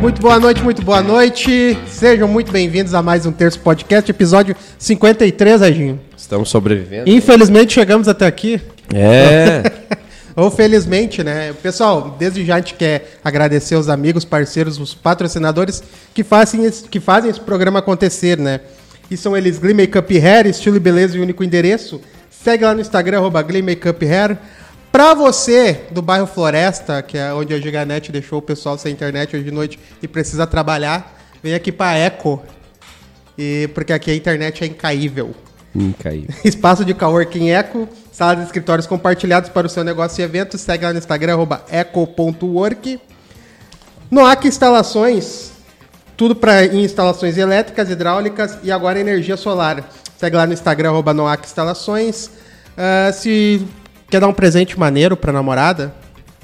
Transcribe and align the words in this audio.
Muito 0.00 0.22
boa 0.22 0.38
noite, 0.38 0.62
muito 0.62 0.80
boa 0.80 1.02
noite. 1.02 1.76
Sejam 1.88 2.28
muito 2.28 2.52
bem-vindos 2.52 2.94
a 2.94 3.02
mais 3.02 3.26
um 3.26 3.32
Terço 3.32 3.58
Podcast, 3.58 4.08
episódio 4.08 4.54
53, 4.78 5.60
Reginho. 5.60 6.00
Estamos 6.16 6.48
sobrevivendo. 6.48 7.10
Infelizmente 7.10 7.74
chegamos 7.74 8.06
até 8.06 8.24
aqui. 8.24 8.60
É. 8.94 9.62
Ou 10.36 10.52
felizmente, 10.52 11.24
né? 11.24 11.52
Pessoal, 11.52 12.14
desde 12.16 12.44
já 12.44 12.54
a 12.54 12.58
gente 12.58 12.74
quer 12.74 13.18
agradecer 13.24 13.74
os 13.74 13.88
amigos, 13.88 14.24
parceiros, 14.24 14.78
os 14.78 14.94
patrocinadores 14.94 15.82
que 16.14 16.22
fazem 16.22 16.64
esse, 16.64 16.84
que 16.84 17.00
fazem 17.00 17.28
esse 17.28 17.40
programa 17.40 17.80
acontecer, 17.80 18.38
né? 18.38 18.60
E 19.10 19.16
são 19.16 19.36
eles 19.36 19.58
Glee 19.58 19.74
Makeup 19.74 20.16
Hair, 20.16 20.46
estilo 20.46 20.76
e 20.76 20.80
beleza 20.80 21.18
e 21.18 21.20
único 21.20 21.42
endereço. 21.42 22.00
Segue 22.30 22.64
lá 22.64 22.72
no 22.72 22.80
Instagram, 22.80 23.18
arroba 23.18 23.42
Glee 23.42 23.62
Makeup 23.62 24.06
Hair. 24.06 24.38
Pra 24.90 25.12
você 25.14 25.82
do 25.90 26.00
bairro 26.00 26.26
Floresta, 26.26 27.02
que 27.02 27.18
é 27.18 27.32
onde 27.32 27.52
a 27.52 27.60
Giganet 27.60 28.10
deixou 28.10 28.38
o 28.38 28.42
pessoal 28.42 28.78
sem 28.78 28.92
internet 28.92 29.36
hoje 29.36 29.44
de 29.44 29.50
noite 29.50 29.78
e 30.02 30.08
precisa 30.08 30.46
trabalhar, 30.46 31.14
vem 31.42 31.54
aqui 31.54 31.70
pra 31.70 31.96
Eco. 31.96 32.42
E, 33.36 33.68
porque 33.74 33.92
aqui 33.92 34.10
a 34.10 34.14
internet 34.14 34.64
é 34.64 34.66
incaível. 34.66 35.34
Incaível. 35.74 36.34
Espaço 36.44 36.84
de 36.84 36.94
coworking 36.94 37.50
Eco, 37.50 37.88
sala 38.10 38.36
de 38.36 38.44
escritórios 38.44 38.86
compartilhados 38.86 39.50
para 39.50 39.66
o 39.66 39.70
seu 39.70 39.84
negócio 39.84 40.20
e 40.20 40.24
evento. 40.24 40.56
Segue 40.56 40.84
lá 40.84 40.92
no 40.92 40.98
Instagram, 40.98 41.34
arroba 41.34 41.64
eco.work. 41.70 43.00
Noac 44.10 44.48
Instalações, 44.48 45.52
tudo 46.16 46.34
para 46.34 46.64
instalações 46.64 47.36
elétricas, 47.36 47.90
hidráulicas 47.90 48.58
e 48.64 48.72
agora 48.72 48.98
energia 48.98 49.36
solar. 49.36 49.88
Segue 50.16 50.34
lá 50.34 50.46
no 50.46 50.54
Instagram, 50.54 50.88
arroba 50.88 51.12
Noac 51.12 51.46
Instalações. 51.46 52.30
Ah, 52.76 53.12
se 53.12 53.66
quer 54.10 54.20
dar 54.20 54.28
um 54.28 54.32
presente 54.32 54.78
maneiro 54.78 55.16
para 55.16 55.32
namorada, 55.32 55.92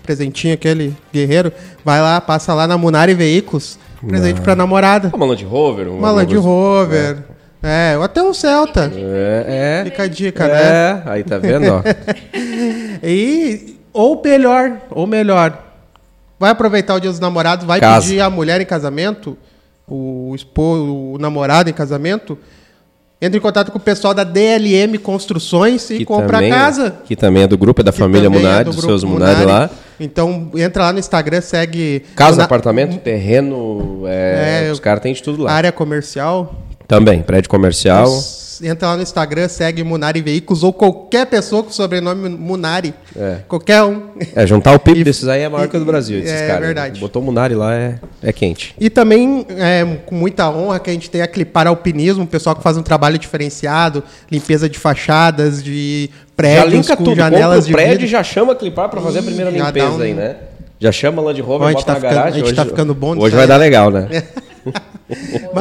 presentinho 0.03 0.55
aquele 0.55 0.95
guerreiro, 1.13 1.53
vai 1.85 2.01
lá, 2.01 2.21
passa 2.21 2.53
lá 2.55 2.67
na 2.67 2.77
Munari 2.77 3.15
Veículos, 3.15 3.79
presente 4.07 4.41
para 4.41 4.55
namorada. 4.55 5.11
Uma 5.15 5.27
Land 5.27 5.45
Rover? 5.45 5.89
Uma 5.89 6.11
Land 6.11 6.37
Rover. 6.37 7.19
É, 7.63 7.97
ou 7.97 8.03
até 8.03 8.23
um 8.23 8.35
Celta. 8.35 8.93
É, 8.95 9.81
é. 9.81 9.85
Fica 9.85 10.03
a 10.03 10.07
dica, 10.07 10.47
né? 10.47 10.63
É, 10.63 11.03
aí 11.07 11.25
tá 11.25 11.39
vendo, 11.39 11.67
ó. 11.73 11.83
E, 13.03 13.79
ou 13.93 14.21
melhor, 14.23 14.79
ou 14.91 15.07
melhor, 15.07 15.63
vai 16.39 16.51
aproveitar 16.51 16.95
o 16.95 17.01
dia 17.01 17.11
dos 17.11 17.21
namorados, 17.21 17.67
vai 17.67 17.81
Casa. 17.81 18.07
pedir 18.07 18.21
a 18.21 18.31
mulher 18.31 18.61
em 18.61 18.65
casamento, 18.65 19.37
o, 19.87 20.33
esposo, 20.35 20.95
o 21.13 21.19
namorado 21.19 21.69
em 21.69 21.73
casamento, 21.73 22.39
entra 23.25 23.39
em 23.39 23.41
contato 23.41 23.71
com 23.73 23.79
o 23.79 23.81
pessoal 23.81 24.13
da 24.15 24.25
DLM 24.25 24.99
Construções 24.99 25.91
e 25.91 25.99
Que 25.99 26.05
compra 26.05 26.39
também- 26.39 26.53
a 26.53 26.55
casa. 26.55 26.95
Que 27.05 27.17
também 27.17 27.43
é 27.43 27.47
do 27.47 27.57
grupo, 27.59 27.81
é 27.81 27.85
da 27.85 27.93
família 27.93 28.29
também 28.29 28.41
é 28.41 28.43
Munari, 28.45 28.65
do 28.65 28.73
dos 28.73 28.85
seus 28.85 29.03
Munari 29.05 29.41
Munari. 29.41 29.47
lá. 29.47 29.71
Então 29.99 30.51
entra 30.57 30.85
lá 30.85 30.93
no 30.93 30.99
Instagram, 30.99 31.41
segue 31.41 32.05
Casa, 32.17 32.33
Muna- 32.33 32.45
apartamento, 32.45 32.99
terreno, 32.99 34.03
é, 34.07 34.67
É, 34.69 34.73
os 34.73 34.81
caras 34.81 35.03
têm 35.03 35.13
de 35.13 35.23
tudo 35.23 35.45
lá. 35.45 35.53
área 35.53 35.71
comercial. 35.73 36.55
Também, 36.87 37.23
prédio 37.23 37.49
comercial. 37.49 38.07
Entra 38.63 38.89
lá 38.89 38.97
no 38.97 39.03
Instagram, 39.03 39.49
segue 39.49 39.83
Munari 39.83 40.21
Veículos 40.23 40.63
ou 40.63 40.73
qualquer 40.73 41.27
pessoa 41.27 41.63
com 41.63 41.71
sobrenome 41.71 42.29
Munari. 42.29 42.95
É. 43.17 43.39
Qualquer 43.49 43.83
um. 43.83 44.03
É, 44.35 44.47
juntar 44.47 44.75
o 44.75 44.79
PIB 44.79 45.01
E- 45.01 45.05
desses 45.05 45.27
aí 45.29 45.41
é 45.43 45.45
a 45.47 45.51
maior 45.51 45.69
que 45.69 45.77
o 45.77 45.81
do 45.81 45.87
Brasil, 45.87 46.19
esses 46.19 46.31
é 46.31 46.47
caras. 46.47 46.63
verdade. 46.67 47.01
Botou 47.01 47.23
Munari 47.23 47.55
lá, 47.55 47.75
é, 47.75 47.99
é 48.23 48.33
quente. 48.33 48.75
E 48.79 48.89
também, 48.91 49.47
é, 49.51 49.85
com 50.07 50.15
muita 50.15 50.49
honra, 50.51 50.79
que 50.79 50.91
a 50.91 50.93
gente 50.93 51.09
tem 51.11 51.23
a 51.23 51.27
Clipar 51.27 51.67
Alpinismo, 51.67 52.23
um 52.23 52.27
pessoal 52.27 52.55
que 52.55 52.63
faz 52.63 52.77
um 52.77 52.83
trabalho 52.83 53.19
diferenciado, 53.19 54.03
limpeza 54.31 54.69
de 54.69 54.79
fachadas, 54.79 55.63
de 55.63 56.11
já 56.11 56.19
prédios 56.37 56.73
linka 56.73 56.97
com 56.97 57.05
tudo, 57.05 57.17
janelas 57.17 57.67
de 57.67 57.73
o 57.73 57.77
prédio 57.77 57.93
vidro. 58.01 58.07
já 58.09 58.23
chama 58.23 58.53
a 58.53 58.57
Clipar 58.57 58.89
pra 58.89 59.01
fazer 59.01 59.21
a 59.21 59.23
primeira 59.23 59.51
já 59.51 59.67
limpeza 59.67 59.87
um- 59.91 60.01
aí, 60.01 60.15
né? 60.15 60.37
Já 60.81 60.91
chama 60.93 61.23
a 61.23 61.25
Land 61.27 61.41
Rover, 61.41 61.69
gente 61.69 61.77
bota 61.79 61.87
tá 61.87 61.93
na 61.93 61.99
ficando- 62.01 62.15
garagem. 62.15 62.43
a 62.43 62.45
gente 62.47 62.57
tá 62.57 62.63
hoje, 62.63 62.71
ficando 62.73 62.95
bom 62.95 63.17
Hoje 63.19 63.35
vai 63.37 63.47
dar 63.47 63.57
legal, 63.57 63.91
né? 63.91 64.09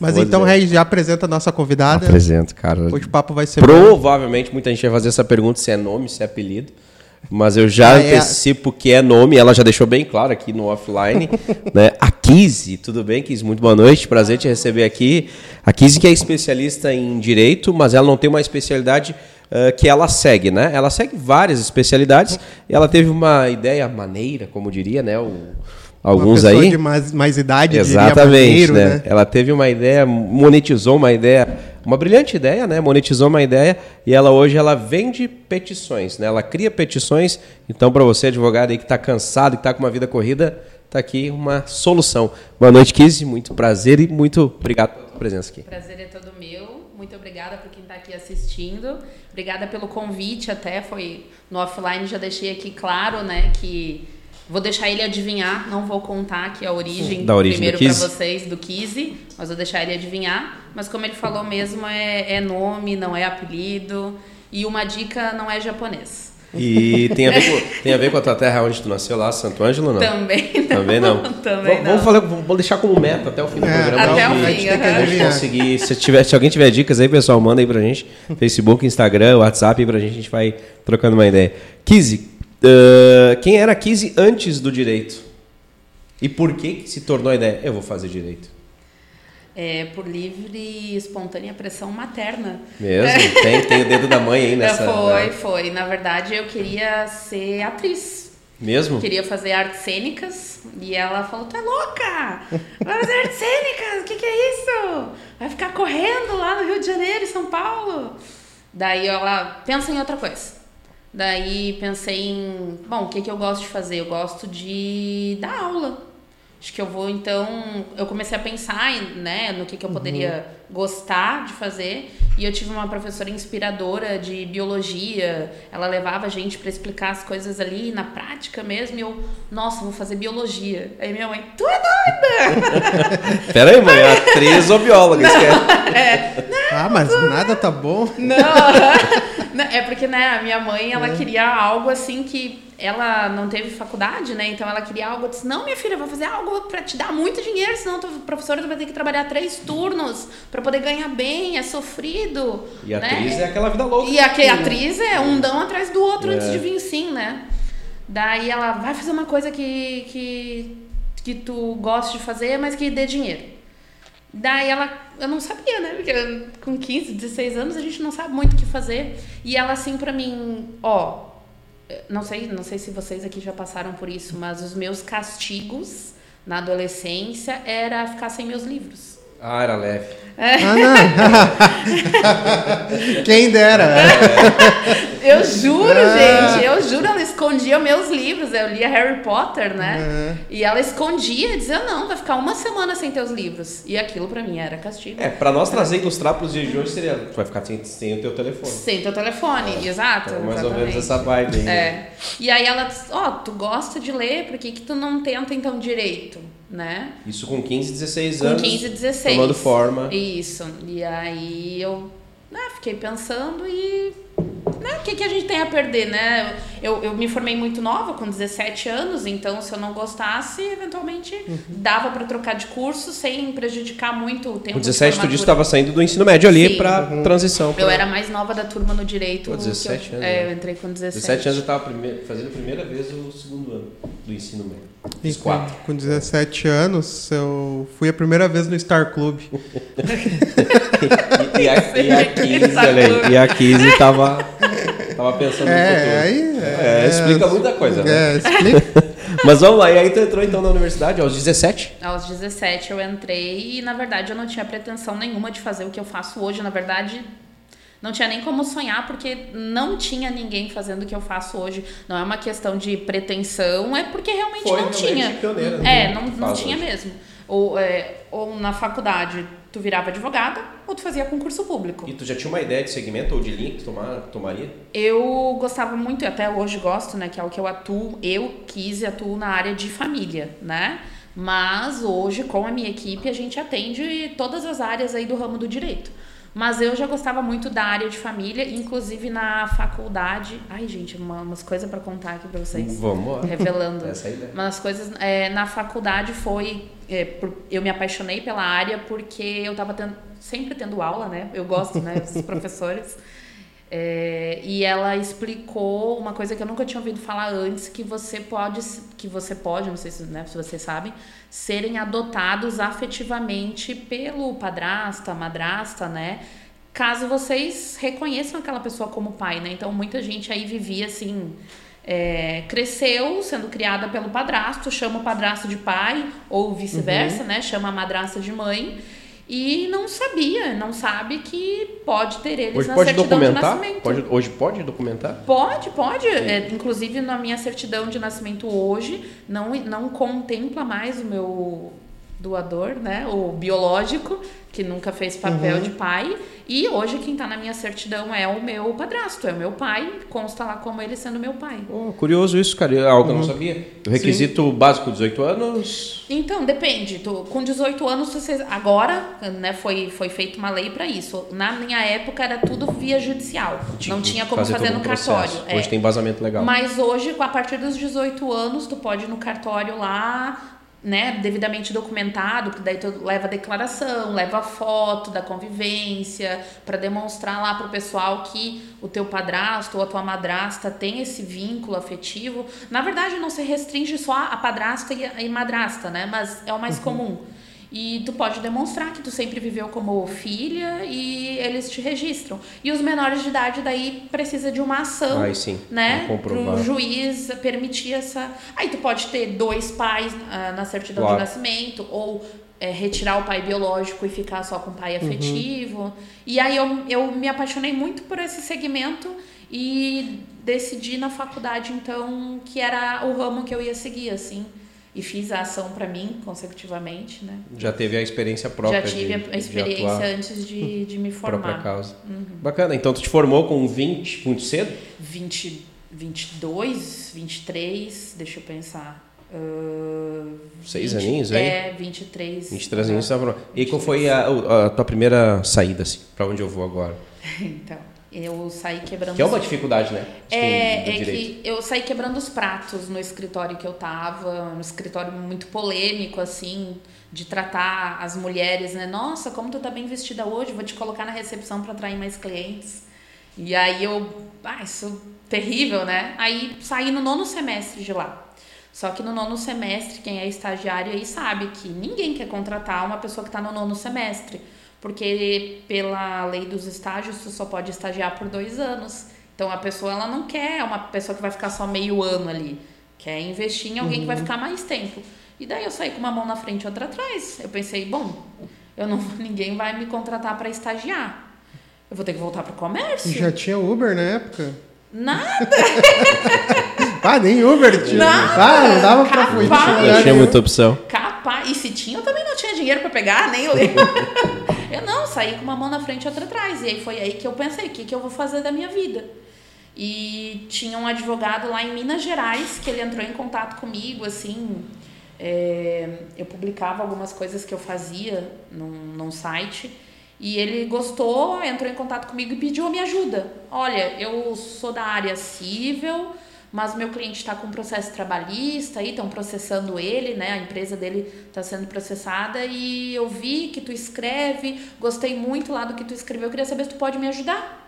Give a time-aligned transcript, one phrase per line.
[0.00, 0.42] Mas Boa então.
[0.42, 2.06] Regis, já apresenta a nossa convidada.
[2.06, 2.80] Apresento, cara.
[2.92, 3.66] Hoje o papo vai ser bom.
[3.66, 6.72] Provavelmente muita gente vai fazer essa pergunta se é nome, se é apelido.
[7.28, 8.16] Mas eu já Ah, é.
[8.16, 11.28] antecipo que é nome, ela já deixou bem claro aqui no offline.
[11.74, 11.90] né?
[12.00, 13.44] A Kizzy, tudo bem, Kizzy?
[13.44, 15.28] Muito boa noite, prazer te receber aqui.
[15.64, 19.14] A Kizzy que é especialista em direito, mas ela não tem uma especialidade
[19.50, 20.70] ah, que ela segue, né?
[20.72, 22.40] Ela segue várias especialidades.
[22.66, 25.18] E ela teve uma ideia maneira, como diria, né?
[25.18, 25.48] O-
[26.02, 26.70] alguns pessoa aí.
[26.70, 29.02] de mais, mais idade, diria Exatamente, maneiro, né?
[29.04, 32.80] Ela teve uma ideia, monetizou uma ideia, uma brilhante ideia, né?
[32.80, 36.26] Monetizou uma ideia e ela hoje ela vende petições, né?
[36.26, 37.38] Ela cria petições.
[37.68, 40.98] Então, para você advogado aí que está cansado, que está com uma vida corrida, tá
[40.98, 42.30] aqui uma solução.
[42.58, 45.62] Boa noite, Kizzy, muito prazer e muito obrigado pela presença aqui.
[45.62, 46.80] Prazer é todo meu.
[46.96, 48.98] Muito obrigada por quem está aqui assistindo.
[49.30, 50.82] Obrigada pelo convite até.
[50.82, 54.06] Foi no offline, já deixei aqui claro, né, que
[54.50, 55.68] vou deixar ele adivinhar.
[55.70, 59.48] Não vou contar aqui a origem, Da origem primeiro do para vocês do Kizzy, mas
[59.48, 60.58] vou deixar ele adivinhar.
[60.74, 64.18] Mas como ele falou mesmo, é, é nome, não é apelido.
[64.52, 66.28] E uma dica, não é japonês.
[66.52, 69.16] E tem a ver com, tem a ver com a tua terra onde tu nasceu
[69.16, 70.00] lá, Santo Ângelo ou não?
[70.00, 70.66] Também não.
[70.66, 71.22] Também não.
[71.40, 71.84] Também vamos, não.
[71.92, 74.12] vamos, falar- vamos deixar como meta até o fim do É, programa.
[74.12, 75.32] até o fim, A gente tem que adivinhar.
[75.32, 75.78] conseguir.
[75.78, 78.04] Se, tiver, se alguém tiver dicas aí, pessoal, manda aí pra gente.
[78.36, 80.52] Facebook, Instagram, WhatsApp aí pra gente, a gente vai
[80.84, 81.52] trocando uma ideia.
[81.84, 82.28] Kizzy,
[82.62, 85.30] ah, quem era a Kizzy antes do direito?
[86.20, 87.60] E por que, que se tornou a ideia?
[87.62, 88.48] Eu vou fazer direito.
[89.56, 92.60] É, por livre e espontânea pressão materna.
[92.78, 93.34] Mesmo?
[93.42, 94.84] Tem, tem o dedo da mãe aí nessa.
[94.84, 95.32] foi, né?
[95.32, 95.70] foi.
[95.70, 98.30] Na verdade, eu queria ser atriz.
[98.60, 99.00] Mesmo?
[99.00, 100.60] Queria fazer artes cênicas.
[100.80, 102.42] E ela falou: Tu é louca?
[102.84, 104.02] Vai fazer artes cênicas?
[104.02, 105.08] O que, que é isso?
[105.38, 108.16] Vai ficar correndo lá no Rio de Janeiro, São Paulo?
[108.72, 110.59] Daí ela pensa em outra coisa.
[111.12, 113.96] Daí pensei em: Bom, o que, que eu gosto de fazer?
[113.96, 116.08] Eu gosto de dar aula.
[116.62, 117.84] Acho que eu vou, então.
[117.96, 122.14] Eu comecei a pensar né, no que, que eu poderia gostar de fazer.
[122.38, 125.50] E eu tive uma professora inspiradora de biologia.
[125.72, 128.98] Ela levava a gente para explicar as coisas ali na prática mesmo.
[128.98, 130.92] E eu, nossa, vou fazer biologia.
[131.00, 133.18] Aí minha mãe, tu é doida!
[133.52, 135.28] Pera aí, mãe, é atriz ou bióloga?
[135.28, 135.44] Que
[135.98, 138.06] é- Ah, mas nada tá bom.
[138.18, 139.39] Não, Não,
[139.70, 144.34] é porque, né, a minha mãe, ela queria algo assim que ela não teve faculdade,
[144.34, 144.48] né?
[144.48, 146.96] Então ela queria algo, eu disse, não, minha filha, eu vou fazer algo pra te
[146.96, 150.80] dar muito dinheiro, senão tu, professora tu vai ter que trabalhar três turnos pra poder
[150.80, 152.64] ganhar bem, é sofrido.
[152.84, 152.96] E né?
[152.96, 154.10] atriz é aquela vida louca.
[154.10, 156.36] E a que- atriz é um dão atrás do outro É.
[156.36, 157.44] antes de vir sim, né?
[158.08, 160.76] Daí ela vai fazer uma coisa que, que,
[161.22, 163.42] que tu gosta de fazer, mas que dê dinheiro.
[164.32, 165.94] Daí ela, eu não sabia, né?
[165.94, 166.12] Porque
[166.60, 169.18] com 15, 16 anos a gente não sabe muito o que fazer.
[169.44, 171.30] E ela assim pra mim, ó,
[172.08, 176.12] não sei, não sei se vocês aqui já passaram por isso, mas os meus castigos
[176.46, 179.19] na adolescência era ficar sem meus livros.
[179.42, 180.06] Ah, era leve.
[180.42, 180.94] Ah, não.
[183.24, 183.86] Quem dera.
[185.22, 186.52] Eu juro, Ah.
[186.56, 188.52] gente, eu juro, ela escondia meus livros.
[188.54, 189.98] Eu lia Harry Potter, né?
[189.98, 190.36] Uhum.
[190.48, 193.82] E ela escondia, dizia, não, vai ficar uma semana sem teus livros.
[193.86, 195.22] E aquilo pra mim era castigo.
[195.22, 197.14] É, pra nós trazer e ilustrar pros dias de hoje seria.
[197.14, 198.66] Tu vai ficar sem, sem o teu telefone.
[198.72, 200.30] Sem teu telefone, exato.
[200.30, 200.98] Então, mais ou menos exatamente.
[200.98, 201.62] essa vibe aí.
[201.64, 201.76] né?
[201.76, 202.10] É.
[202.38, 205.52] E aí ela disse, ó, tu gosta de ler, por que, que tu não tenta
[205.54, 206.38] então direito,
[206.70, 207.12] né?
[207.26, 208.62] Isso com 15, 16 Com anos.
[208.62, 209.34] 15, 16.
[209.36, 210.08] Tomando forma.
[210.14, 210.64] Isso.
[210.86, 212.10] E aí eu
[212.50, 214.12] né, fiquei pensando e.
[214.80, 216.56] Né, o que, que a gente tem a perder, né?
[216.82, 221.34] Eu, eu me formei muito nova, com 17 anos, então se eu não gostasse, eventualmente
[221.46, 221.58] Uhum.
[221.68, 225.42] dava pra trocar de curso sem prejudicar muito o tempo Com de 17 tu disse
[225.42, 226.76] estava saindo do ensino médio ali Sim.
[226.76, 227.70] pra transição.
[227.76, 229.50] Eu pra- era mais nova da turma no direito.
[229.50, 231.26] Que 17 eu, anos, É, eu entrei com 17.
[231.26, 231.92] 17 anos eu estava
[232.26, 233.88] fazendo a primeira vez o segundo ano
[234.26, 234.89] do ensino médio.
[235.02, 235.74] Com, quatro.
[235.86, 239.40] com 17 anos, eu fui a primeira vez no Star Club.
[241.58, 244.44] E, e a, e a 15, olha aí, e a 15 tava,
[245.16, 246.22] tava pensando no É, futuro.
[246.22, 246.58] aí.
[246.62, 248.34] É, explica muita coisa, né?
[248.34, 249.04] É, explica.
[249.44, 251.96] Mas vamos lá, e aí tu entrou então na universidade aos 17?
[252.02, 255.90] Aos 17 eu entrei e, na verdade, eu não tinha pretensão nenhuma de fazer o
[255.90, 256.62] que eu faço hoje.
[256.62, 257.22] Na verdade,
[258.02, 261.84] não tinha nem como sonhar, porque não tinha ninguém fazendo o que eu faço hoje.
[262.08, 265.30] Não é uma questão de pretensão, é porque realmente Foi não realmente tinha.
[265.34, 266.10] pioneira, né?
[266.10, 266.84] É, não, não Faz tinha hoje.
[266.86, 267.12] mesmo.
[267.46, 272.08] Ou, é, ou na faculdade tu virava advogada, ou tu fazia concurso público.
[272.08, 274.68] E tu já tinha uma ideia de segmento ou de linha que tu tomar, tomaria?
[274.92, 277.28] Eu gostava muito, e até hoje gosto, né?
[277.28, 281.00] Que é o que eu atuo, eu quis e atuo na área de família, né?
[281.36, 285.56] Mas hoje, com a minha equipe, a gente atende todas as áreas aí do ramo
[285.56, 286.10] do direito.
[286.52, 290.60] Mas eu já gostava muito da área de família, inclusive na faculdade.
[290.68, 292.98] Ai, gente, uma, umas coisas para contar aqui para vocês.
[292.98, 293.42] Vamos lá.
[293.42, 294.04] Revelando.
[294.08, 294.50] Essa é a ideia.
[294.52, 296.88] Uma das coisas é, na faculdade foi.
[297.08, 299.94] é, por- eu me apaixonei pela área porque eu estava
[300.40, 301.50] sempre tendo aula, né?
[301.54, 302.20] Eu gosto, né?
[302.24, 303.16] Os professores.
[303.92, 308.38] É, e ela explicou uma coisa que eu nunca tinha ouvido falar antes, que você
[308.38, 308.80] pode,
[309.16, 311.12] que você pode, não sei se, né, se vocês sabem,
[311.50, 316.38] serem adotados afetivamente pelo padrasto, a madrasta, né?
[316.92, 319.70] Caso vocês reconheçam aquela pessoa como pai, né?
[319.72, 321.56] Então muita gente aí vivia assim,
[322.04, 327.60] é, cresceu sendo criada pelo padrasto, chama o padrasto de pai, ou vice-versa, né?
[327.60, 329.00] Chama a madrasta de mãe.
[329.52, 333.72] E não sabia, não sabe que pode ter eles Hoje na pode certidão documentar?
[333.72, 334.02] de nascimento.
[334.02, 335.42] Pode, hoje pode documentar?
[335.44, 336.28] Pode, pode.
[336.28, 341.92] É, inclusive, na minha certidão de nascimento hoje, não, não contempla mais o meu
[342.40, 343.26] doador, né?
[343.30, 344.40] O biológico,
[344.72, 345.82] que nunca fez papel Uhum.
[345.82, 346.36] de pai.
[346.66, 350.20] E hoje, quem tá na minha certidão é o meu padrasto, é o meu pai.
[350.30, 351.80] Consta lá como ele sendo meu pai.
[351.90, 353.10] Oh, curioso isso, cara.
[353.10, 353.88] Algo que eu não sabia.
[354.06, 356.24] O requisito básico, 18 anos.
[356.30, 357.18] Então, depende.
[357.18, 359.20] Tu, com 18 anos, você, agora
[359.58, 361.44] né, foi, foi feita uma lei para isso.
[361.50, 363.80] Na minha época, era tudo via judicial.
[364.06, 365.32] não tinha como fazer, todo no processo.
[365.56, 365.76] cartório.
[365.76, 365.90] Hoje É.
[365.90, 366.64] tem embasamento legal.
[366.64, 371.92] Mas hoje, a partir dos 18 anos, tu pode ir no cartório lá, né, devidamente
[371.92, 377.74] documentado, que daí tu leva a declaração, leva a foto da convivência, para demonstrar lá
[377.74, 382.66] pro pessoal que o teu padrasto ou a tua madrasta tem esse vínculo afetivo.
[382.90, 386.72] Na verdade, não se restringe só a padrasta e a e madrasta, né, mas é
[386.72, 387.38] o mais comum.
[387.92, 392.60] E tu pode demonstrar que tu sempre viveu como filha e eles te registram.
[392.84, 396.20] E os menores de idade daí precisa de uma ação, Aí sim, né?
[396.26, 396.74] pra comprovar.
[396.76, 398.48] Pro juiz permitir essa.
[398.76, 401.38] Aí tu pode ter dois pais ah, na certidão Claro.
[401.38, 402.44] de nascimento ou
[402.78, 406.12] é, retirar o pai biológico e ficar só com o pai afetivo.
[406.46, 409.28] E aí eu, eu me apaixonei muito por esse segmento
[409.70, 414.64] e decidi na faculdade então que era o ramo que eu ia seguir assim.
[415.12, 417.58] E fiz a ação para mim consecutivamente, né?
[417.76, 419.02] Já teve a experiência própria.
[419.02, 421.82] Já tive de- a de experiência atuar antes de, de me própria formar.
[421.82, 422.14] causa.
[422.62, 422.94] Bacana.
[422.94, 424.92] Então tu te formou com 20, muito cedo?
[425.18, 429.26] 20, 22, 23, deixa eu pensar.
[429.52, 430.46] Ah,
[430.86, 431.58] Seis 20 aninhos, hein?
[431.58, 432.70] É, 23.
[432.70, 433.66] 23 ah, anos você tava formado.
[433.74, 434.46] E qual foi a,
[434.86, 436.20] a tua primeira saída, assim?
[436.36, 437.16] Pra onde eu vou agora?
[437.60, 437.96] Então,
[438.32, 439.36] eu saí quebrando.
[439.36, 440.20] Que é uma os- dificuldade, né?
[440.20, 441.62] de quem- É, é direito.
[441.62, 446.40] que eu saí quebrando os pratos no escritório que eu tava, um escritório muito polêmico,
[446.40, 446.96] assim,
[447.32, 449.06] de tratar as mulheres, né?
[449.06, 452.36] Nossa, como tu tá bem vestida hoje, vou te colocar na recepção para atrair mais
[452.36, 453.04] clientes.
[453.58, 454.32] E aí eu,
[454.64, 456.34] ah, isso terrível, né?
[456.38, 458.46] Aí saí no nono semestre de lá.
[458.92, 463.18] Só que no nono semestre, quem é estagiário aí sabe que ninguém quer contratar uma
[463.18, 464.60] pessoa que está no nono semestre.
[465.00, 469.26] Porque pela lei dos estágios, tu só pode estagiar por dois anos.
[469.54, 472.78] Então a pessoa ela não quer uma pessoa que vai ficar só meio ano ali.
[473.18, 475.22] Quer investir em alguém que vai ficar mais tempo.
[475.58, 477.60] E daí eu saí com uma mão na frente e outra atrás.
[477.62, 478.46] Eu pensei, bom,
[478.96, 481.50] eu não, ninguém vai me contratar para estagiar.
[482.10, 483.30] Eu vou ter que voltar pro comércio.
[483.30, 484.74] E já tinha Uber na época?
[485.12, 485.68] Nada!
[487.22, 488.18] ah, nem Uber tinha.
[488.18, 488.64] Nada.
[488.64, 489.52] Ah, não dava pra Capaz.
[489.52, 490.12] fugir.
[490.12, 490.98] Não tinha muita opção.
[491.08, 491.68] Capaz.
[491.68, 494.02] E se tinha, eu também não tinha dinheiro para pegar, nem eu lembro.
[494.90, 496.82] eu não, saí com uma mão na frente e outra atrás.
[496.82, 498.88] E aí foi aí que eu pensei, o que, que eu vou fazer da minha
[498.88, 499.24] vida?
[499.96, 504.84] E tinha um advogado lá em Minas Gerais que ele entrou em contato comigo, assim.
[505.38, 509.90] é, eu publicava algumas coisas que eu fazia num, num site.
[510.38, 513.52] E ele gostou, entrou em contato comigo e pediu a minha ajuda.
[513.70, 516.32] Olha, eu sou da área civil,
[516.72, 520.52] mas meu cliente está com um processo trabalhista aí, estão processando ele, né?
[520.52, 525.84] A empresa dele está sendo processada e eu vi que tu escreve, gostei muito lá
[525.84, 527.78] do que tu escreveu, eu queria saber se tu pode me ajudar.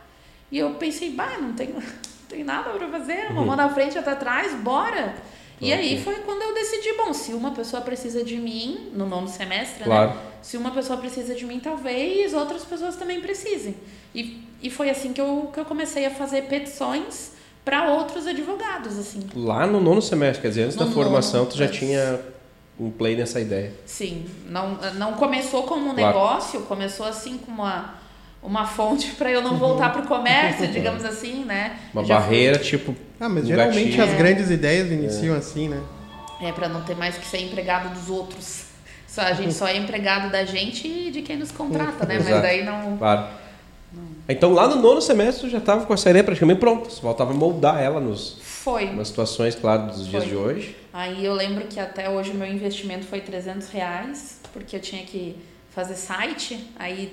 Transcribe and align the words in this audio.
E 0.50 0.58
eu 0.58 0.74
pensei, 0.74 1.10
bah, 1.10 1.38
não 1.40 1.52
tenho, 1.52 1.74
não 1.74 1.82
tenho 2.28 2.44
nada 2.44 2.70
para 2.70 2.88
fazer, 2.88 3.30
uma 3.30 3.44
mão 3.44 3.56
na 3.56 3.68
frente 3.68 3.94
e 3.94 3.98
outra 3.98 4.12
atrás, 4.12 4.52
bora. 4.54 5.14
E 5.60 5.72
aí 5.72 6.02
foi 6.02 6.16
quando 6.16 6.42
eu 6.42 6.52
decidi, 6.54 6.92
bom, 6.96 7.12
se 7.12 7.32
uma 7.32 7.52
pessoa 7.52 7.80
precisa 7.82 8.24
de 8.24 8.36
mim, 8.36 8.90
no 8.94 9.06
nono 9.06 9.28
semestre, 9.28 9.84
Claro. 9.84 10.10
né? 10.10 10.16
Se 10.42 10.56
uma 10.56 10.72
pessoa 10.72 10.98
precisa 10.98 11.36
de 11.36 11.46
mim, 11.46 11.60
talvez 11.60 12.34
outras 12.34 12.64
pessoas 12.64 12.96
também 12.96 13.20
precisem. 13.20 13.76
E, 14.12 14.42
e 14.60 14.68
foi 14.68 14.90
assim 14.90 15.12
que 15.12 15.20
eu, 15.20 15.50
que 15.54 15.60
eu 15.60 15.64
comecei 15.64 16.04
a 16.04 16.10
fazer 16.10 16.42
petições 16.48 17.30
para 17.64 17.88
outros 17.90 18.26
advogados, 18.26 18.98
assim. 18.98 19.20
Lá 19.34 19.66
no 19.66 19.80
nono 19.80 20.02
semestre, 20.02 20.42
quer 20.42 20.48
dizer, 20.48 20.62
antes 20.64 20.76
No 20.76 20.86
da 20.86 20.90
formação, 20.92 21.40
nono, 21.40 21.52
tu 21.52 21.58
já 21.58 21.66
antes. 21.66 21.78
tinha 21.78 22.20
um 22.78 22.90
play 22.90 23.16
nessa 23.16 23.40
ideia. 23.40 23.72
Sim, 23.86 24.26
não, 24.48 24.78
não 24.94 25.12
começou 25.14 25.62
como 25.64 25.90
um 25.90 25.94
Claro. 25.94 26.06
negócio, 26.16 26.60
começou 26.62 27.06
assim 27.06 27.38
com 27.38 27.52
uma, 27.52 27.94
uma 28.42 28.66
fonte 28.66 29.12
para 29.12 29.30
eu 29.30 29.40
não 29.42 29.56
voltar 29.56 29.92
para 29.92 30.02
o 30.02 30.06
comércio, 30.06 30.66
digamos 30.72 31.04
assim, 31.04 31.44
né? 31.44 31.78
Uma 31.94 32.04
Já 32.04 32.16
fui- 32.20 32.24
barreira, 32.24 32.58
tipo. 32.58 32.96
Ah, 33.20 33.28
mas 33.28 33.44
um 33.44 33.46
geralmente 33.46 33.96
gatilho. 33.96 34.04
as 34.04 34.12
grandes 34.14 34.50
ideias 34.50 34.90
iniciam 34.90 35.36
assim, 35.36 35.68
né? 35.68 35.80
É, 36.40 36.50
para 36.50 36.68
não 36.68 36.82
ter 36.82 36.96
mais 36.96 37.16
que 37.16 37.24
ser 37.24 37.38
empregado 37.38 37.94
dos 37.94 38.10
outros. 38.10 38.64
Só, 39.06 39.20
a 39.20 39.32
gente 39.34 39.52
só 39.52 39.68
é 39.68 39.76
empregado 39.76 40.32
da 40.32 40.44
gente 40.44 40.88
e 40.88 41.10
de 41.12 41.22
quem 41.22 41.36
nos 41.36 41.52
contrata, 41.52 42.04
né? 42.06 42.14
Mas 42.18 42.26
Exato. 42.26 42.42
daí 42.42 42.64
não. 42.64 42.96
Claro. 42.96 43.28
Então 44.32 44.52
lá 44.52 44.66
no 44.66 44.76
nono 44.76 45.00
semestre 45.00 45.48
já 45.48 45.58
estava 45.58 45.86
com 45.86 45.94
essa 45.94 46.10
ideia 46.10 46.24
praticamente 46.24 46.58
pronta. 46.60 46.90
Você 46.90 47.00
voltava 47.00 47.32
a 47.32 47.34
moldar 47.34 47.80
ela 47.80 48.00
nos, 48.00 48.38
Foi. 48.40 48.90
nas 48.92 49.08
situações, 49.08 49.54
claro, 49.54 49.86
dos 49.86 50.06
dias 50.06 50.24
Foi. 50.24 50.32
de 50.32 50.36
hoje. 50.36 50.76
Aí 50.92 51.24
eu 51.24 51.34
lembro 51.34 51.64
que 51.66 51.78
até 51.78 52.08
hoje 52.08 52.30
o 52.30 52.34
meu 52.34 52.46
investimento 52.46 53.04
foi 53.06 53.20
300 53.20 53.68
reais, 53.68 54.40
porque 54.52 54.76
eu 54.76 54.80
tinha 54.80 55.04
que 55.04 55.36
fazer 55.70 55.94
site, 55.94 56.70
aí 56.78 57.12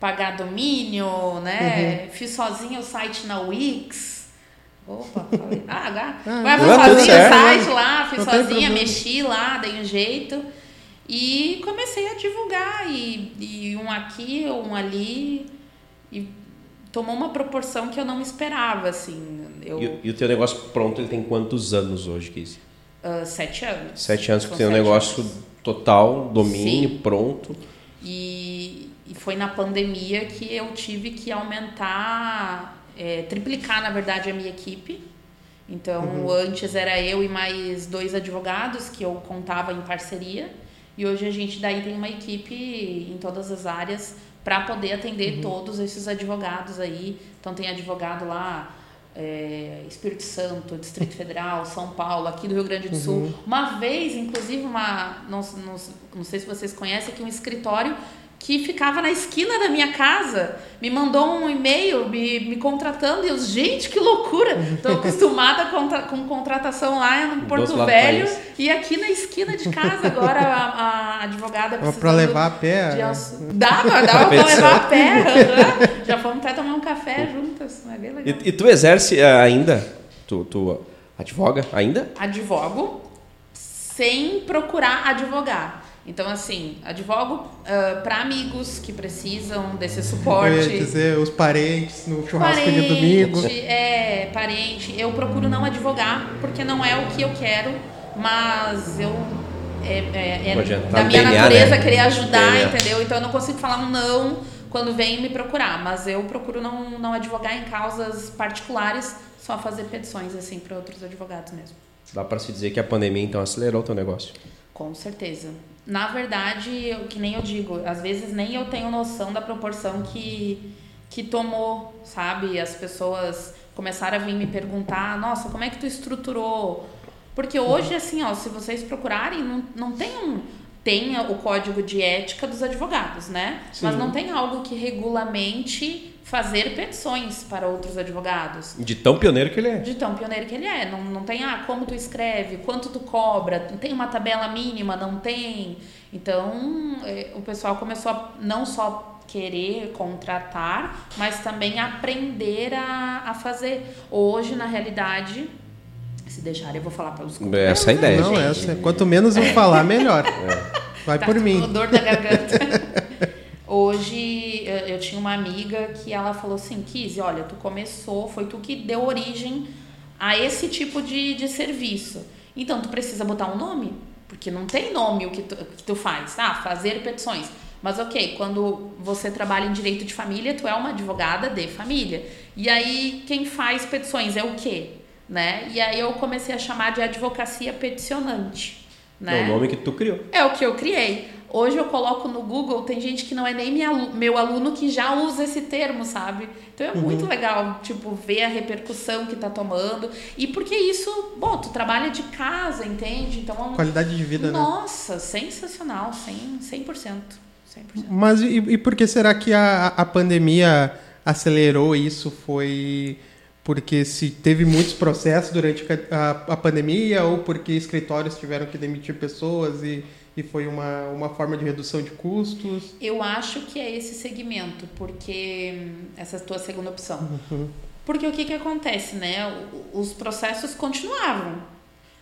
pagar 0.00 0.36
domínio, 0.36 1.40
né? 1.42 2.08
Fiz 2.12 2.30
sozinha 2.30 2.78
o 2.80 2.82
site 2.82 3.26
na 3.26 3.40
Wix. 3.40 4.28
Opa, 4.86 5.26
falei. 5.36 5.62
Ah, 5.68 5.86
agora. 5.86 6.16
Ah, 6.26 6.58
fiz 6.58 6.66
tudo 6.66 6.96
sozinha 6.96 7.14
o 7.14 7.18
certo. 7.18 7.34
site 7.34 7.68
lá, 7.68 8.06
fiz 8.08 8.26
Não 8.26 8.32
sozinha, 8.32 8.70
mexi 8.70 9.22
lá, 9.22 9.58
dei 9.58 9.80
um 9.80 9.84
jeito. 9.84 10.42
E 11.08 11.60
comecei 11.64 12.06
a 12.08 12.14
divulgar, 12.14 12.90
e, 12.90 13.32
e 13.38 13.76
um 13.76 13.90
aqui, 13.90 14.46
um 14.46 14.74
ali. 14.74 15.46
E 16.10 16.26
tomou 16.98 17.14
uma 17.14 17.28
proporção 17.28 17.88
que 17.88 18.00
eu 18.00 18.04
não 18.04 18.20
esperava, 18.20 18.88
assim. 18.88 19.46
Eu, 19.64 19.80
E, 19.80 19.86
o- 19.86 20.00
e 20.04 20.10
o 20.10 20.14
teu 20.14 20.26
negócio 20.26 20.58
pronto, 20.72 21.00
ele 21.00 21.06
tem 21.08 21.22
quantos 21.22 21.72
anos 21.72 22.08
hoje, 22.08 22.30
Kizzy? 22.30 22.58
ah, 23.04 23.24
sete 23.24 23.64
anos. 23.64 24.02
Sete 24.02 24.32
anos 24.32 24.44
que 24.46 24.56
tem 24.56 24.66
um 24.66 24.70
negócio 24.72 25.22
anos. 25.22 25.32
total, 25.62 26.30
domínio, 26.34 26.88
Sim. 26.90 26.98
pronto. 26.98 27.54
E, 28.02 28.90
e 29.06 29.14
foi 29.14 29.36
na 29.36 29.46
pandemia 29.48 30.24
que 30.26 30.52
eu 30.52 30.72
tive 30.72 31.10
que 31.10 31.30
aumentar, 31.30 32.84
é, 32.96 33.22
triplicar, 33.22 33.80
na 33.82 33.90
verdade, 33.90 34.28
a 34.30 34.34
minha 34.34 34.48
equipe. 34.48 35.00
Então, 35.68 36.28
antes 36.30 36.74
era 36.74 37.00
eu 37.00 37.22
e 37.22 37.28
mais 37.28 37.86
dois 37.86 38.14
advogados 38.14 38.88
que 38.88 39.04
eu 39.04 39.12
contava 39.26 39.72
em 39.72 39.80
parceria. 39.82 40.50
E 40.96 41.06
hoje 41.06 41.26
a 41.26 41.30
gente 41.30 41.60
daí 41.60 41.82
tem 41.82 41.94
uma 41.94 42.08
equipe 42.08 42.54
em 43.12 43.16
todas 43.18 43.52
as 43.52 43.66
áreas 43.66 44.16
para 44.44 44.60
poder 44.60 44.92
atender 44.92 45.40
todos 45.40 45.78
esses 45.78 46.08
advogados 46.08 46.80
aí. 46.80 47.20
Então, 47.40 47.54
tem 47.54 47.68
advogado 47.68 48.26
lá. 48.26 48.74
é, 49.16 49.82
Espírito 49.88 50.22
Santo, 50.22 50.76
Distrito 50.76 51.16
Federal, 51.16 51.66
São 51.66 51.90
Paulo, 51.90 52.28
aqui 52.28 52.46
do 52.46 52.54
Rio 52.54 52.62
Grande 52.62 52.88
do 52.88 52.96
Sul. 52.96 53.34
Uma 53.44 53.78
vez, 53.80 54.14
inclusive, 54.14 54.62
uma. 54.62 55.24
Não, 55.28 55.40
não, 55.40 55.74
não 56.14 56.24
sei 56.24 56.38
se 56.38 56.46
vocês 56.46 56.72
conhecem 56.72 57.12
aqui, 57.12 57.22
um 57.22 57.26
escritório 57.28 57.96
que 58.38 58.60
ficava 58.60 59.02
na 59.02 59.10
esquina 59.10 59.58
da 59.58 59.68
minha 59.68 59.92
casa, 59.92 60.56
me 60.80 60.88
mandou 60.88 61.26
um 61.40 61.50
e-mail 61.50 62.08
me, 62.08 62.38
me 62.40 62.56
contratando 62.56 63.26
e 63.26 63.28
eu, 63.28 63.38
gente, 63.38 63.88
que 63.90 63.98
loucura! 63.98 64.56
Estou 64.74 64.92
acostumada 64.92 65.66
com, 65.66 65.88
com 65.88 66.28
contratação 66.28 66.98
lá 66.98 67.26
no 67.26 67.46
Porto 67.46 67.84
Velho 67.84 68.28
e 68.56 68.70
aqui 68.70 68.96
na 68.96 69.10
esquina 69.10 69.56
de 69.56 69.68
casa 69.70 70.06
agora 70.06 70.40
a, 70.40 71.20
a 71.20 71.22
advogada 71.24 71.78
Pra 71.98 72.12
levar 72.12 72.46
a 72.46 72.50
pé. 72.50 72.90
de 72.90 72.96
né? 72.96 73.02
auxílio. 73.02 73.52
Dava, 73.52 74.02
dava 74.02 74.26
pra 74.28 74.44
levar 74.46 74.76
a 74.76 74.80
pé. 74.80 75.12
aham. 75.12 76.04
Já 76.06 76.18
fomos 76.18 76.38
até 76.38 76.52
tomar 76.54 76.74
um 76.74 76.80
café 76.80 77.28
juntas, 77.32 77.82
é 77.92 77.98
bem 77.98 78.12
legal. 78.12 78.36
E, 78.44 78.48
e 78.48 78.52
tu 78.52 78.68
exerce 78.68 79.18
eh, 79.18 79.40
ainda? 79.40 79.84
Tu, 80.28 80.44
tu 80.44 80.80
advoga 81.18 81.66
ainda? 81.72 82.08
advogo 82.18 83.02
sem 83.52 84.40
procurar 84.46 85.02
advogar. 85.08 85.77
Então, 86.08 86.26
assim, 86.26 86.78
advogo 86.82 87.46
para 88.02 88.22
amigos 88.22 88.78
que 88.78 88.94
precisam 88.94 89.76
desse 89.76 89.98
Eu 89.98 90.02
suporte. 90.04 90.56
ia 90.70 90.78
dizer 90.78 91.18
os 91.18 91.28
parentes 91.28 92.06
no 92.06 92.26
churrasco 92.26 92.64
de 92.64 92.80
domingo. 92.88 93.46
É, 93.46 94.30
parente. 94.32 94.98
Eu 94.98 95.12
procuro 95.12 95.50
não 95.50 95.66
advogar, 95.66 96.30
porque 96.40 96.64
não 96.64 96.82
é 96.82 96.96
o 96.96 97.06
que 97.14 97.20
eu 97.20 97.28
quero, 97.38 97.72
mas 98.16 98.98
eu. 98.98 99.14
É, 99.84 99.98
é- 99.98 100.48
é 100.48 100.58
adianta, 100.58 100.86
da 100.86 100.98
tá 100.98 101.04
minha 101.04 101.22
DNA, 101.22 101.42
natureza 101.42 101.76
né? 101.76 101.82
querer 101.82 101.98
ajudar, 102.00 102.52
DNA. 102.52 102.64
entendeu? 102.74 103.02
Então 103.02 103.18
eu 103.18 103.22
não 103.22 103.30
consigo 103.30 103.58
falar 103.58 103.78
um 103.78 103.90
não 103.90 104.38
quando 104.70 104.94
vem 104.94 105.20
me 105.22 105.28
procurar, 105.28 105.82
mas 105.84 106.06
eu 106.06 106.22
procuro 106.24 106.60
não, 106.60 106.98
não 106.98 107.12
advogar 107.12 107.54
em 107.56 107.64
causas 107.64 108.30
particulares, 108.30 109.14
só 109.40 109.56
fazer 109.58 109.84
petições 109.84 110.34
assim 110.34 110.58
para 110.58 110.76
outros 110.76 111.02
advogados 111.02 111.52
mesmo. 111.52 111.76
Dá 112.12 112.24
pra 112.24 112.38
se 112.38 112.50
dizer 112.50 112.70
que 112.70 112.80
a 112.80 112.84
pandemia 112.84 113.22
então 113.22 113.40
acelerou 113.40 113.82
o 113.82 113.84
teu 113.84 113.94
negócio. 113.94 114.32
Com 114.74 114.94
certeza. 114.94 115.48
Na 115.88 116.08
verdade, 116.08 116.70
eu, 116.86 117.06
que 117.06 117.18
nem 117.18 117.32
eu 117.32 117.40
digo, 117.40 117.80
às 117.86 118.02
vezes 118.02 118.30
nem 118.30 118.54
eu 118.54 118.66
tenho 118.66 118.90
noção 118.90 119.32
da 119.32 119.40
proporção 119.40 120.02
que, 120.02 120.76
que 121.08 121.22
tomou, 121.22 121.98
sabe? 122.04 122.60
As 122.60 122.74
pessoas 122.74 123.54
começaram 123.74 124.18
a 124.18 124.20
vir 124.20 124.34
me 124.34 124.46
perguntar, 124.46 125.18
nossa, 125.18 125.48
como 125.48 125.64
é 125.64 125.70
que 125.70 125.78
tu 125.78 125.86
estruturou? 125.86 126.86
Porque 127.34 127.58
hoje, 127.58 127.94
assim, 127.94 128.22
ó, 128.22 128.34
se 128.34 128.50
vocês 128.50 128.82
procurarem, 128.82 129.42
não, 129.42 129.64
não 129.74 129.92
tem 129.92 130.14
um. 130.18 130.42
Tem 130.84 131.18
o 131.18 131.34
código 131.36 131.82
de 131.82 132.02
ética 132.02 132.46
dos 132.46 132.62
advogados, 132.62 133.28
né? 133.28 133.62
Mas 133.80 133.96
não 133.96 134.10
tem 134.10 134.30
algo 134.30 134.60
que 134.60 134.74
regulamente 134.74 136.17
fazer 136.28 136.74
petições 136.76 137.42
para 137.48 137.66
outros 137.66 137.96
advogados. 137.96 138.74
De 138.78 138.94
tão 138.94 139.18
pioneiro 139.18 139.48
que 139.50 139.58
ele 139.58 139.68
é. 139.68 139.76
De 139.78 139.94
tão 139.94 140.14
pioneiro 140.14 140.44
que 140.46 140.54
ele 140.54 140.66
é. 140.66 140.88
Não, 140.90 141.02
não 141.02 141.22
tem, 141.22 141.42
ah, 141.42 141.64
como 141.66 141.86
tu 141.86 141.94
escreve, 141.94 142.58
quanto 142.58 142.90
tu 142.90 143.00
cobra, 143.00 143.66
não 143.70 143.78
tem 143.78 143.92
uma 143.94 144.06
tabela 144.08 144.46
mínima, 144.48 144.94
não 144.94 145.16
tem. 145.16 145.78
Então, 146.12 146.96
eh, 147.04 147.30
o 147.34 147.40
pessoal 147.40 147.76
começou 147.76 148.12
a 148.12 148.32
não 148.40 148.66
só 148.66 149.18
querer 149.26 149.92
contratar, 149.96 151.08
mas 151.16 151.40
também 151.40 151.78
aprender 151.80 152.74
a, 152.74 153.22
a 153.26 153.34
fazer. 153.34 153.86
Hoje, 154.10 154.54
na 154.54 154.66
realidade, 154.66 155.48
se 156.26 156.42
deixar, 156.42 156.74
eu 156.76 156.82
vou 156.82 156.92
falar 156.92 157.12
pelos 157.12 157.38
cotovelos, 157.38 157.70
Essa 157.80 157.90
é 157.92 157.94
a 157.94 157.96
né, 157.96 158.06
ideia. 158.14 158.20
Não, 158.20 158.36
gente? 158.36 158.46
essa, 158.70 158.74
quanto 158.76 159.06
menos 159.06 159.34
eu 159.36 159.44
falar, 159.54 159.82
melhor. 159.82 160.24
Vai 161.06 161.18
Tá 161.18 161.24
por 161.24 161.36
com 161.36 161.40
mim. 161.42 161.60
dor 161.72 161.88
da 161.88 161.98
garganta. 162.00 162.58
Hoje 163.68 164.64
eu 164.64 164.88
eu 164.88 164.98
tinha 164.98 165.20
uma 165.20 165.34
amiga 165.34 165.88
que 165.88 166.12
ela 166.12 166.32
falou 166.32 166.56
assim, 166.56 166.82
Kizzy, 166.82 167.20
olha, 167.20 167.44
tu 167.44 167.54
começou, 167.56 168.28
foi 168.28 168.46
tu 168.46 168.58
que 168.58 168.74
deu 168.74 169.04
origem 169.04 169.68
a 170.18 170.36
esse 170.36 170.68
tipo 170.68 171.00
de, 171.02 171.34
de 171.34 171.48
serviço. 171.48 172.24
Então 172.56 172.80
tu 172.80 172.88
precisa 172.88 173.24
botar 173.24 173.52
um 173.52 173.56
nome, 173.56 173.92
porque 174.26 174.50
não 174.50 174.66
tem 174.66 174.92
nome 174.92 175.26
o 175.26 175.30
que 175.30 175.42
tu, 175.42 175.54
que 175.54 175.82
tu 175.82 175.94
faz. 175.94 176.38
Ah, 176.38 176.54
fazer 176.54 177.02
petições. 177.02 177.48
Mas 177.80 177.98
ok, 177.98 178.34
quando 178.36 178.90
você 178.98 179.30
trabalha 179.30 179.66
em 179.66 179.72
direito 179.72 180.04
de 180.04 180.12
família, 180.12 180.54
tu 180.54 180.66
é 180.66 180.74
uma 180.74 180.88
advogada 180.88 181.48
de 181.48 181.68
família. 181.68 182.26
E 182.56 182.68
aí 182.68 183.22
quem 183.26 183.44
faz 183.44 183.86
petições 183.86 184.36
é 184.36 184.42
o 184.42 184.54
quê? 184.54 184.90
Né? 185.28 185.68
E 185.72 185.80
aí 185.80 186.00
eu 186.00 186.12
comecei 186.14 186.54
a 186.54 186.58
chamar 186.58 186.92
de 186.92 187.02
advocacia 187.02 187.70
peticionante 187.70 188.86
Né? 189.20 189.42
É 189.42 189.44
o 189.44 189.48
nome 189.48 189.68
que 189.68 189.76
tu 189.76 189.92
criou. 189.92 190.20
É 190.32 190.42
o 190.44 190.52
que 190.52 190.64
eu 190.64 190.74
criei. 190.74 191.28
Hoje 191.50 191.78
eu 191.78 191.86
coloco 191.86 192.28
no 192.28 192.42
Google, 192.42 192.82
tem 192.82 193.00
gente 193.00 193.24
que 193.24 193.34
não 193.34 193.46
é 193.46 193.54
nem 193.54 193.72
minha, 193.72 193.90
meu 194.12 194.36
aluno 194.36 194.72
que 194.72 194.90
já 194.90 195.14
usa 195.14 195.44
esse 195.44 195.62
termo, 195.62 196.04
sabe? 196.04 196.48
Então 196.74 196.86
é 196.86 196.94
muito 196.94 197.26
legal, 197.26 197.80
tipo, 197.82 198.14
ver 198.14 198.44
a 198.44 198.48
repercussão 198.48 199.26
que 199.26 199.34
tá 199.34 199.48
tomando. 199.48 200.10
E 200.36 200.46
porque 200.46 200.74
isso, 200.74 201.34
bom, 201.38 201.56
tu 201.56 201.70
trabalha 201.70 202.10
de 202.10 202.22
casa, 202.24 202.86
entende? 202.86 203.40
Então 203.40 203.56
é 203.56 203.62
um. 203.62 203.74
Qualidade 203.74 204.14
de 204.14 204.24
vida, 204.24 204.48
né? 204.48 204.52
Nossa, 204.52 205.18
sensacional, 205.18 206.10
100%. 206.10 206.60
100%. 206.60 207.12
100%. 207.96 208.04
Mas 208.10 208.40
e, 208.42 208.56
e 208.56 208.78
por 208.78 208.94
que 208.94 209.06
será 209.06 209.34
que 209.34 209.52
a, 209.52 209.86
a 209.88 210.04
pandemia 210.04 210.92
acelerou 211.24 211.96
isso? 211.96 212.30
Foi 212.30 213.18
porque 213.68 214.02
se 214.02 214.30
teve 214.30 214.64
muitos 214.64 214.94
processos 214.94 215.52
durante 215.52 215.84
a, 216.10 216.30
a 216.30 216.56
pandemia 216.56 217.24
ou 217.24 217.38
porque 217.38 217.72
escritórios 217.72 218.38
tiveram 218.38 218.64
que 218.64 218.78
demitir 218.78 219.14
pessoas 219.16 219.82
e, 219.82 220.02
e 220.36 220.42
foi 220.42 220.66
uma, 220.66 221.08
uma 221.08 221.28
forma 221.30 221.56
de 221.56 221.64
redução 221.64 222.00
de 222.02 222.10
custos? 222.10 222.94
Eu 223.00 223.22
acho 223.22 223.62
que 223.62 223.78
é 223.80 223.96
esse 223.96 224.14
segmento, 224.14 224.86
porque. 224.96 225.72
hum, 225.74 225.94
Essa 226.16 226.36
é 226.36 226.40
a 226.40 226.42
tua 226.42 226.58
segunda 226.58 226.90
opção. 226.90 227.40
Porque 228.04 228.26
o 228.26 228.32
que, 228.32 228.44
que 228.44 228.54
acontece, 228.54 229.16
né? 229.16 229.52
Os 229.92 230.12
processos 230.12 230.74
continuavam. 230.74 231.56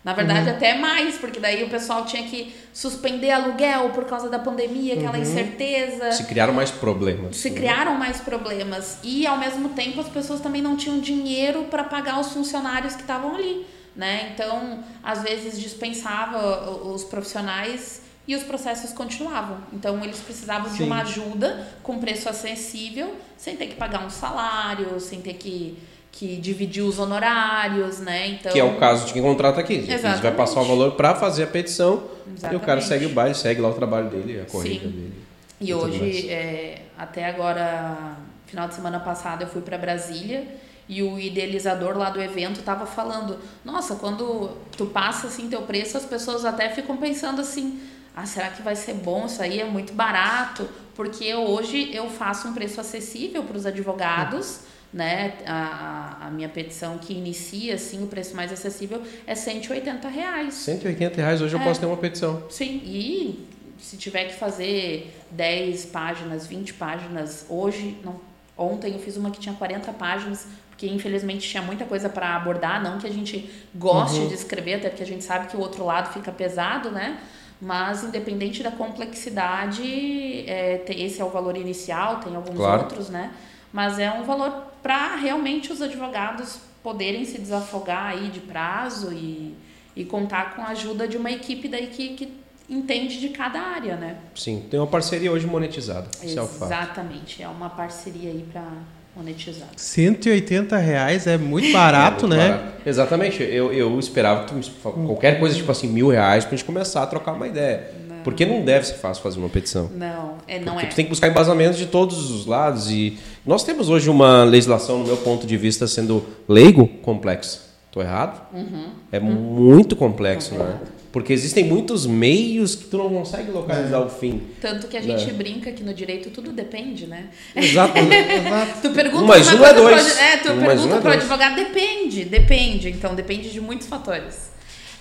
Na 0.02 0.12
verdade, 0.12 0.48
até 0.48 0.78
mais, 0.78 1.16
porque 1.18 1.40
daí 1.40 1.64
o 1.64 1.68
pessoal 1.68 2.04
tinha 2.04 2.22
que 2.22 2.54
suspender 2.72 3.32
aluguel 3.32 3.90
por 3.90 4.04
causa 4.04 4.28
da 4.28 4.38
pandemia, 4.38 4.94
aquela 4.94 5.18
incerteza. 5.18 6.12
Se 6.12 6.24
criaram 6.24 6.52
mais 6.52 6.70
problemas. 6.70 7.36
Se 7.36 7.50
criaram 7.50 7.96
mais 7.96 8.20
problemas. 8.20 8.98
E, 9.02 9.26
ao 9.26 9.36
mesmo 9.36 9.70
tempo, 9.70 10.00
as 10.00 10.08
pessoas 10.08 10.40
também 10.40 10.62
não 10.62 10.76
tinham 10.76 11.00
dinheiro 11.00 11.64
para 11.64 11.82
pagar 11.82 12.20
os 12.20 12.28
funcionários 12.28 12.94
que 12.94 13.00
estavam 13.00 13.34
ali. 13.34 13.66
Né? 13.96 14.32
Então, 14.34 14.80
às 15.02 15.22
vezes, 15.22 15.58
dispensava 15.58 16.70
os 16.70 17.02
profissionais 17.02 18.02
e 18.28 18.34
os 18.36 18.42
processos 18.42 18.92
continuavam. 18.92 19.58
Então, 19.72 20.02
eles 20.04 20.18
precisavam 20.18 20.70
de 20.70 20.78
Sim. 20.78 20.84
uma 20.84 21.00
ajuda 21.00 21.66
com 21.82 21.98
preço 21.98 22.28
acessível, 22.28 23.14
sem 23.38 23.56
ter 23.56 23.68
que 23.68 23.76
pagar 23.76 24.04
um 24.04 24.10
salário, 24.10 25.00
sem 25.00 25.22
ter 25.22 25.34
que, 25.34 25.78
que 26.12 26.36
dividir 26.36 26.82
os 26.82 26.98
honorários, 26.98 28.00
né? 28.00 28.28
Então, 28.28 28.52
Que 28.52 28.60
é 28.60 28.64
o 28.64 28.76
caso 28.76 29.06
de 29.06 29.14
quem 29.14 29.22
contrata 29.22 29.60
aqui. 29.60 29.74
Ele 29.74 29.86
vai 29.86 29.96
Exatamente. 29.96 30.36
passar 30.36 30.60
o 30.60 30.64
valor 30.64 30.92
para 30.92 31.14
fazer 31.14 31.44
a 31.44 31.46
petição 31.46 32.02
e 32.26 32.30
o 32.32 32.40
cara 32.40 32.80
Exatamente. 32.80 32.84
segue 32.84 33.06
o 33.06 33.10
baile, 33.10 33.34
segue 33.34 33.60
lá 33.60 33.70
o 33.70 33.74
trabalho 33.74 34.10
dele, 34.10 34.40
a 34.40 34.44
corrida 34.44 34.80
Sim. 34.80 34.90
dele. 34.90 35.14
E 35.58 35.66
tudo 35.68 35.84
hoje, 35.84 36.28
é, 36.28 36.82
até 36.98 37.24
agora, 37.24 38.16
final 38.46 38.68
de 38.68 38.74
semana 38.74 39.00
passado, 39.00 39.42
eu 39.42 39.48
fui 39.48 39.62
para 39.62 39.78
Brasília 39.78 40.46
e 40.88 41.02
o 41.02 41.18
idealizador 41.18 41.96
lá 41.96 42.10
do 42.10 42.20
evento 42.20 42.62
tava 42.62 42.86
falando: 42.86 43.38
Nossa, 43.64 43.96
quando 43.96 44.50
tu 44.76 44.86
passa 44.86 45.26
assim 45.26 45.48
teu 45.48 45.62
preço, 45.62 45.96
as 45.96 46.04
pessoas 46.04 46.44
até 46.44 46.68
ficam 46.70 46.96
pensando 46.96 47.40
assim: 47.40 47.80
Ah, 48.14 48.26
será 48.26 48.48
que 48.50 48.62
vai 48.62 48.76
ser 48.76 48.94
bom? 48.94 49.26
Isso 49.26 49.42
aí 49.42 49.60
é 49.60 49.64
muito 49.64 49.92
barato. 49.92 50.68
Porque 50.94 51.34
hoje 51.34 51.90
eu 51.94 52.08
faço 52.08 52.48
um 52.48 52.54
preço 52.54 52.80
acessível 52.80 53.42
para 53.42 53.56
os 53.56 53.66
advogados. 53.66 54.60
Né? 54.92 55.34
A, 55.44 56.26
a- 56.26 56.30
minha 56.30 56.48
petição 56.48 56.96
que 56.96 57.12
inicia 57.12 57.74
assim, 57.74 58.02
o 58.02 58.06
preço 58.06 58.34
mais 58.34 58.50
acessível 58.52 59.02
é 59.26 59.34
180 59.34 60.08
reais. 60.08 60.54
180 60.54 61.16
reais 61.20 61.42
hoje 61.42 61.54
eu 61.54 61.60
É. 61.60 61.64
posso 61.64 61.80
ter 61.80 61.86
uma 61.86 61.96
petição. 61.98 62.44
Sim, 62.48 62.80
e 62.84 63.46
se 63.78 63.96
tiver 63.98 64.26
que 64.26 64.34
fazer 64.34 65.14
10 65.32 65.86
páginas, 65.86 66.46
20 66.46 66.72
páginas, 66.74 67.44
hoje, 67.48 67.98
não, 68.02 68.18
ontem 68.56 68.92
eu 68.94 68.98
fiz 69.00 69.16
uma 69.18 69.30
que 69.30 69.40
tinha 69.40 69.54
40 69.56 69.92
páginas, 69.92 70.46
porque 70.76 70.86
infelizmente 70.86 71.48
tinha 71.48 71.62
muita 71.62 71.86
coisa 71.86 72.06
para 72.06 72.36
abordar, 72.36 72.82
não 72.82 72.98
que 72.98 73.06
a 73.06 73.10
gente 73.10 73.50
goste 73.74 74.26
de 74.28 74.34
escrever, 74.34 74.74
até 74.74 74.90
porque 74.90 75.02
a 75.02 75.06
gente 75.06 75.24
sabe 75.24 75.48
que 75.48 75.56
o 75.56 75.60
outro 75.60 75.82
lado 75.86 76.12
fica 76.12 76.30
pesado, 76.30 76.90
né? 76.90 77.18
Mas 77.58 78.04
independente 78.04 78.62
da 78.62 78.70
complexidade, 78.70 80.44
é, 80.46 80.76
tem- 80.86 81.02
esse 81.02 81.18
é 81.18 81.24
o 81.24 81.30
valor 81.30 81.56
inicial, 81.56 82.16
tem 82.20 82.36
alguns 82.36 82.56
Claro. 82.56 82.82
outros, 82.82 83.08
né? 83.08 83.32
Mas 83.72 83.98
é 83.98 84.10
um 84.12 84.22
valor 84.24 84.66
para 84.82 85.16
realmente 85.16 85.72
os 85.72 85.80
advogados 85.80 86.58
poderem 86.82 87.24
se 87.24 87.38
desafogar 87.40 88.08
aí 88.08 88.28
de 88.28 88.40
prazo 88.40 89.14
e, 89.14 89.54
e 89.96 90.04
contar 90.04 90.54
com 90.54 90.60
a 90.60 90.66
ajuda 90.68 91.08
de 91.08 91.16
uma 91.16 91.30
equipe 91.30 91.68
daí 91.68 91.86
que, 91.86 92.10
que 92.10 92.32
entende 92.68 93.18
de 93.18 93.30
cada 93.30 93.60
área, 93.60 93.96
né? 93.96 94.18
Sim, 94.34 94.66
tem 94.70 94.78
uma 94.78 94.86
parceria 94.86 95.32
hoje 95.32 95.46
monetizada. 95.46 96.08
É. 96.20 96.26
Exatamente, 96.26 97.42
é 97.42 97.48
uma 97.48 97.70
parceria 97.70 98.28
aí 98.30 98.46
para 98.52 98.68
monetizar. 99.16 99.68
180 99.76 100.76
reais 100.76 101.26
é 101.26 101.38
muito 101.38 101.72
barato, 101.72 102.26
É 102.26 102.28
muito 102.28 102.36
né? 102.36 102.48
barato. 102.50 102.88
Exatamente. 102.88 103.42
Eu, 103.42 103.72
eu 103.72 103.98
esperava 103.98 104.44
que 104.44 104.54
tu 104.54 104.80
qualquer 104.80 105.38
coisa 105.40 105.54
tipo 105.56 105.70
assim, 105.72 105.88
mil 105.88 106.08
reais 106.08 106.44
pra 106.44 106.56
gente 106.56 106.66
começar 106.66 107.02
a 107.02 107.06
trocar 107.06 107.32
uma 107.32 107.46
ideia. 107.48 108.06
Porque 108.22 108.44
não 108.44 108.64
deve 108.64 108.84
ser 108.84 108.94
fácil 108.94 109.22
fazer 109.22 109.38
uma 109.38 109.48
petição. 109.48 109.88
Não, 109.94 110.34
é, 110.48 110.58
não 110.58 110.72
Porque 110.72 110.86
é. 110.86 110.88
tu 110.88 110.96
tem 110.96 111.04
que 111.04 111.10
buscar 111.10 111.28
embasamento 111.28 111.76
de 111.78 111.86
todos 111.86 112.28
os 112.32 112.44
lados. 112.44 112.90
E 112.90 113.18
nós 113.46 113.62
temos 113.62 113.88
hoje 113.88 114.10
uma 114.10 114.42
legislação, 114.42 114.98
no 114.98 115.04
meu 115.06 115.16
ponto 115.18 115.46
de 115.46 115.56
vista, 115.56 115.86
sendo 115.86 116.26
leigo, 116.48 116.88
complexa. 117.02 117.60
Estou 117.86 118.02
errado? 118.02 118.42
Uhum. 118.52 118.88
É 119.12 119.20
muito 119.20 119.94
complexo, 119.94 120.56
né? 120.56 120.74
Porque 121.16 121.32
existem 121.32 121.64
muitos 121.64 122.04
meios 122.04 122.74
que 122.74 122.84
tu 122.88 122.98
não 122.98 123.08
consegue 123.08 123.50
localizar 123.50 124.00
o 124.00 124.10
fim. 124.10 124.42
Tanto 124.60 124.86
que 124.86 124.98
a 124.98 125.00
gente 125.00 125.30
É. 125.30 125.32
brinca 125.32 125.72
que 125.72 125.82
no 125.82 125.94
direito 125.94 126.28
tudo 126.28 126.52
depende, 126.52 127.06
né? 127.06 127.30
Exato. 127.54 127.94
Exato. 127.96 128.82
Tu 128.82 128.90
pergunta 128.90 129.24
Um 129.24 129.26
mais 129.26 129.48
uma 129.50 129.62
um 129.62 129.64
é 129.64 129.72
pro 129.72 129.82
dois. 129.82 130.06
ad- 130.10 130.20
É, 130.22 130.36
tu 130.36 130.52
Um 130.52 130.56
mais 130.56 130.66
pergunta 130.68 130.94
um 130.94 130.98
é 130.98 131.00
pro 131.00 131.10
dois. 131.10 131.16
advogado, 131.22 131.56
depende, 131.56 132.24
depende. 132.26 132.90
Então, 132.90 133.14
depende 133.14 133.48
de 133.50 133.62
muitos 133.62 133.86
fatores. 133.86 134.50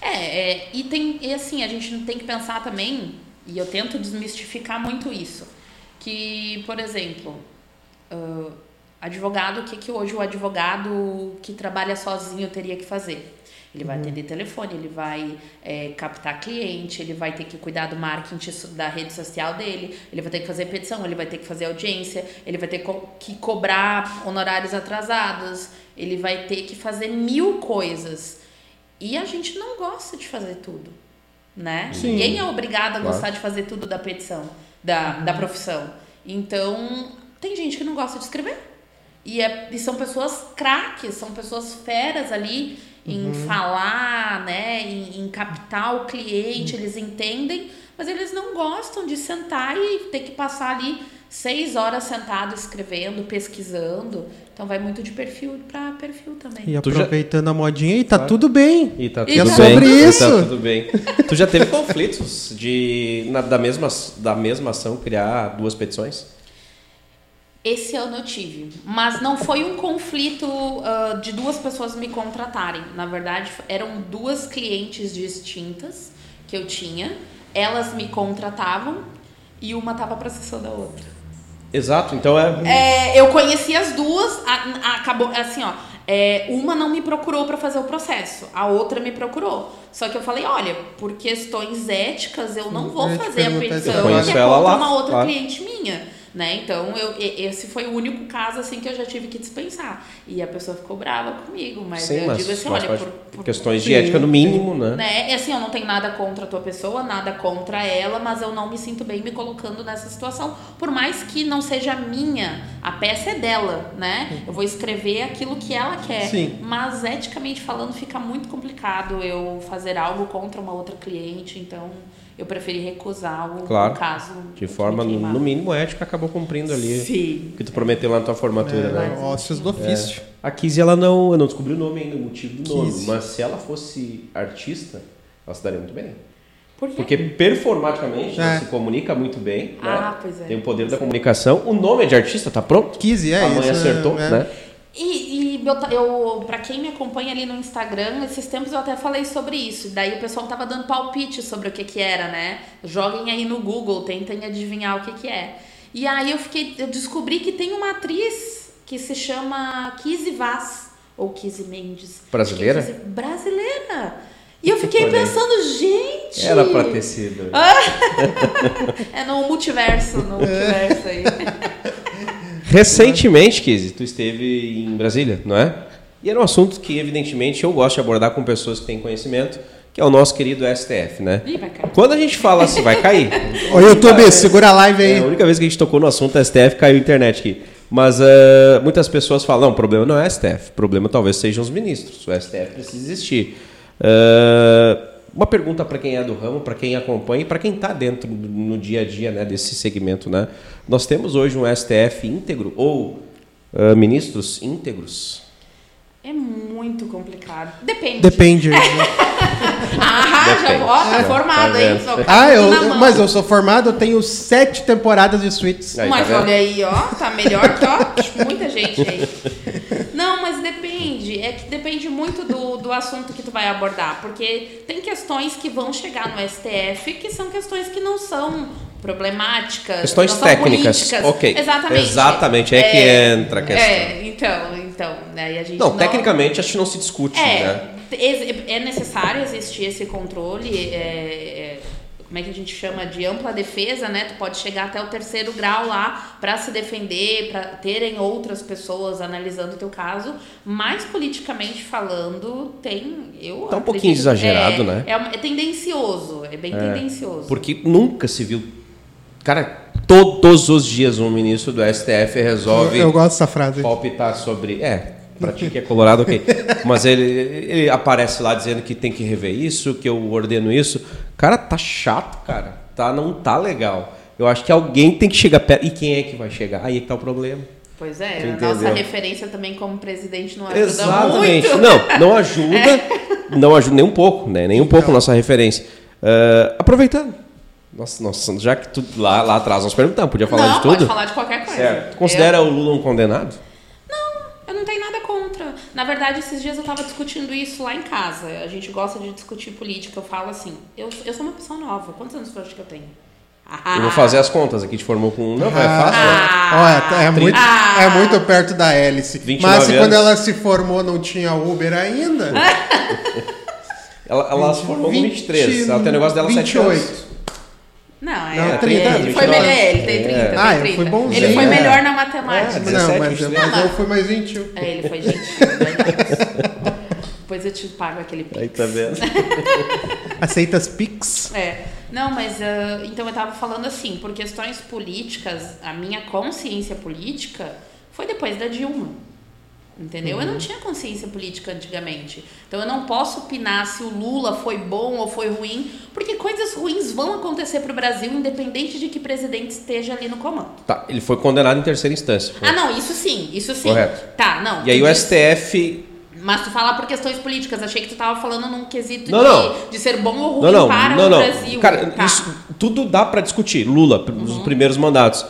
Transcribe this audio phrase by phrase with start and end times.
[0.02, 0.08] É,
[0.52, 4.80] é, e tem, e assim, a gente tem que pensar também, e eu tento desmistificar
[4.82, 5.46] muito isso,
[6.00, 7.36] que, por exemplo,
[8.10, 8.52] ah,
[9.02, 13.34] advogado, o que, que hoje o advogado que trabalha sozinho teria que fazer?
[13.76, 17.96] Ele vai atender telefone, ele vai é, captar cliente, ele vai ter que cuidar do
[17.96, 21.46] marketing da rede social dele, ele vai ter que fazer petição, ele vai ter que
[21.46, 22.84] fazer audiência, ele vai ter
[23.20, 28.40] que cobrar honorários atrasados, ele vai ter que fazer mil coisas.
[29.00, 30.92] E a gente não gosta de fazer tudo,
[31.56, 31.92] né?
[31.94, 32.12] Sim.
[32.12, 33.08] Ninguém é obrigado a Claro.
[33.08, 34.50] gostar de fazer tudo da petição,
[34.82, 35.94] da, da profissão.
[36.26, 37.12] Então,
[37.42, 38.58] tem gente que não gosta de escrever.
[39.26, 44.82] E, é, e são pessoas craques, são pessoas feras ali em falar, né?
[44.82, 50.20] Em, em captar o cliente, eles entendem, mas eles não gostam de sentar e ter
[50.22, 50.98] que passar ali
[51.30, 54.26] seis horas sentado escrevendo, pesquisando.
[54.54, 56.64] Então vai muito de perfil para perfil também.
[56.76, 58.30] E Tu já- aproveitando a modinha, e tá Claro.
[58.30, 58.94] tudo bem.
[58.98, 59.74] E tá E tudo é bem.
[59.74, 60.20] sobre e isso.
[60.20, 60.88] Tá tudo bem.
[61.28, 63.88] Tu já teve conflitos de na- da mesma
[64.18, 66.26] da mesma ação criar duas petições?
[67.66, 70.48] Esse ano eu tive, mas não foi um conflito
[70.86, 72.84] ah, de duas pessoas me contratarem.
[72.96, 76.12] Na verdade, eram duas clientes distintas
[76.48, 77.18] que eu tinha.
[77.56, 79.00] Elas me contratavam
[79.60, 81.06] e uma tava processando a outra.
[81.74, 82.14] Exato.
[82.14, 82.62] Então é,
[83.16, 85.74] É, eu conheci as duas, a- a- acabou assim, ó.
[86.08, 89.74] é, uma não me procurou para fazer o processo, a outra me procurou.
[89.92, 93.98] Só que eu falei, olha, por questões éticas eu não vou fazer a petição que
[94.00, 95.28] é Conheço ela lá, uma outra claro.
[95.28, 96.14] cliente minha.
[96.36, 96.58] Né?
[96.58, 100.06] Então, eu, esse foi o único caso, assim, que eu já tive que dispensar.
[100.28, 103.46] E a pessoa ficou brava comigo, mas Sim, eu mas, digo assim, olha, por, por,
[103.46, 104.98] questões de ética no mínimo, né?
[104.98, 105.32] né?
[105.32, 108.54] E assim, eu não tenho nada contra a tua pessoa, nada contra ela, mas eu
[108.54, 112.92] não me sinto bem me colocando nessa situação, por mais que não seja minha, a
[112.92, 114.44] peça é dela, né?
[114.46, 116.60] Eu vou escrever aquilo que ela quer, Sim.
[116.62, 121.90] mas eticamente falando fica muito complicado eu fazer algo contra uma outra cliente, então
[122.38, 123.94] eu preferi recusar o, Claro.
[123.94, 124.34] o caso.
[124.56, 127.52] De forma, no, mínimo, ética, acabou cumprindo ali Sim.
[127.54, 129.16] o que tu prometeu lá na tua formatura, né?
[129.18, 130.22] É, ócios do ofício.
[130.44, 133.08] A Kizzy, ela não, eu não descobri o nome ainda, o motivo do nome, Kizzy.
[133.08, 135.02] mas se ela fosse artista,
[135.48, 136.12] ela se daria muito bem.
[136.78, 136.96] Por quê?
[136.98, 138.60] Porque performaticamente ela É.
[138.60, 140.16] se comunica muito bem, Ah, né?
[140.22, 140.44] pois é.
[140.44, 141.62] Tem o poder da comunicação.
[141.66, 143.00] O nome é de artista, tá pronto?
[143.00, 144.30] Kizzy, é a mãe isso, acertou, é.
[144.30, 144.48] né?
[144.98, 148.96] E, e meu, eu, pra quem me acompanha ali no Instagram, esses tempos eu até
[148.96, 149.90] falei sobre isso.
[149.90, 152.60] Daí o pessoal tava dando palpite sobre o que que era, né?
[152.84, 155.58] Joguem aí no Google, tentem adivinhar o que que é.
[155.94, 160.90] E aí eu fiquei, eu descobri que tem uma atriz que se chama Kizzy Vaz,
[161.18, 162.22] ou Kizzy Mendes.
[162.32, 162.80] Brasileira?
[162.80, 164.16] É Kizzy- Brasileira.
[164.64, 166.46] E eu fiquei pensando, gente...
[166.46, 167.50] Era pra ter sido.
[169.14, 171.24] É no multiverso, no multiverso aí.
[172.76, 175.74] Recentemente, Kizzy, tu esteve em Brasília, não é?
[176.22, 179.58] E era um assunto que, evidentemente, eu gosto de abordar com pessoas que têm conhecimento,
[179.94, 181.42] que é o nosso querido STF, né?
[181.46, 181.92] Ih, vai cair.
[181.94, 183.30] Quando a gente fala assim, vai cair.
[183.74, 185.12] Ô, YouTube, segura a live aí.
[185.14, 187.62] É, a única vez que a gente tocou no assunto STF, caiu a internet aqui.
[187.90, 191.64] Mas eh, muitas pessoas falam, não, o problema não é STF, o problema talvez sejam
[191.64, 192.28] os ministros.
[192.28, 193.56] O STF precisa existir.
[194.02, 194.98] Eh,
[195.36, 198.30] uma pergunta para quem é do ramo, para quem acompanha e para quem está dentro
[198.30, 200.30] no dia a dia né, desse segmento.
[200.30, 200.48] Né?
[200.88, 203.20] Nós temos hoje um STF íntegro ou
[203.74, 205.44] eh, ministros íntegros?
[206.24, 207.74] É muito complicado.
[207.84, 208.22] Depende.
[208.22, 208.72] Depende.
[209.98, 210.84] Ah, já Depende.
[210.84, 211.88] ó, tá formado tá aí.
[211.88, 212.04] vendo?
[212.04, 215.98] só ah, eu, mas eu sou formado, eu tenho sete temporadas de Suits.
[215.98, 218.00] Aí, Mas tá olha aí, ó, tá melhor que ó,
[218.44, 219.30] muita gente aí.
[220.66, 221.42] Não, depende.
[221.42, 224.20] É que depende muito do, do assunto que tu vai abordar.
[224.22, 228.70] Porque tem questões que vão chegar no STF que são questões que não são
[229.02, 230.02] problemáticas.
[230.02, 230.98] Questões não técnicas.
[231.12, 231.26] políticas.
[231.26, 231.56] Ok.
[231.58, 232.02] Exatamente.
[232.02, 233.86] Exatamente, é que entra a questão.
[233.86, 237.90] É, então, então, aí a gente Não, tecnicamente acho que não se discute, né?
[238.12, 240.90] É, ex- é necessário existir esse controle.
[240.92, 241.80] é, é,
[242.28, 244.26] como é que a gente chama de ampla defesa, né?
[244.26, 249.22] Tu pode chegar até o terceiro grau lá para se defender, para terem outras pessoas
[249.22, 250.34] analisando o teu caso,
[250.66, 255.04] mas politicamente falando, tem eu Tá um pouquinho exagerado, é, né?
[255.06, 257.48] É, é tendencioso, é bem tendencioso.
[257.48, 258.64] Porque nunca se viu.
[259.44, 263.84] Cara, todos os dias um ministro do STF resolve Eu, eu gosto dessa frase.
[263.84, 264.82] palpitar sobre.
[264.82, 266.42] É, pra ti que é colorado, ok.
[266.86, 271.06] Mas ele, ele aparece lá dizendo que tem que rever isso, que eu ordeno isso.
[271.38, 272.76] Cara, tá chato, cara.
[272.96, 274.14] Tá, não tá legal.
[274.38, 275.86] Eu acho que alguém tem que chegar perto.
[275.86, 276.82] E quem é que vai chegar?
[276.84, 277.62] Aí é que tá o problema.
[277.98, 278.94] Pois é, Tu a nossa entendeu?
[278.96, 281.68] referência também como presidente não ajuda Exatamente.
[281.70, 281.78] muito.
[281.78, 283.02] Não, não ajuda.
[283.52, 284.68] Não ajuda nem um pouco, né?
[284.68, 285.86] Nem um pouco nossa referência.
[286.22, 287.34] Ah, aproveitando.
[287.94, 290.96] Nossa, nossa, já que tu lá, lá atrás nós perguntamos, podia falar não, de tudo?
[290.98, 291.76] pode falar de qualquer coisa.
[291.82, 292.12] Certo.
[292.12, 293.56] Tu considera o Lula um condenado?
[294.68, 295.20] Eu não tenho nada.
[295.96, 298.48] Na verdade, esses dias eu tava discutindo isso lá em casa.
[298.64, 300.20] A gente gosta de discutir política.
[300.20, 302.12] Eu falo assim, eu, eu sou uma pessoa nova.
[302.14, 303.06] Quantos anos tu acha que eu tenho?
[303.66, 305.58] Ah, Eu vou fazer as contas aqui, te formou com um.
[305.58, 306.20] Não, vai, é fácil.
[306.22, 307.02] Ah.
[307.16, 308.04] Olha, é muito, Ah.
[308.04, 309.40] é muito perto da hélice.
[309.40, 310.04] 29 Mas se anos.
[310.04, 312.52] quando ela se formou não tinha Uber ainda.
[314.28, 315.88] Ela, ela se formou com 23.
[315.88, 317.26] Ela tem o negócio dela 7 anos.
[318.26, 318.40] 28.
[318.40, 319.50] Não, é, Não, ele, 30, ele foi 29.
[319.52, 320.46] melhor, ele tem 30, É.
[320.50, 320.96] tem Ah, eu 30.
[320.96, 321.68] fui bonzinho, ele foi é.
[321.68, 322.80] melhor na É, matemática.
[322.80, 323.72] 17, não, mas, 23.
[323.72, 324.70] mas eu fui mais 21.
[324.76, 325.68] É, ele foi gentil.
[325.68, 326.66] né?
[327.42, 328.78] Depois eu te pago aquele Aí pix.
[328.80, 329.18] tá vendo?
[330.42, 331.54] Aceita as Pix?
[331.54, 336.96] É, não, mas ah, então eu tava falando assim, por questões políticas, a minha consciência
[336.96, 337.72] política
[338.12, 339.10] foi depois da Dilma.
[339.98, 340.36] Entendeu?
[340.36, 340.44] Uhum.
[340.44, 342.44] Eu não tinha consciência política antigamente.
[342.68, 346.74] Então eu não posso opinar se o Lula foi bom ou foi ruim, porque coisas
[346.74, 350.68] ruins vão acontecer pro Brasil, independente de que presidente esteja ali no comando.
[350.86, 352.54] Tá, ele foi condenado em terceira instância.
[352.62, 353.88] Ah, não, isso sim, isso sim.
[353.88, 354.36] Correto.
[354.36, 354.86] Tá, não.
[354.86, 356.06] E aí o disse- STF.
[356.42, 359.46] Mas tu fala por questões políticas, achei que tu tava falando num quesito Não, de,
[359.46, 359.90] não.
[359.90, 361.38] de ser bom ou ruim Não, para não, o não.
[361.40, 361.80] Brasil.
[361.80, 362.26] Cara, Tá.
[362.26, 363.86] isso tudo dá pra discutir.
[363.88, 364.44] Lula, Uhum.
[364.44, 365.44] os primeiros mandatos.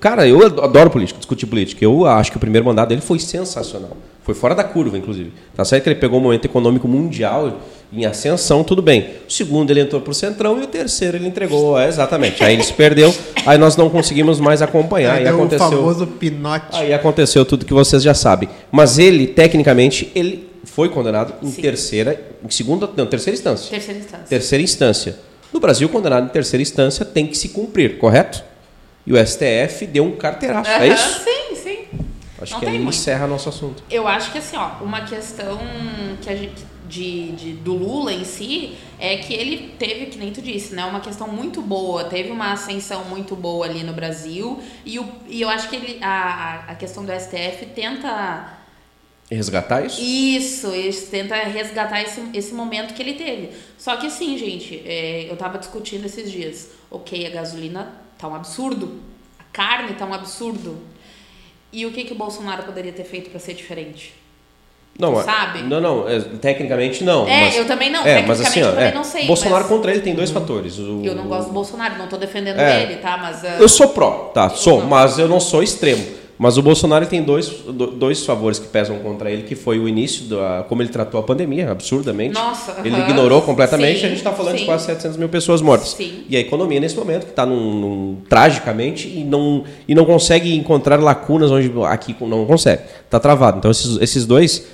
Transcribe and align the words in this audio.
Cara, 0.00 0.26
eu 0.26 0.44
adoro 0.62 0.90
política, 0.90 1.18
discutir 1.18 1.46
política. 1.46 1.84
Eu 1.84 2.06
acho 2.06 2.30
que 2.30 2.36
o 2.36 2.40
primeiro 2.40 2.66
mandato 2.66 2.90
dele 2.90 3.00
foi 3.00 3.18
sensacional. 3.18 3.96
Foi 4.22 4.34
fora 4.34 4.54
da 4.54 4.62
curva, 4.62 4.96
inclusive. 4.96 5.32
Tá 5.54 5.64
certo 5.64 5.84
que 5.84 5.88
ele 5.88 5.98
pegou 5.98 6.20
um 6.20 6.22
momento 6.22 6.44
econômico 6.44 6.86
mundial 6.86 7.58
em 7.92 8.06
ascensão, 8.06 8.62
tudo 8.62 8.80
bem. 8.80 9.08
O 9.28 9.32
segundo 9.32 9.70
ele 9.70 9.80
entrou 9.80 10.00
pro 10.00 10.14
centrão 10.14 10.60
e 10.60 10.62
o 10.62 10.66
terceiro 10.66 11.16
ele 11.16 11.26
entregou. 11.26 11.78
É, 11.78 11.88
exatamente. 11.88 12.42
Aí 12.42 12.54
ele 12.54 12.62
se 12.62 12.72
perdeu, 12.72 13.12
aí 13.44 13.58
nós 13.58 13.76
não 13.76 13.90
conseguimos 13.90 14.38
mais 14.38 14.62
acompanhar. 14.62 15.16
Aí 15.16 15.24
Deu 15.24 15.34
o 15.34 15.36
aconteceu. 15.36 15.68
famoso 15.70 16.06
pinote. 16.06 16.66
Aí 16.76 16.94
aconteceu 16.94 17.44
tudo 17.44 17.66
que 17.66 17.74
vocês 17.74 18.02
já 18.02 18.14
sabem. 18.14 18.48
Mas 18.70 18.98
ele, 18.98 19.26
tecnicamente, 19.26 20.10
ele 20.14 20.48
foi 20.64 20.88
condenado 20.88 21.34
em 21.42 21.50
Sim. 21.50 21.60
terceira, 21.60 22.20
em 22.44 22.50
segunda, 22.50 22.88
não, 22.96 23.06
terceira 23.06 23.36
instância. 23.36 23.70
Terceira 23.70 23.98
instância. 23.98 24.26
Terceira 24.28 24.62
instância. 24.62 25.16
No 25.52 25.58
Brasil, 25.60 25.88
condenado 25.88 26.26
em 26.26 26.28
terceira 26.30 26.62
instância 26.62 27.04
tem 27.04 27.26
que 27.26 27.36
se 27.36 27.48
cumprir, 27.48 27.98
correto? 27.98 28.42
E 29.06 29.12
o 29.12 29.16
STF 29.26 29.86
deu 29.86 30.04
um 30.04 30.16
carteiraço. 30.16 30.70
É 30.70 30.76
Aham, 30.88 30.94
isso? 30.94 31.20
Sim, 31.24 31.56
sim. 31.56 31.78
Acho 32.40 32.52
Não 32.54 32.60
que 32.60 32.66
aí 32.66 32.78
muito. 32.78 32.96
encerra 32.96 33.26
nosso 33.26 33.48
assunto. 33.48 33.82
Eu 33.90 34.06
acho 34.08 34.32
que 34.32 34.38
assim, 34.38 34.56
ó, 34.56 34.82
uma 34.82 35.02
questão 35.02 35.58
que 36.20 36.28
a 36.30 36.36
gente 36.36 36.72
de, 36.88 37.32
de- 37.32 37.52
do 37.54 37.72
Lula 37.74 38.12
em 38.12 38.24
si 38.24 38.76
é 38.98 39.16
que 39.16 39.32
ele 39.32 39.74
teve, 39.78 40.06
que 40.06 40.18
nem 40.18 40.30
tu 40.30 40.42
disse, 40.42 40.74
né, 40.74 40.84
uma 40.84 41.00
questão 41.00 41.26
muito 41.26 41.62
boa, 41.62 42.04
teve 42.04 42.30
uma 42.30 42.52
ascensão 42.52 43.04
muito 43.06 43.34
boa 43.34 43.64
ali 43.64 43.82
no 43.82 43.94
Brasil 43.94 44.60
e, 44.84 44.98
o, 44.98 45.08
e 45.26 45.40
eu 45.40 45.48
acho 45.48 45.70
que 45.70 45.76
ele, 45.76 45.98
a, 46.02 46.64
a 46.68 46.74
questão 46.74 47.02
do 47.04 47.10
STF 47.12 47.64
tenta 47.74 48.58
Resgatar 49.30 49.86
isso? 49.86 49.98
isso, 50.02 50.66
eles 50.74 51.08
tentam 51.08 51.38
resgatar 51.50 52.02
esse, 52.02 52.20
esse 52.34 52.52
momento 52.52 52.92
que 52.92 53.00
ele 53.00 53.14
teve. 53.14 53.50
Só 53.78 53.96
que 53.96 54.08
assim, 54.08 54.36
gente, 54.36 54.82
é, 54.84 55.26
eu 55.30 55.36
tava 55.36 55.56
discutindo 55.58 56.04
esses 56.04 56.30
dias. 56.30 56.68
Ok, 56.90 57.24
a 57.26 57.30
gasolina 57.30 58.01
tá 58.22 58.28
um 58.28 58.34
absurdo. 58.36 59.00
A 59.38 59.42
carne 59.52 59.94
tá 59.94 60.06
um 60.06 60.14
absurdo. 60.14 60.78
E 61.72 61.84
o 61.84 61.90
que, 61.90 62.04
que 62.04 62.12
o 62.12 62.16
Bolsonaro 62.16 62.62
poderia 62.62 62.92
ter 62.92 63.04
feito 63.04 63.30
para 63.30 63.40
ser 63.40 63.54
diferente? 63.54 64.14
Não, 64.98 65.14
Tu 65.14 65.24
sabe? 65.24 65.62
Não, 65.62 65.80
não, 65.80 66.06
é, 66.08 66.20
tecnicamente 66.20 67.02
não. 67.02 67.26
É, 67.26 67.40
mas- 67.46 67.56
eu 67.56 67.66
também 67.66 67.90
não, 67.90 68.00
É, 68.06 68.20
mas 68.26 68.38
tecnicamente 68.38 68.48
assim, 68.48 68.60
eu 68.60 68.70
também 68.72 68.88
é, 68.90 68.94
não 68.94 69.02
sei, 69.04 69.26
Bolsonaro 69.26 69.62
mas- 69.64 69.72
contra 69.72 69.90
ele 69.90 70.00
tem 70.02 70.14
dois 70.14 70.30
fatores. 70.30 70.78
O- 70.78 71.00
Eu 71.02 71.14
não 71.14 71.24
gosto 71.28 71.46
do 71.48 71.54
Bolsonaro, 71.54 71.96
não 71.96 72.06
tô 72.08 72.18
defendendo 72.18 72.58
É. 72.60 72.82
ele, 72.82 72.96
tá? 72.96 73.16
Mas. 73.16 73.42
ah, 73.44 73.56
Eu 73.58 73.68
sou 73.70 73.88
pró, 73.88 74.30
tá, 74.34 74.50
sou, 74.50 74.80
não. 74.80 74.86
mas 74.88 75.18
eu 75.18 75.26
não 75.28 75.40
sou 75.40 75.62
extremo. 75.62 76.06
Mas 76.42 76.58
o 76.58 76.62
Bolsonaro 76.62 77.06
tem 77.06 77.22
dois, 77.22 77.46
do- 77.48 77.86
dois 77.92 78.26
favores 78.26 78.58
que 78.58 78.66
pesam 78.66 78.98
contra 78.98 79.30
ele, 79.30 79.44
que 79.44 79.54
foi 79.54 79.78
o 79.78 79.86
início, 79.88 80.24
da, 80.24 80.64
como 80.68 80.82
ele 80.82 80.88
tratou 80.88 81.20
a 81.20 81.22
pandemia, 81.22 81.70
absurdamente. 81.70 82.34
Nossa, 82.34 82.78
Ele 82.84 82.96
ignorou 82.98 83.42
completamente, 83.42 84.00
Sim, 84.00 84.06
a 84.06 84.08
gente 84.08 84.18
está 84.18 84.32
falando 84.32 84.54
de 84.54 84.60
sim. 84.62 84.66
quase 84.66 84.86
700 84.86 85.16
mil 85.18 85.28
pessoas 85.28 85.62
mortas. 85.62 85.90
Sim. 85.90 86.24
E 86.28 86.36
a 86.36 86.40
economia 86.40 86.80
nesse 86.80 86.96
momento, 86.96 87.26
que 87.26 87.30
está 87.30 87.46
num, 87.46 87.74
num- 87.74 88.16
tragicamente, 88.28 89.06
e 89.06 89.22
não, 89.22 89.62
e 89.86 89.94
não 89.94 90.04
consegue 90.04 90.56
encontrar 90.56 90.98
lacunas 91.00 91.48
onde 91.52 91.70
aqui 91.86 92.16
não 92.22 92.44
consegue. 92.44 92.82
Está 93.04 93.20
travado. 93.20 93.58
Então 93.58 93.70
esses, 93.70 93.96
esses 94.00 94.26
dois, 94.26 94.66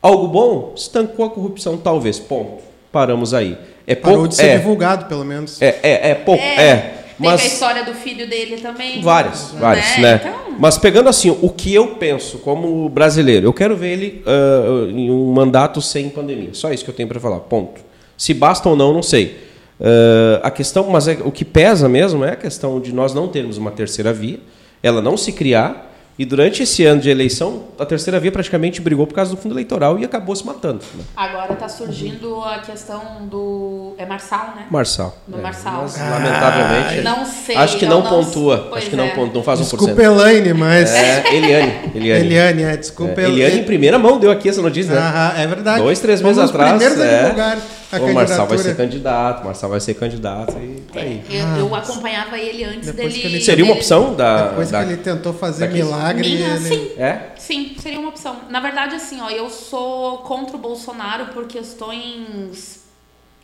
algo 0.00 0.26
bom, 0.28 0.72
estancou 0.74 1.26
a 1.26 1.28
corrupção, 1.28 1.76
talvez, 1.76 2.18
ponto. 2.18 2.62
Paramos 2.90 3.34
aí. 3.34 3.58
É 3.86 3.94
Parou 3.94 4.16
pouco, 4.20 4.28
de 4.28 4.36
ser 4.36 4.46
é, 4.46 4.56
divulgado, 4.56 5.04
pelo 5.04 5.26
menos. 5.26 5.60
é, 5.60 5.78
é, 5.82 6.10
é 6.12 6.14
pouco, 6.14 6.42
é. 6.42 6.76
Teve 7.22 7.28
a 7.28 7.30
mas 7.36 7.44
história 7.44 7.84
do 7.84 7.94
filho 7.94 8.26
dele 8.28 8.56
também. 8.56 9.00
Várias, 9.02 9.52
várias, 9.52 9.98
né? 9.98 10.20
Então, 10.24 10.31
Mas 10.62 10.78
pegando 10.78 11.08
assim, 11.08 11.36
o 11.42 11.50
que 11.50 11.74
eu 11.74 11.88
penso 11.96 12.38
como 12.38 12.88
brasileiro, 12.88 13.48
eu 13.48 13.52
quero 13.52 13.74
ver 13.76 13.94
ele 13.94 14.22
ah, 14.24 14.86
em 14.90 15.10
um 15.10 15.32
mandato 15.32 15.82
sem 15.82 16.08
pandemia. 16.08 16.50
Só 16.52 16.72
isso 16.72 16.84
que 16.84 16.90
eu 16.90 16.94
tenho 16.94 17.08
para 17.08 17.18
falar, 17.18 17.40
ponto. 17.40 17.80
Se 18.16 18.32
basta 18.32 18.68
ou 18.68 18.76
não, 18.76 18.92
não 18.92 19.02
sei. 19.02 19.38
Ah, 19.80 20.40
a 20.44 20.50
questão, 20.52 20.88
mas 20.88 21.08
é- 21.08 21.18
o 21.24 21.32
que 21.32 21.44
pesa 21.44 21.88
mesmo 21.88 22.24
é 22.24 22.30
a 22.30 22.36
questão 22.36 22.78
de 22.78 22.92
nós 22.92 23.12
não 23.12 23.26
termos 23.26 23.58
uma 23.58 23.72
terceira 23.72 24.12
via, 24.12 24.38
ela 24.80 25.02
não 25.02 25.16
se 25.16 25.32
criar, 25.32 25.91
e 26.18 26.24
durante 26.24 26.62
esse 26.62 26.84
ano 26.84 27.00
de 27.00 27.08
eleição, 27.10 27.64
a 27.78 27.86
terceira 27.86 28.20
via 28.20 28.30
praticamente 28.30 28.80
brigou 28.80 29.06
por 29.06 29.14
causa 29.14 29.30
do 29.30 29.36
fundo 29.36 29.54
eleitoral 29.54 29.98
e 29.98 30.04
acabou 30.04 30.36
se 30.36 30.44
matando. 30.46 30.80
né? 30.94 31.04
agora 31.16 31.54
tá 31.54 31.68
surgindo 31.68 32.40
a 32.42 32.58
questão 32.58 33.00
do. 33.30 33.94
É 33.98 34.04
Marçal, 34.06 34.52
né? 34.56 34.66
Marçal. 34.70 35.16
Do 35.26 35.38
É, 35.38 35.42
Marçal. 35.42 35.82
mas, 35.82 35.96
lamentavelmente. 35.98 37.00
Não 37.02 37.24
sei. 37.24 37.56
acho 37.56 37.78
que 37.78 37.84
eu 37.84 37.88
não, 37.90 38.02
pontua. 38.02 38.66
Pois 38.70 38.82
Acho 38.82 38.90
que 38.90 38.96
não 38.96 39.04
é. 39.04 39.08
pontua, 39.10 39.34
não 39.34 39.42
faz 39.42 39.60
um 39.60 39.62
Desculpa, 39.62 39.94
1%. 39.94 40.04
Elaine, 40.04 40.52
mas. 40.54 40.90
É, 40.90 41.34
Eliane. 41.34 41.72
Eliane. 41.94 42.24
Eliane, 42.26 42.62
é, 42.62 42.76
desculpa. 42.76 43.20
É, 43.20 43.24
Eliane 43.24 43.60
em 43.60 43.64
primeira 43.64 43.98
mão 43.98 44.18
deu 44.18 44.30
aqui 44.30 44.48
essa 44.48 44.60
notícia, 44.62 44.92
né? 44.94 45.00
Aham, 45.00 45.32
é 45.40 45.46
verdade. 45.46 45.82
Dois, 45.82 45.98
três 46.00 46.20
meses 46.22 46.38
atrás. 46.38 46.70
primeiros 46.72 47.00
a 47.00 47.04
é, 47.04 47.22
divulgar 47.22 47.58
a 47.92 47.96
o 48.00 48.14
Marçal 48.14 48.46
vai 48.46 48.56
ser 48.58 48.74
candidato, 48.74 49.44
Marçal 49.44 49.68
vai 49.68 49.78
ser 49.80 49.92
candidato 49.94 50.54
e 50.58 50.80
tá 50.92 51.00
aí. 51.00 51.22
Eu, 51.30 51.66
eu 51.66 51.74
acompanhava 51.74 52.38
ele 52.38 52.64
antes 52.64 52.86
Depois 52.90 53.12
dele. 53.14 53.26
ele- 53.36 53.44
Seria 53.44 53.64
uma 53.64 53.74
opção 53.74 54.14
da. 54.14 54.48
Depois 54.48 54.70
da- 54.70 54.82
que 54.84 54.92
ele 54.92 54.96
tentou 55.02 55.34
fazer 55.34 55.66
daqui- 55.66 55.82
milagre, 56.02 56.28
Minha, 56.28 56.56
ele... 56.56 56.68
sim. 56.68 56.92
É? 56.98 57.32
Sim, 57.38 57.76
seria 57.78 58.00
uma 58.00 58.08
opção. 58.08 58.36
Na 58.48 58.60
verdade, 58.60 58.94
assim, 58.94 59.20
ó, 59.20 59.30
eu 59.30 59.48
sou 59.48 60.18
contra 60.18 60.56
o 60.56 60.58
Bolsonaro 60.58 61.26
por 61.32 61.46
questões 61.46 62.81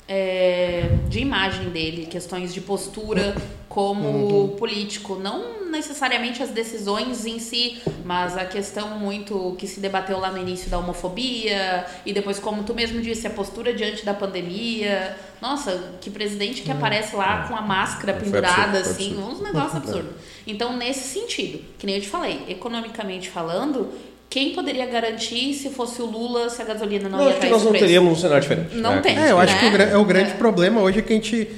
é, 0.08 0.88
de 1.08 1.20
imagem 1.20 1.68
dele, 1.70 2.06
questões 2.06 2.54
de 2.54 2.60
postura 2.62 3.36
como 3.68 4.08
Uhum. 4.08 4.48
político. 4.56 5.16
Não 5.16 5.68
necessariamente 5.70 6.42
as 6.42 6.48
decisões 6.48 7.26
em 7.26 7.38
si, 7.38 7.78
mas 8.04 8.36
a 8.38 8.46
questão 8.46 8.98
muito 8.98 9.54
que 9.58 9.66
se 9.66 9.80
debateu 9.80 10.18
lá 10.18 10.32
no 10.32 10.38
início 10.38 10.70
da 10.70 10.78
homofobia 10.78 11.84
e 12.06 12.12
depois, 12.14 12.38
como 12.38 12.62
tu 12.64 12.74
mesmo 12.74 13.02
disse, 13.02 13.26
a 13.26 13.30
postura 13.30 13.74
diante 13.74 14.02
da 14.04 14.14
pandemia. 14.14 15.14
Nossa, 15.42 15.92
que 16.00 16.08
presidente 16.10 16.62
que 16.62 16.70
aparece 16.72 17.14
lá 17.14 17.46
com 17.46 17.54
a 17.54 17.60
máscara 17.60 18.14
Foi 18.14 18.22
pendurada, 18.24 18.78
assim, 18.78 19.10
absurdo. 19.12 19.30
uns 19.30 19.40
negócios 19.42 19.74
absurdos. 19.76 20.12
Então, 20.46 20.74
nesse 20.78 21.00
sentido, 21.20 21.62
que 21.78 21.84
nem 21.84 21.96
eu 21.96 22.00
te 22.00 22.08
falei, 22.08 22.42
economicamente 22.48 23.28
falando, 23.28 23.92
quem 24.30 24.52
poderia 24.54 24.86
garantir 24.86 25.54
se 25.54 25.70
fosse 25.70 26.02
o 26.02 26.06
Lula, 26.06 26.50
se 26.50 26.60
a 26.60 26.64
gasolina 26.64 27.08
não, 27.08 27.18
Não, 27.18 27.24
ia 27.24 27.30
acho 27.30 27.40
que 27.40 27.46
nós 27.48 27.62
não 27.62 27.70
preço? 27.70 27.84
teríamos 27.86 28.12
um 28.12 28.16
cenário 28.20 28.42
diferente. 28.42 28.76
Não 28.76 28.96
né? 28.96 29.00
tem. 29.00 29.18
É, 29.18 29.30
eu 29.30 29.38
acho 29.38 29.54
né? 29.54 29.60
que 29.60 29.66
o, 29.66 29.70
gra- 29.70 29.84
é 29.84 29.96
o 29.96 30.04
grande 30.04 30.30
É. 30.32 30.34
problema 30.34 30.80
hoje 30.82 30.98
é 30.98 31.02
que 31.02 31.12
a 31.12 31.16
gente. 31.16 31.48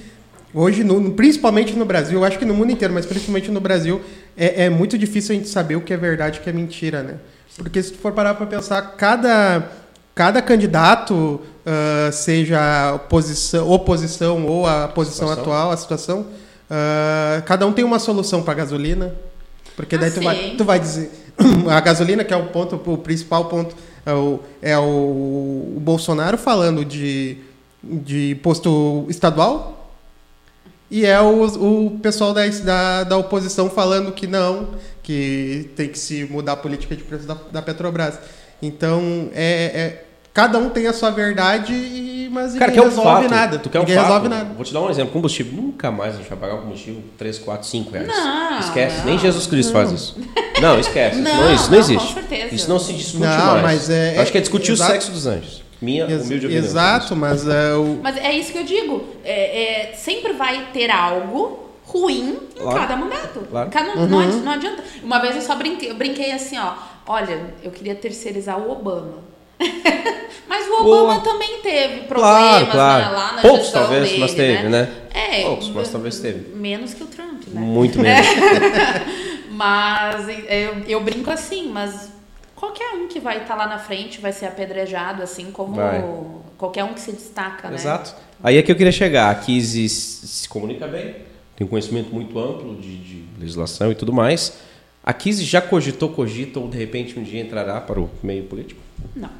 Hoje, 0.52 0.82
no- 0.84 1.12
principalmente 1.12 1.74
no 1.76 1.84
Brasil, 1.84 2.18
eu 2.18 2.24
acho 2.24 2.38
que 2.38 2.44
no 2.44 2.54
mundo 2.54 2.72
inteiro, 2.72 2.92
mas 2.94 3.06
principalmente 3.06 3.50
no 3.50 3.60
Brasil, 3.60 4.00
é, 4.36 4.64
é 4.64 4.70
muito 4.70 4.96
difícil 4.98 5.34
a 5.34 5.38
gente 5.38 5.48
saber 5.48 5.76
o 5.76 5.80
que 5.80 5.92
é 5.92 5.96
verdade 5.96 6.38
e 6.38 6.40
o 6.40 6.42
que 6.42 6.50
é 6.50 6.52
mentira, 6.52 7.02
né? 7.02 7.14
Porque 7.56 7.82
se 7.82 7.92
tu 7.92 7.98
for 7.98 8.12
parar 8.12 8.34
para 8.34 8.46
pensar, 8.46 8.80
cada, 8.96 9.68
cada 10.14 10.40
candidato, 10.42 11.40
ah, 11.66 12.10
seja 12.12 12.94
oposição, 12.94 13.68
oposição 13.70 14.46
ou 14.46 14.66
a 14.66 14.88
posição 14.88 15.28
Situação. 15.28 15.42
atual, 15.52 15.70
a 15.72 15.76
situação, 15.76 16.26
ah, 16.70 17.42
cada 17.46 17.66
um 17.66 17.72
tem 17.72 17.84
uma 17.84 17.98
solução 17.98 18.42
para 18.42 18.54
gasolina. 18.54 19.14
Porque 19.76 19.96
daí 19.96 20.10
Ah, 20.10 20.12
tu 20.14 20.20
vai, 20.20 20.36
sim. 20.36 20.54
tu 20.58 20.64
vai 20.64 20.80
dizer. 20.80 21.10
A 21.70 21.80
gasolina, 21.80 22.24
que 22.24 22.32
é 22.32 22.36
o 22.36 22.46
ponto, 22.46 22.80
o 22.84 22.98
principal 22.98 23.46
ponto, 23.46 23.74
é 24.04 24.12
o, 24.12 24.40
é 24.60 24.78
o, 24.78 25.74
o 25.76 25.80
Bolsonaro 25.80 26.36
falando 26.36 26.84
de, 26.84 27.38
de 27.82 28.32
imposto 28.32 29.06
estadual. 29.08 29.92
E 30.90 31.06
é 31.06 31.20
o, 31.20 31.44
o 31.44 31.98
pessoal 32.00 32.34
da, 32.34 32.46
da, 32.46 33.04
da 33.04 33.16
oposição 33.16 33.70
falando 33.70 34.12
que 34.12 34.26
não, 34.26 34.70
que 35.02 35.70
tem 35.76 35.88
que 35.88 35.98
se 35.98 36.24
mudar 36.24 36.52
a 36.52 36.56
política 36.56 36.96
de 36.96 37.04
preço 37.04 37.26
da, 37.26 37.34
da 37.52 37.62
Petrobras. 37.62 38.18
Então, 38.60 39.30
é, 39.32 39.64
é- 39.64 40.04
cada 40.32 40.58
um 40.58 40.70
tem 40.70 40.86
a 40.86 40.92
sua 40.92 41.10
verdade, 41.10 41.72
e- 41.72 42.28
mas 42.32 42.52
Cara, 42.54 42.70
ninguém 42.70 42.74
quer 42.74 42.80
um 42.82 42.84
resolve 42.90 43.22
fato. 43.22 43.30
nada. 43.30 43.58
Tu 43.58 43.68
quer 43.68 43.78
um 43.78 43.82
ninguém 43.82 43.96
fato? 43.96 44.06
resolve 44.06 44.28
nada. 44.28 44.54
Vou 44.54 44.64
te 44.64 44.72
dar 44.72 44.80
um 44.80 44.90
exemplo. 44.90 45.12
Combustível. 45.12 45.52
Nunca 45.60 45.90
mais 45.90 46.14
a 46.14 46.18
gente 46.18 46.28
vai 46.28 46.38
pagar 46.38 46.54
um 46.54 46.60
combustível 46.62 47.02
3, 47.18 47.38
4, 47.38 47.66
5 47.66 47.90
reais. 47.90 48.06
Não, 48.08 48.58
Esquece. 48.60 48.98
não. 48.98 49.04
Nem 49.06 49.18
Jesus 49.18 49.46
Cristo 49.46 49.72
faz 49.72 49.90
isso. 49.90 50.16
Não, 50.60 50.78
esquece. 50.78 51.16
Isso 51.20 51.24
Não, 51.28 51.36
não, 51.36 51.54
isso 51.54 51.70
não 51.70 51.78
não, 51.78 51.84
com 51.86 51.92
existe. 51.92 52.14
certeza. 52.14 52.54
Isso 52.54 52.68
não 52.68 52.78
se 52.78 52.92
discute 52.92 53.24
Não, 53.24 53.46
mais. 53.46 53.62
mas 53.62 53.90
é- 53.90 54.18
Acho 54.18 54.30
que 54.30 54.38
é 54.38 54.40
discutir 54.40 54.72
exato. 54.72 54.90
o 54.90 54.94
sexo 54.94 55.10
dos 55.10 55.26
anjos. 55.26 55.62
Minha 55.82 56.04
Ex- 56.04 56.24
humilde 56.26 56.46
opinião. 56.46 56.64
Exato, 56.64 57.16
mas 57.16 57.48
é, 57.48 57.74
o, 57.74 57.98
Mas 58.02 58.16
é 58.18 58.32
isso 58.32 58.52
que 58.52 58.58
eu 58.58 58.64
digo. 58.64 59.02
É, 59.24 59.90
é, 59.90 59.94
sempre 59.94 60.34
vai 60.34 60.66
ter 60.74 60.90
algo 60.90 61.70
ruim 61.86 62.38
em 62.54 62.60
Claro. 62.62 62.78
cada 62.78 62.96
mandato. 62.96 63.40
Claro. 63.50 63.70
Cada- 63.70 63.94
não, 63.96 64.06
não 64.06 64.26
não 64.42 64.52
adianta. 64.52 64.84
Uma 65.02 65.18
vez 65.20 65.34
eu 65.36 65.42
só 65.42 65.56
brinquei, 65.56 65.90
eu 65.90 65.94
brinquei 65.96 66.30
assim, 66.32 66.58
ó. 66.58 66.74
Olha, 67.06 67.54
eu 67.64 67.70
queria 67.70 67.94
terceirizar 67.94 68.58
o 68.60 68.70
Obama. 68.70 69.29
mas 70.48 70.68
o 70.68 70.80
Obama 70.80 71.20
também 71.20 71.60
teve 71.62 72.02
problemas 72.02 72.40
Claro, 72.40 72.66
claro. 72.70 73.04
né, 73.04 73.10
lá 73.10 73.32
na 73.34 73.42
Poucos 73.42 73.70
talvez, 73.70 74.08
dele, 74.08 74.20
mas 74.20 74.34
teve, 74.34 74.68
né? 74.68 74.88
É, 75.12 75.42
Poucos, 75.42 75.68
mas 75.68 75.88
talvez 75.90 76.18
teve. 76.18 76.54
Menos 76.56 76.94
que 76.94 77.02
o 77.02 77.06
Trump, 77.06 77.42
né? 77.48 77.60
Muito 77.60 77.98
menos. 78.00 78.26
Mas 79.50 80.26
eu, 80.28 80.78
eu 80.88 81.00
brinco 81.02 81.30
assim, 81.30 81.68
mas 81.68 82.10
qualquer 82.56 82.94
um 82.94 83.08
que 83.08 83.20
vai 83.20 83.38
estar 83.42 83.54
lá 83.54 83.66
na 83.66 83.78
frente 83.78 84.20
vai 84.20 84.32
ser 84.32 84.46
apedrejado, 84.46 85.22
assim 85.22 85.50
como 85.50 85.74
Vai. 85.74 86.02
qualquer 86.56 86.84
um 86.84 86.94
que 86.94 87.00
se 87.00 87.12
destaca, 87.12 87.68
né? 87.68 87.74
Exato. 87.74 88.14
Aí 88.42 88.56
é 88.56 88.62
que 88.62 88.72
eu 88.72 88.76
queria 88.76 88.92
chegar. 88.92 89.30
A 89.30 89.34
Kizzy 89.34 89.88
se 89.88 90.26
se 90.26 90.48
comunica 90.48 90.86
bem, 90.86 91.16
tem 91.56 91.66
um 91.66 91.70
conhecimento 91.70 92.10
muito 92.10 92.38
amplo 92.38 92.76
de, 92.76 92.96
de 92.96 93.24
legislação 93.38 93.92
e 93.92 93.94
tudo 93.94 94.12
mais. 94.12 94.58
A 95.04 95.12
Kizzy 95.12 95.44
já 95.44 95.60
cogitou, 95.60 96.10
cogita 96.10 96.58
ou 96.60 96.68
de 96.68 96.78
repente 96.78 97.18
um 97.18 97.22
dia 97.22 97.40
entrará 97.40 97.80
para 97.80 98.00
o 98.00 98.10
meio 98.22 98.44
político? 98.44 98.80
Não. 99.14 99.30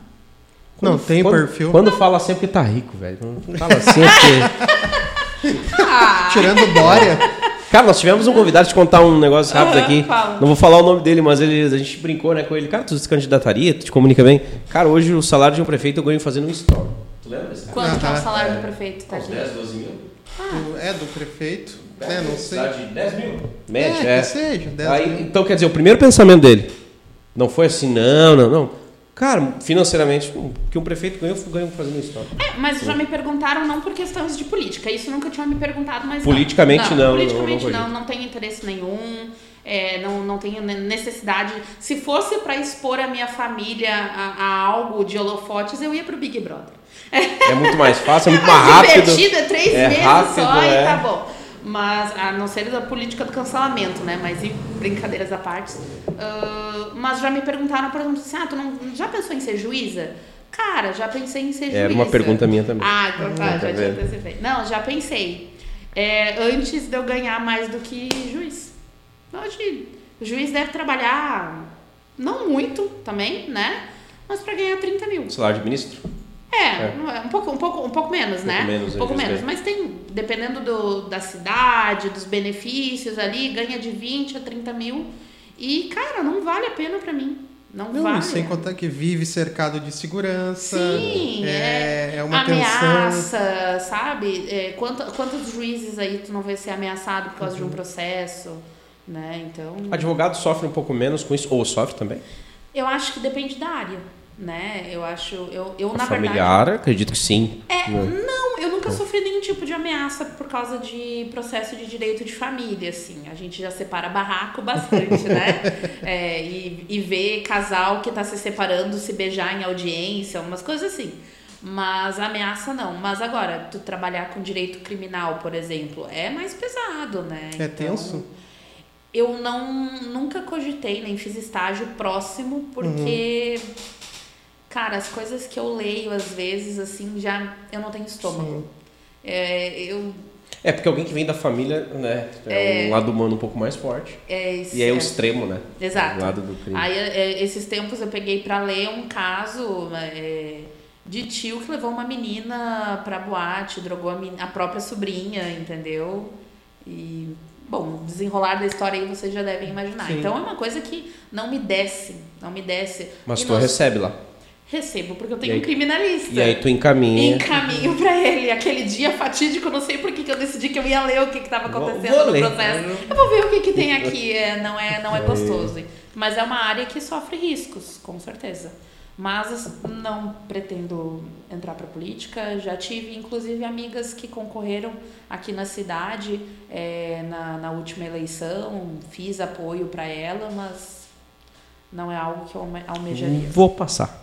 Não, 0.81 0.97
tem 0.99 1.23
quando, 1.23 1.35
perfil. 1.47 1.71
Quando 1.71 1.93
fala 1.93 2.19
sempre 2.19 2.47
que 2.47 2.53
tá 2.53 2.63
rico, 2.63 2.97
velho. 2.99 3.19
Quando 3.45 3.59
Fala 3.59 3.75
assim 3.75 4.01
porque... 4.01 5.81
Ah, 5.83 6.29
Tirando 6.33 6.73
Dória. 6.75 7.19
Cara, 7.71 7.87
nós 7.87 8.01
tivemos 8.01 8.27
um 8.27 8.33
convidado 8.33 8.67
de 8.69 8.75
contar 8.75 9.01
um 9.03 9.19
negócio 9.19 9.55
rápido 9.55 9.77
Aham, 9.79 9.85
aqui. 9.85 10.03
fala. 10.03 10.39
Não 10.41 10.47
vou 10.49 10.57
falar 10.57 10.79
o 10.79 10.83
nome 10.83 11.03
dele, 11.03 11.21
mas 11.23 11.41
ele, 11.41 11.63
a 11.63 11.79
gente 11.79 11.99
brincou 11.99 12.35
né, 12.35 12.43
com 12.43 12.57
ele. 12.57 12.67
Cara, 12.69 12.83
tu 12.83 12.99
se 12.99 13.09
candidataria, 13.09 13.73
tu 13.75 13.85
te 13.85 13.93
comunica 13.93 14.25
bem. 14.25 14.43
Cara, 14.71 14.89
hoje 14.89 15.15
o 15.15 15.23
salário 15.23 15.55
de 15.55 15.63
um 15.63 15.65
prefeito 15.65 15.99
eu 16.01 16.05
ganho 16.05 16.19
fazendo 16.19 16.47
um 16.49 16.51
story. 16.51 16.89
Tu 17.23 17.29
lembra 17.29 17.47
desse 17.49 17.67
cara? 17.67 17.73
quanto 17.75 18.01
que 18.01 18.07
é 18.07 18.09
o 18.09 18.13
Aham. 18.13 18.21
salário 18.23 18.55
do 18.55 18.61
prefeito? 18.61 19.05
Tá 19.05 19.17
Uns 19.19 19.25
aqui? 19.25 19.33
10, 19.35 19.51
12 19.53 19.77
mil? 19.77 19.89
do- 19.89 20.79
é 20.81 20.93
do 20.95 21.07
prefeito. 21.15 21.73
né, 22.01 22.25
não 22.29 22.37
sei. 22.37 22.59
De 22.71 22.85
10 22.87 23.15
mil. 23.15 23.29
É, 23.35 23.39
Média, 23.73 24.01
que 24.01 24.07
é. 24.07 24.23
seja, 24.23 24.69
10 24.71 24.91
Aí, 24.91 25.09
mil. 25.09 25.21
então, 25.21 25.45
quer 25.45 25.55
dizer, 25.55 25.67
o 25.67 25.71
primeiro 25.71 25.99
pensamento 25.99 26.41
dele 26.43 26.71
não 27.37 27.49
foi 27.49 27.67
assim, 27.67 27.93
não, 27.93 28.35
não, 28.37 28.51
não. 28.51 28.71
Cara, 29.15 29.55
financeiramente, 29.61 30.33
o 30.35 30.53
que 30.71 30.79
um 30.79 30.83
prefeito 30.83 31.21
ganha, 31.21 31.35
eu 31.35 31.53
ganho 31.53 31.71
fazendo 31.77 31.99
isso. 31.99 32.19
É, 32.39 32.57
mas 32.59 32.81
já 32.81 32.95
me 32.95 33.05
perguntaram 33.07 33.67
não 33.67 33.81
por 33.81 33.93
questões 33.93 34.37
de 34.37 34.45
política. 34.45 34.91
Isso 34.91 35.11
nunca 35.11 35.29
tinha 35.29 35.47
me 35.47 35.57
perguntado, 35.57 36.07
mas 36.07 36.23
Politicamente 36.25 36.95
não, 36.95 36.97
não, 36.97 37.17
politicamente 37.17 37.65
não, 37.67 37.71
não, 37.73 37.89
não 37.89 38.01
não, 38.01 38.07
tenho 38.07 38.23
interesse 38.23 38.65
nenhum. 38.65 39.31
É, 39.63 40.01
não, 40.01 40.21
não 40.25 40.39
tenho 40.39 40.63
ne- 40.63 40.75
necessidade. 40.81 41.53
Se 41.79 42.01
fosse 42.01 42.37
para 42.39 42.57
expor 42.57 42.99
a 42.99 43.07
minha 43.09 43.27
família 43.27 43.95
a, 43.95 44.35
a 44.39 44.57
algo 44.67 45.05
de 45.05 45.19
holofotes, 45.19 45.83
eu 45.83 45.95
ia 45.95 46.03
pro 46.03 46.17
Big 46.17 46.41
Brother. 46.41 46.75
É 47.13 47.55
muito 47.55 47.77
mais 47.77 47.99
fácil, 47.99 48.31
é 48.31 48.33
muito 48.33 48.47
mais 48.47 48.65
mais 48.67 48.89
rápido. 48.89 49.11
é 49.37 49.43
três 49.43 49.75
É 49.75 49.89
meses 49.89 50.03
rápido, 50.05 50.35
só 50.35 50.63
é. 50.63 50.83
e 50.83 50.85
tá 50.87 50.97
bom. 50.97 51.40
Mas, 51.63 52.17
a 52.19 52.33
não 52.33 52.49
ser 52.49 52.71
da 52.71 52.81
política 52.81 53.25
do 53.25 53.33
cancelamento, 53.33 54.01
né? 54.03 54.19
Mas 54.21 54.43
e 54.43 54.49
brincadeiras 54.79 55.33
à 55.33 55.39
parte. 55.39 55.75
Ah, 56.19 56.91
mas 56.95 57.21
já 57.21 57.31
me 57.31 57.43
perguntaram, 57.43 57.91
por 57.91 58.01
exemplo, 58.01 58.21
assim, 58.21 58.37
ah, 58.37 58.47
tu 58.47 58.57
não, 58.57 58.95
já 58.95 59.09
pensou 59.09 59.35
em 59.35 59.41
ser 59.41 59.57
juíza? 59.57 60.13
Cara, 60.51 60.93
já 60.93 61.09
pensei 61.09 61.43
em 61.43 61.53
ser 61.53 61.67
juíza. 61.67 61.79
Era 61.79 61.93
uma 61.93 62.07
pergunta 62.07 62.47
minha 62.47 62.65
também. 62.65 62.87
Ah, 62.87 63.13
então 63.15 63.35
tá, 63.35 63.59
já 63.59 63.73
tinha 63.73 63.89
antecipei. 63.89 64.39
Não, 64.41 64.67
já 64.67 64.81
pensei. 64.81 65.55
É, 65.95 66.43
antes 66.43 66.89
de 66.89 66.97
eu 66.97 67.03
ganhar 67.03 67.41
mais 67.41 67.69
do 67.69 67.79
que 67.79 68.09
juiz. 68.33 68.73
Hoje, 69.33 69.89
o 70.21 70.25
juiz 70.25 70.51
deve 70.53 70.73
trabalhar, 70.73 71.65
não 72.19 72.49
muito 72.49 72.89
também, 73.05 73.49
né? 73.49 73.89
Mas 74.29 74.41
pra 74.41 74.55
ganhar 74.55 74.79
30 74.79 75.07
mil. 75.07 75.31
Salário 75.31 75.59
de 75.59 75.65
ministro? 75.65 76.01
É, 76.53 76.57
É. 76.57 76.95
é, 77.17 77.21
um, 77.25 77.29
pouco, 77.29 77.51
um, 77.53 77.57
pouco, 77.57 77.85
um 77.87 77.91
pouco 77.91 78.11
menos, 78.11 78.43
Um 78.43 78.47
né? 78.47 78.57
pouco 78.59 78.67
menos, 78.73 78.95
um 78.95 78.99
pouco 78.99 79.17
menos. 79.17 79.41
Mas 79.43 79.61
tem, 79.61 79.99
dependendo 80.11 80.61
do, 80.61 81.03
da 81.03 81.21
cidade, 81.21 82.09
dos 82.11 82.25
benefícios 82.25 83.19
ali, 83.19 83.49
ganha 83.51 83.79
de 83.79 83.91
20 83.91 84.37
a 84.37 84.41
30 84.41 84.73
mil. 84.73 85.07
E, 85.59 85.85
cara, 85.95 86.23
não 86.23 86.43
vale 86.43 86.67
a 86.67 86.71
pena 86.71 86.99
pra 86.99 87.13
mim. 87.13 87.39
Não, 87.73 87.93
Não, 87.93 88.03
vale. 88.03 88.23
sem 88.23 88.43
contar 88.45 88.75
que 88.75 88.89
vive 88.89 89.25
cercado 89.25 89.79
de 89.79 89.93
segurança. 89.93 90.77
Sim, 90.77 91.45
é, 91.45 92.15
é, 92.15 92.17
é 92.17 92.25
uma 92.25 92.45
tensão. 92.45 92.89
ameaça, 92.89 93.79
sabe? 93.89 94.47
É, 94.51 94.73
quantos 95.17 95.53
juízes 95.53 95.97
aí 95.97 96.19
tu 96.19 96.33
não 96.33 96.43
vai 96.43 96.57
ser 96.57 96.71
ameaçado 96.71 97.31
por 97.31 97.39
causa 97.39 97.55
Uhum. 97.55 97.61
de 97.61 97.67
um 97.69 97.71
processo, 97.71 98.57
né? 99.07 99.47
Então, 99.47 99.77
Advogado 99.93 100.37
sofre 100.37 100.67
um 100.67 100.73
pouco 100.73 100.93
menos 100.93 101.23
com 101.23 101.33
isso, 101.33 101.47
ou 101.55 101.65
sofre 101.65 101.95
também? 101.95 102.21
eu 102.75 102.87
acho 102.87 103.13
que 103.15 103.21
depende 103.21 103.55
da 103.57 103.69
área, 103.69 103.99
né? 104.41 104.89
Eu 104.91 105.05
acho, 105.05 105.35
eu, 105.53 105.75
eu 105.79 105.93
na 105.93 106.07
familiar, 106.07 106.69
acredito 106.71 107.13
que 107.13 107.19
sim. 107.19 107.63
verdade... 107.69 107.91
É, 107.91 107.91
Né? 107.91 108.23
não, 108.27 108.59
eu 108.59 108.71
nunca 108.71 108.91
sofri 108.91 109.21
nenhum 109.21 109.41
tipo 109.41 109.67
de 109.67 109.73
ameaça 109.73 110.25
por 110.25 110.49
causa 110.49 110.79
de 110.79 111.29
processo 111.31 111.77
de 111.77 111.87
direito 111.87 112.25
de 112.25 112.35
família, 112.35 112.89
assim. 112.89 113.25
A 113.31 113.35
gente 113.35 113.61
já 113.61 113.71
separa 113.71 114.09
barraco 114.09 114.63
bastante, 114.63 115.25
né? 115.29 115.61
É, 116.03 116.43
e, 116.43 116.87
e 116.89 117.01
vê 117.01 117.41
casal 117.41 118.01
que 118.01 118.11
tá 118.11 118.25
se 118.25 118.39
separando 118.39 118.97
se 118.97 119.13
beijar 119.13 119.61
em 119.61 119.65
audiência, 119.65 120.41
umas 120.41 120.63
coisas 120.63 120.93
assim. 120.93 121.13
Mas 121.63 122.19
ameaça 122.19 122.73
não. 122.73 122.95
Mas 122.95 123.21
agora, 123.21 123.69
tu 123.71 123.79
trabalhar 123.81 124.31
com 124.31 124.41
direito 124.41 124.81
criminal, 124.81 125.39
por 125.43 125.55
exemplo, 125.55 126.09
é 126.11 126.31
mais 126.31 126.55
pesado, 126.55 127.23
né? 127.23 127.51
É 127.59 127.69
tenso? 127.69 128.25
Eu 129.13 129.39
não 129.39 130.01
nunca 130.03 130.41
cogitei, 130.41 131.03
nem 131.03 131.19
fiz 131.19 131.37
estágio 131.37 131.87
próximo, 131.99 132.71
porque, 132.73 133.61
cara, 134.71 134.97
as 134.97 135.09
coisas 135.09 135.47
que 135.47 135.59
eu 135.61 135.75
leio 135.75 136.11
às 136.13 136.31
vezes, 136.33 136.79
assim, 136.79 137.21
já 137.21 137.55
eu 137.71 137.81
não 137.81 137.91
tenho 137.91 138.07
estômago. 138.07 138.65
É, 139.23 139.79
eu 139.83 140.15
É, 140.65 140.73
porque 140.73 140.89
alguém 140.89 141.05
que 141.05 141.13
vem 141.13 141.27
da 141.27 141.35
família, 141.35 141.81
né? 141.87 142.29
É, 142.47 142.87
um 142.87 142.91
lado 142.91 143.11
humano 143.11 143.35
um 143.35 143.39
pouco 143.39 143.59
mais 143.59 143.77
forte. 143.77 144.19
é, 144.29 144.55
isso, 144.57 144.75
E 144.77 144.83
aí 144.83 144.89
é 144.89 144.93
o 144.93 144.95
é. 144.95 144.99
extremo, 144.99 145.45
né? 145.47 145.61
Exato. 145.81 146.19
O 146.19 146.23
lado 146.23 146.41
do 146.41 146.55
crime. 146.65 146.79
Aí, 146.79 146.97
é, 146.97 147.43
esses 147.43 147.67
tempos 147.67 148.01
eu 148.01 148.07
peguei 148.09 148.43
pra 148.43 148.63
ler 148.63 148.89
um 148.89 149.07
caso 149.09 149.91
é, 149.95 150.61
de 151.05 151.25
tio 151.27 151.61
que 151.61 151.71
levou 151.71 151.91
uma 151.91 152.05
menina 152.05 153.01
pra 153.05 153.19
boate, 153.19 153.81
drogou 153.81 154.11
a, 154.11 154.17
men- 154.17 154.35
a 154.39 154.47
própria 154.47 154.81
sobrinha, 154.81 155.51
entendeu? 155.51 156.33
E, 156.87 157.35
bom, 157.69 158.01
o 158.03 158.05
desenrolar 158.07 158.55
da 158.57 158.67
história 158.67 158.99
aí 159.01 159.07
vocês 159.07 159.33
já 159.35 159.43
devem 159.43 159.69
imaginar. 159.71 160.07
Sim. 160.07 160.19
Então 160.19 160.37
é 160.37 160.41
uma 160.41 160.57
coisa 160.57 160.81
que 160.81 161.13
não 161.33 161.51
me 161.51 161.59
desce, 161.59 162.17
não 162.41 162.51
me 162.51 162.63
desce. 162.63 163.09
Mas 163.27 163.41
E 163.43 163.47
tu 163.47 163.53
nós- 163.53 163.63
recebe 163.63 163.99
lá. 163.99 164.15
Recebo, 164.71 165.17
porque 165.17 165.33
eu 165.35 165.39
tenho 165.39 165.55
aí- 165.55 165.59
um 165.59 165.63
criminalista. 165.63 166.33
E 166.33 166.41
aí 166.41 166.55
tu 166.57 166.69
encaminha. 166.69 167.35
Encaminho 167.35 167.97
pra 167.97 168.17
ele. 168.17 168.51
Aquele 168.53 168.85
dia 168.85 169.11
fatídico, 169.13 169.69
não 169.69 169.81
sei 169.81 169.99
por 169.99 170.13
que 170.13 170.23
que 170.23 170.31
eu 170.31 170.39
decidi 170.39 170.69
que 170.69 170.79
eu 170.79 170.87
ia 170.87 171.03
ler 171.05 171.21
o 171.23 171.27
que 171.29 171.39
estava 171.39 171.69
Vou- 171.69 171.89
acontecendo 171.89 172.15
vou 172.17 172.27
no 172.27 172.33
ler. 172.33 172.41
processo. 172.47 172.89
Eu 173.11 173.17
vou 173.17 173.29
ver 173.31 173.45
o 173.47 173.51
que, 173.51 173.61
que 173.63 173.73
tem 173.73 173.93
aqui. 173.95 174.33
É, 174.33 174.61
não, 174.63 174.79
é, 174.79 175.03
não 175.03 175.17
é 175.17 175.21
gostoso. 175.23 175.83
Mas 176.15 176.39
é 176.39 176.43
uma 176.45 176.57
área 176.65 176.87
que 176.87 177.01
sofre 177.01 177.37
riscos, 177.37 177.99
com 178.03 178.21
certeza. 178.21 178.73
Mas 179.19 179.71
não 179.89 180.35
pretendo 180.49 181.23
entrar 181.53 181.75
para 181.75 181.87
política. 181.89 182.59
Já 182.61 182.77
tive, 182.77 183.17
inclusive, 183.17 183.65
amigas 183.65 184.15
que 184.15 184.27
concorreram 184.29 184.93
aqui 185.29 185.53
na 185.53 185.65
cidade 185.67 186.41
é, 186.71 187.23
na, 187.29 187.59
na 187.59 187.71
última 187.73 188.07
eleição. 188.07 188.93
Fiz 189.11 189.41
apoio 189.41 189.87
para 189.87 190.05
ela, 190.07 190.49
mas 190.55 191.01
não 191.93 192.11
é 192.11 192.17
algo 192.17 192.47
que 192.47 192.55
eu 192.55 192.61
alme- 192.63 192.85
almejaria. 192.87 193.49
Vou 193.51 193.69
passar. 193.71 194.20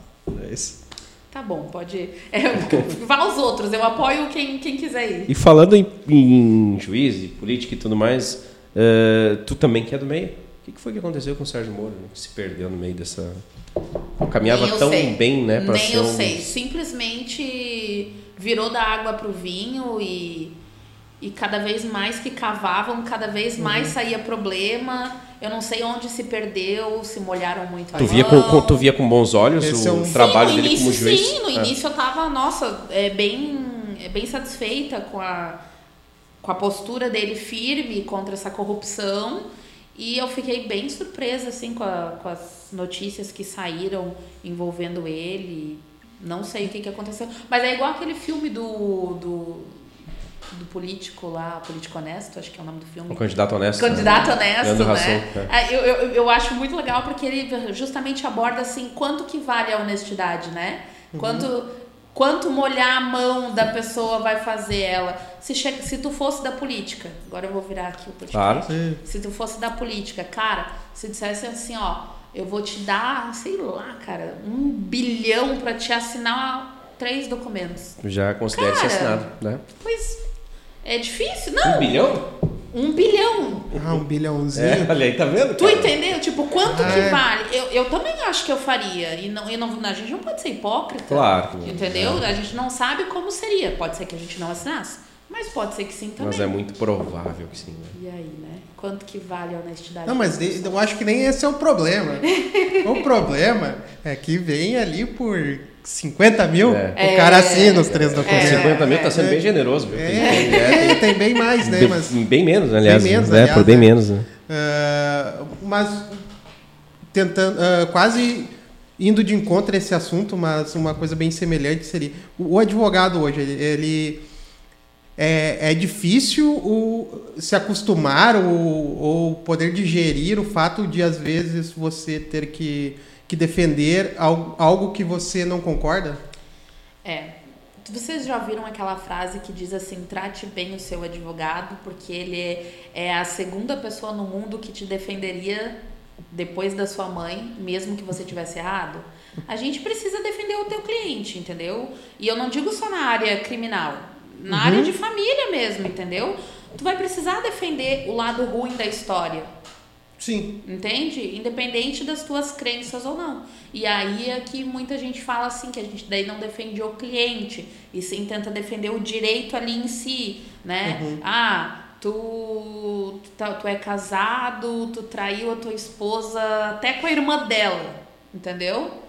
É 0.48 0.54
isso. 0.54 0.86
Tá 1.32 1.42
bom, 1.42 1.64
pode 1.72 1.98
ir. 1.98 2.22
É, 2.32 2.42
vá 3.06 3.18
aos 3.18 3.38
outros, 3.38 3.72
eu 3.74 3.84
apoio 3.84 4.28
quem, 4.30 4.58
quem 4.60 4.78
quiser 4.78 5.12
ir. 5.22 5.26
E 5.30 5.36
falando 5.36 5.76
em, 5.76 5.86
em 6.10 6.80
juiz 6.80 7.16
e 7.24 7.28
política 7.28 7.76
e 7.76 7.78
tudo 7.78 7.96
mais, 7.96 8.44
eh, 8.76 9.38
tu 9.46 9.54
também 9.56 9.84
que 9.84 9.94
é 9.94 9.98
do 9.98 10.06
meio? 10.06 10.28
O 10.28 10.66
que, 10.66 10.72
que 10.74 10.82
foi 10.82 10.92
que 10.94 11.00
aconteceu 11.00 11.36
com 11.36 11.44
o 11.44 11.46
Sérgio 11.46 11.72
Moro? 11.74 11.92
né? 11.92 12.08
Que 12.14 12.20
se 12.20 12.30
perdeu 12.30 12.70
no 12.70 12.78
meio 12.78 12.94
dessa. 12.94 13.34
Eu 14.20 14.28
caminhava 14.28 14.64
Nem 14.64 14.72
eu 14.74 14.80
tão 14.80 14.90
sei. 14.90 15.14
bem, 15.16 15.44
né? 15.46 15.62
Pra 15.62 15.74
Nem 15.76 15.88
ser 15.88 15.98
eu 15.98 16.04
um- 16.04 16.16
sei. 16.16 16.40
Simplesmente 16.42 18.14
virou 18.38 18.70
da 18.70 18.82
água 18.82 19.14
pro 19.14 19.32
vinho 19.32 20.00
e, 20.02 20.52
e 21.22 21.30
cada 21.30 21.60
vez 21.60 21.84
mais 21.86 22.20
que 22.20 22.30
cavavam, 22.32 23.04
cada 23.04 23.28
vez 23.28 23.58
Uhum. 23.58 23.64
mais 23.64 23.88
saía 23.90 24.20
problema. 24.20 25.16
Eu 25.42 25.50
não 25.52 25.62
sei 25.62 25.84
onde 25.84 26.10
se 26.10 26.24
perdeu, 26.24 27.04
se 27.04 27.20
molharam 27.20 27.68
muito 27.68 27.96
a 27.96 28.00
Tu 28.00 28.06
via, 28.08 28.24
com, 28.24 28.36
mão. 28.38 28.50
com- 28.50 28.62
tu 28.62 28.76
via 28.76 28.92
com 28.92 29.08
bons 29.08 29.34
olhos 29.36 29.64
Esse 29.64 29.88
é 29.88 29.92
o 29.92 30.02
um- 30.02 30.12
trabalho 30.12 30.50
sim, 30.50 30.56
no 30.56 30.62
dele 30.62 30.68
início, 30.76 30.86
como 30.86 30.98
juiz? 30.98 31.20
Sim, 31.28 31.40
no 31.42 31.50
É. 31.50 31.54
início 31.54 31.88
eu 31.88 31.94
tava, 31.94 32.28
nossa, 32.30 32.86
é, 32.90 33.10
bem, 33.12 33.60
é, 34.04 34.10
bem 34.10 34.26
satisfeita 34.26 35.00
com 35.00 35.20
a, 35.22 35.60
com 36.42 36.52
a 36.52 36.56
postura 36.56 37.10
dele 37.10 37.36
firme 37.36 38.02
contra 38.04 38.34
essa 38.34 38.50
corrupção. 38.50 39.44
E 39.96 40.18
eu 40.18 40.28
fiquei 40.28 40.68
bem 40.68 40.90
surpresa, 40.90 41.50
assim, 41.50 41.74
com, 41.74 41.84
a- 41.84 42.18
com 42.22 42.30
as 42.30 42.68
notícias 42.72 43.32
que 43.32 43.44
saíram 43.44 44.16
envolvendo 44.44 45.08
ele. 45.08 45.80
Não 46.22 46.44
sei 46.44 46.66
o 46.66 46.70
que, 46.70 46.80
que 46.82 46.90
aconteceu. 46.90 47.28
Mas 47.50 47.64
é 47.64 47.76
igual 47.76 47.92
aquele 47.92 48.16
filme 48.16 48.50
do, 48.50 49.14
do, 49.22 49.58
do 50.56 50.66
político 50.66 51.28
lá, 51.28 51.62
Político 51.66 51.98
Honesto, 51.98 52.40
acho 52.40 52.50
que 52.52 52.60
é 52.60 52.64
o 52.64 52.66
nome 52.66 52.80
do 52.80 52.86
filme. 52.86 53.12
O 53.12 53.16
candidato 53.16 53.56
honesto. 53.56 53.82
né? 53.82 53.90
Candidato 53.90 54.32
honesto, 54.32 54.64
Leandro 54.64 54.88
né? 54.94 55.48
É. 55.52 55.58
É, 55.58 55.76
Eu, 55.76 55.80
eu, 55.82 56.10
eu 56.14 56.30
acho 56.30 56.54
muito 56.56 56.76
legal 56.76 57.04
porque 57.04 57.26
ele 57.26 57.74
justamente 57.74 58.26
aborda 58.26 58.62
assim 58.62 58.90
quanto 58.96 59.24
que 59.26 59.38
vale 59.40 59.74
a 59.74 59.78
honestidade, 59.80 60.50
né? 60.52 60.82
Uhum. 61.14 61.20
Quanto, 61.20 61.66
quanto 62.14 62.50
molhar 62.50 62.98
a 62.98 63.02
mão 63.02 63.54
da 63.54 63.68
pessoa 63.68 64.20
vai 64.20 64.40
fazer 64.40 64.82
ela. 64.82 65.18
Se, 65.40 65.54
che- 65.54 65.82
se 65.82 65.98
tu 66.00 66.10
fosse 66.12 66.44
da 66.44 66.52
política, 66.52 67.10
agora 67.28 67.46
eu 67.48 67.54
vou 67.54 67.62
virar 67.62 67.88
aqui 67.90 68.10
o 68.10 68.14
podcast. 68.14 68.32
Claro. 68.32 68.64
Sim. 68.64 68.98
Se 69.06 69.20
tu 69.20 69.32
fosse 69.32 69.60
da 69.60 69.70
política, 69.70 70.24
cara, 70.24 70.72
se 70.94 71.08
dissesse 71.08 71.46
assim, 71.46 71.78
ó, 71.78 72.16
eu 72.36 72.46
vou 72.46 72.62
te 72.62 72.80
dar, 72.80 73.34
sei 73.34 73.58
lá, 73.58 73.96
cara, 74.06 74.38
um 74.46 74.70
bilhão 74.72 75.58
pra 75.58 75.74
te 75.74 75.92
assinar 75.94 76.76
três 77.00 77.28
documentos. 77.28 77.96
Já 78.04 78.34
considera 78.34 78.74
isso 78.74 78.82
Cara. 78.82 78.94
assinado, 78.94 79.26
né? 79.42 79.60
Pois 79.82 80.18
é 80.88 80.98
difícil, 80.98 81.54
não? 81.54 81.76
Um 81.76 81.80
bilhão? 81.80 82.38
Um 82.74 82.92
bilhão. 82.92 83.64
Ah, 83.84 83.94
um 83.94 84.04
bilhãozinho. 84.04 84.68
É, 84.68 84.86
olha 84.88 85.06
aí, 85.06 85.14
tá 85.14 85.26
vendo? 85.26 85.56
Tu 85.56 85.66
cara? 85.66 85.78
entendeu? 85.78 86.20
Tipo, 86.20 86.48
quanto 86.48 86.84
Ah, 86.84 86.92
que 86.92 87.00
é. 87.00 87.10
vale? 87.10 87.44
Eu, 87.52 87.64
eu 87.66 87.86
também 87.86 88.14
acho 88.22 88.46
que 88.46 88.52
eu 88.52 88.58
faria. 88.58 89.16
E, 89.16 89.30
não, 89.30 89.50
e 89.50 89.58
não, 89.58 89.80
a 89.84 89.94
gente 89.94 90.12
não 90.12 90.20
pode 90.20 90.42
ser 90.42 90.50
hipócrita. 90.50 91.04
Claro. 91.08 91.60
Entendeu? 91.68 92.18
A 92.24 92.34
gente 92.34 92.56
não 92.56 92.70
sabe 92.70 93.06
como 93.06 93.32
seria. 93.32 93.72
Pode 93.72 93.98
ser 93.98 94.06
que 94.06 94.16
a 94.16 94.20
gente 94.20 94.40
não 94.40 94.52
assinasse. 94.52 95.00
Mas 95.30 95.50
pode 95.50 95.76
ser 95.76 95.84
que 95.84 95.94
sim 95.94 96.10
também. 96.10 96.28
Mas 96.28 96.40
é 96.40 96.46
muito 96.46 96.74
provável 96.76 97.48
que 97.52 97.58
sim, 97.58 97.72
né? 97.72 97.88
E 98.02 98.08
aí, 98.08 98.32
né? 98.40 98.60
Quanto 98.78 99.06
que 99.06 99.18
vale 99.18 99.56
a 99.56 99.60
honestidade? 99.60 100.08
Não, 100.08 100.16
mas 100.16 100.40
eu 100.40 100.78
acho 100.78 100.98
que 100.98 101.04
nem 101.04 101.26
esse 101.26 101.44
é 101.44 101.48
o 101.48 101.54
problema. 101.54 102.14
o 102.86 103.02
problema 103.04 103.76
é 104.06 104.16
que 104.16 104.38
vem 104.38 104.78
ali 104.78 105.06
por 105.06 105.60
50 105.88 106.46
mil, 106.50 106.76
É. 106.76 107.14
o 107.14 107.16
cara 107.16 107.38
assina 107.38 107.80
os 107.80 107.88
três 107.88 108.12
É. 108.12 108.16
documentos. 108.16 108.50
50 108.50 108.86
mil 108.86 108.98
tá 109.00 109.10
sendo 109.10 109.28
É. 109.28 109.30
bem 109.32 109.40
generoso, 109.40 109.88
viu? 109.88 109.98
É, 109.98 110.88
tem, 110.90 110.96
tem 111.00 111.14
bem 111.18 111.34
mais, 111.34 111.68
né? 111.70 111.80
Bem, 111.80 111.88
Mas, 111.88 112.08
bem 112.12 112.44
menos, 112.44 112.74
aliás. 112.74 113.02
Bem 113.02 113.14
menos, 113.14 113.30
né? 113.30 113.40
aliás, 113.40 113.54
Por 113.58 113.64
bem 113.64 113.78
né? 113.78 113.86
menos, 113.88 114.10
né? 114.10 114.20
ah, 114.50 115.44
mas 115.64 115.88
tentando, 117.14 117.58
ah, 117.60 117.88
quase 117.90 118.46
indo 119.00 119.24
de 119.24 119.34
encontro 119.34 119.74
a 119.74 119.78
esse 119.78 119.96
assunto, 119.96 120.36
mas 120.36 120.76
uma 120.76 120.94
coisa 120.94 121.16
bem 121.16 121.32
semelhante 121.32 121.86
seria 121.86 122.12
o, 122.38 122.56
o 122.56 122.60
advogado 122.60 123.22
hoje, 123.22 123.40
ele, 123.40 123.64
ele 123.64 124.20
é, 125.18 125.72
é 125.72 125.74
difícil 125.74 126.52
o, 126.52 127.32
se 127.38 127.56
acostumar 127.56 128.36
ou, 128.36 128.98
ou 129.00 129.36
poder 129.36 129.72
digerir 129.72 130.38
o 130.38 130.44
fato 130.44 130.86
de 130.86 131.02
às 131.02 131.18
vezes 131.18 131.72
você 131.72 132.20
ter 132.20 132.48
que 132.48 132.98
que 133.28 133.36
defender 133.36 134.16
algo, 134.18 134.56
algo 134.58 134.92
que 134.92 135.04
você 135.04 135.44
não 135.44 135.60
concorda? 135.60 136.18
É. 137.04 137.32
Vocês 137.90 138.26
já 138.26 138.38
ouviram 138.38 138.66
aquela 138.66 138.98
frase 138.98 139.40
que 139.40 139.54
diz 139.54 139.74
assim: 139.74 140.06
trate 140.10 140.46
bem 140.46 140.76
o 140.76 140.80
seu 140.80 141.04
advogado, 141.04 141.78
porque 141.84 142.12
ele 142.12 142.40
é, 142.40 142.74
é 142.94 143.16
a 143.16 143.24
segunda 143.24 143.78
pessoa 143.78 144.12
no 144.12 144.24
mundo 144.24 144.60
que 144.60 144.72
te 144.72 144.86
defenderia 144.86 145.82
depois 146.32 146.74
da 146.74 146.86
sua 146.86 147.08
mãe, 147.08 147.56
mesmo 147.60 147.96
que 147.96 148.04
você 148.04 148.24
tivesse 148.24 148.60
errado? 148.60 149.04
A 149.48 149.56
gente 149.56 149.80
precisa 149.80 150.22
defender 150.22 150.56
o 150.56 150.66
teu 150.66 150.82
cliente, 150.82 151.38
entendeu? 151.38 151.94
E 152.20 152.28
eu 152.28 152.36
não 152.36 152.50
digo 152.50 152.72
só 152.74 152.90
na 152.90 153.06
área 153.06 153.40
criminal, 153.40 153.98
na 154.40 154.58
uhum. 154.58 154.64
área 154.64 154.84
de 154.84 154.92
família 154.92 155.52
mesmo, 155.52 155.88
entendeu? 155.88 156.36
Tu 156.78 156.84
vai 156.84 156.98
precisar 156.98 157.42
defender 157.42 158.10
o 158.10 158.16
lado 158.16 158.46
ruim 158.46 158.76
da 158.76 158.86
história. 158.86 159.44
Sim. 160.28 160.62
Entende? 160.68 161.38
Independente 161.38 162.04
das 162.04 162.24
tuas 162.24 162.52
crenças 162.52 163.06
ou 163.06 163.16
não. 163.16 163.46
E 163.74 163.86
aí 163.86 164.30
é 164.30 164.42
que 164.42 164.62
muita 164.62 164.98
gente 164.98 165.22
fala 165.22 165.48
assim, 165.48 165.72
que 165.72 165.80
a 165.80 165.84
gente 165.84 166.04
daí 166.04 166.26
não 166.26 166.38
defende 166.38 166.84
o 166.84 166.90
cliente, 166.90 167.66
e 167.94 168.02
sim 168.02 168.26
tenta 168.26 168.52
defender 168.52 168.90
o 168.90 169.00
direito 169.00 169.56
ali 169.56 169.78
em 169.78 169.88
si, 169.88 170.42
né? 170.66 171.00
Uhum. 171.02 171.20
Ah, 171.24 171.80
tu, 172.02 173.22
tu, 173.24 173.30
tá, 173.38 173.54
tu 173.54 173.70
é 173.70 173.76
casado, 173.76 174.88
tu 174.88 175.04
traiu 175.04 175.54
a 175.54 175.56
tua 175.56 175.74
esposa 175.74 176.42
até 176.72 176.94
com 176.94 177.08
a 177.08 177.12
irmã 177.12 177.48
dela, 177.48 177.96
entendeu? 178.34 179.02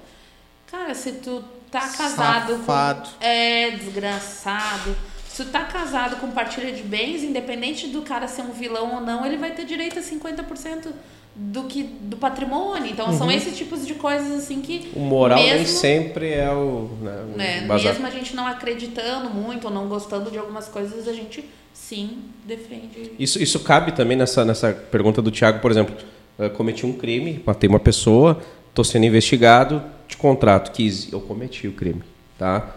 Cara, 0.70 0.94
se 0.94 1.14
tu 1.14 1.42
tá 1.68 1.80
casado 1.80 2.58
Safado. 2.58 3.10
com. 3.18 3.24
É, 3.24 3.72
desgraçado. 3.72 4.96
Se 5.38 5.44
tu 5.44 5.50
tá 5.52 5.62
casado 5.62 6.16
com 6.16 6.32
partilha 6.32 6.72
de 6.72 6.82
bens, 6.82 7.22
independente 7.22 7.86
do 7.86 8.02
cara 8.02 8.26
ser 8.26 8.42
um 8.42 8.50
vilão 8.50 8.96
ou 8.96 9.00
não, 9.00 9.24
ele 9.24 9.36
vai 9.36 9.52
ter 9.52 9.64
direito 9.64 9.96
a 9.96 10.02
50% 10.02 10.88
do 11.36 11.62
que 11.62 11.84
do 11.84 12.16
patrimônio. 12.16 12.90
Então 12.90 13.06
uhum. 13.06 13.16
são 13.16 13.30
esses 13.30 13.56
tipos 13.56 13.86
de 13.86 13.94
coisas 13.94 14.32
assim 14.32 14.60
que 14.60 14.90
o 14.96 14.98
moral 14.98 15.38
mesmo, 15.38 15.58
nem 15.58 15.64
sempre 15.64 16.32
é 16.32 16.50
o, 16.50 16.90
né, 17.00 17.22
o 17.22 17.36
né, 17.36 17.60
mesmo 17.60 18.04
a 18.04 18.10
gente 18.10 18.34
não 18.34 18.48
acreditando 18.48 19.30
muito 19.30 19.66
ou 19.66 19.70
não 19.72 19.86
gostando 19.86 20.28
de 20.28 20.38
algumas 20.38 20.66
coisas, 20.66 21.06
a 21.06 21.12
gente 21.12 21.48
sim 21.72 22.18
defende. 22.44 23.12
Isso 23.16 23.40
isso 23.40 23.60
cabe 23.60 23.92
também 23.92 24.16
nessa 24.16 24.44
nessa 24.44 24.72
pergunta 24.72 25.22
do 25.22 25.30
Tiago, 25.30 25.60
por 25.60 25.70
exemplo, 25.70 25.94
eu 26.36 26.50
cometi 26.50 26.84
um 26.84 26.94
crime, 26.94 27.40
matei 27.46 27.70
uma 27.70 27.78
pessoa, 27.78 28.42
estou 28.70 28.84
sendo 28.84 29.06
investigado, 29.06 29.84
te 30.08 30.16
contrato, 30.16 30.72
quis, 30.72 31.12
eu 31.12 31.20
cometi 31.20 31.68
o 31.68 31.72
crime, 31.74 32.02
tá? 32.36 32.74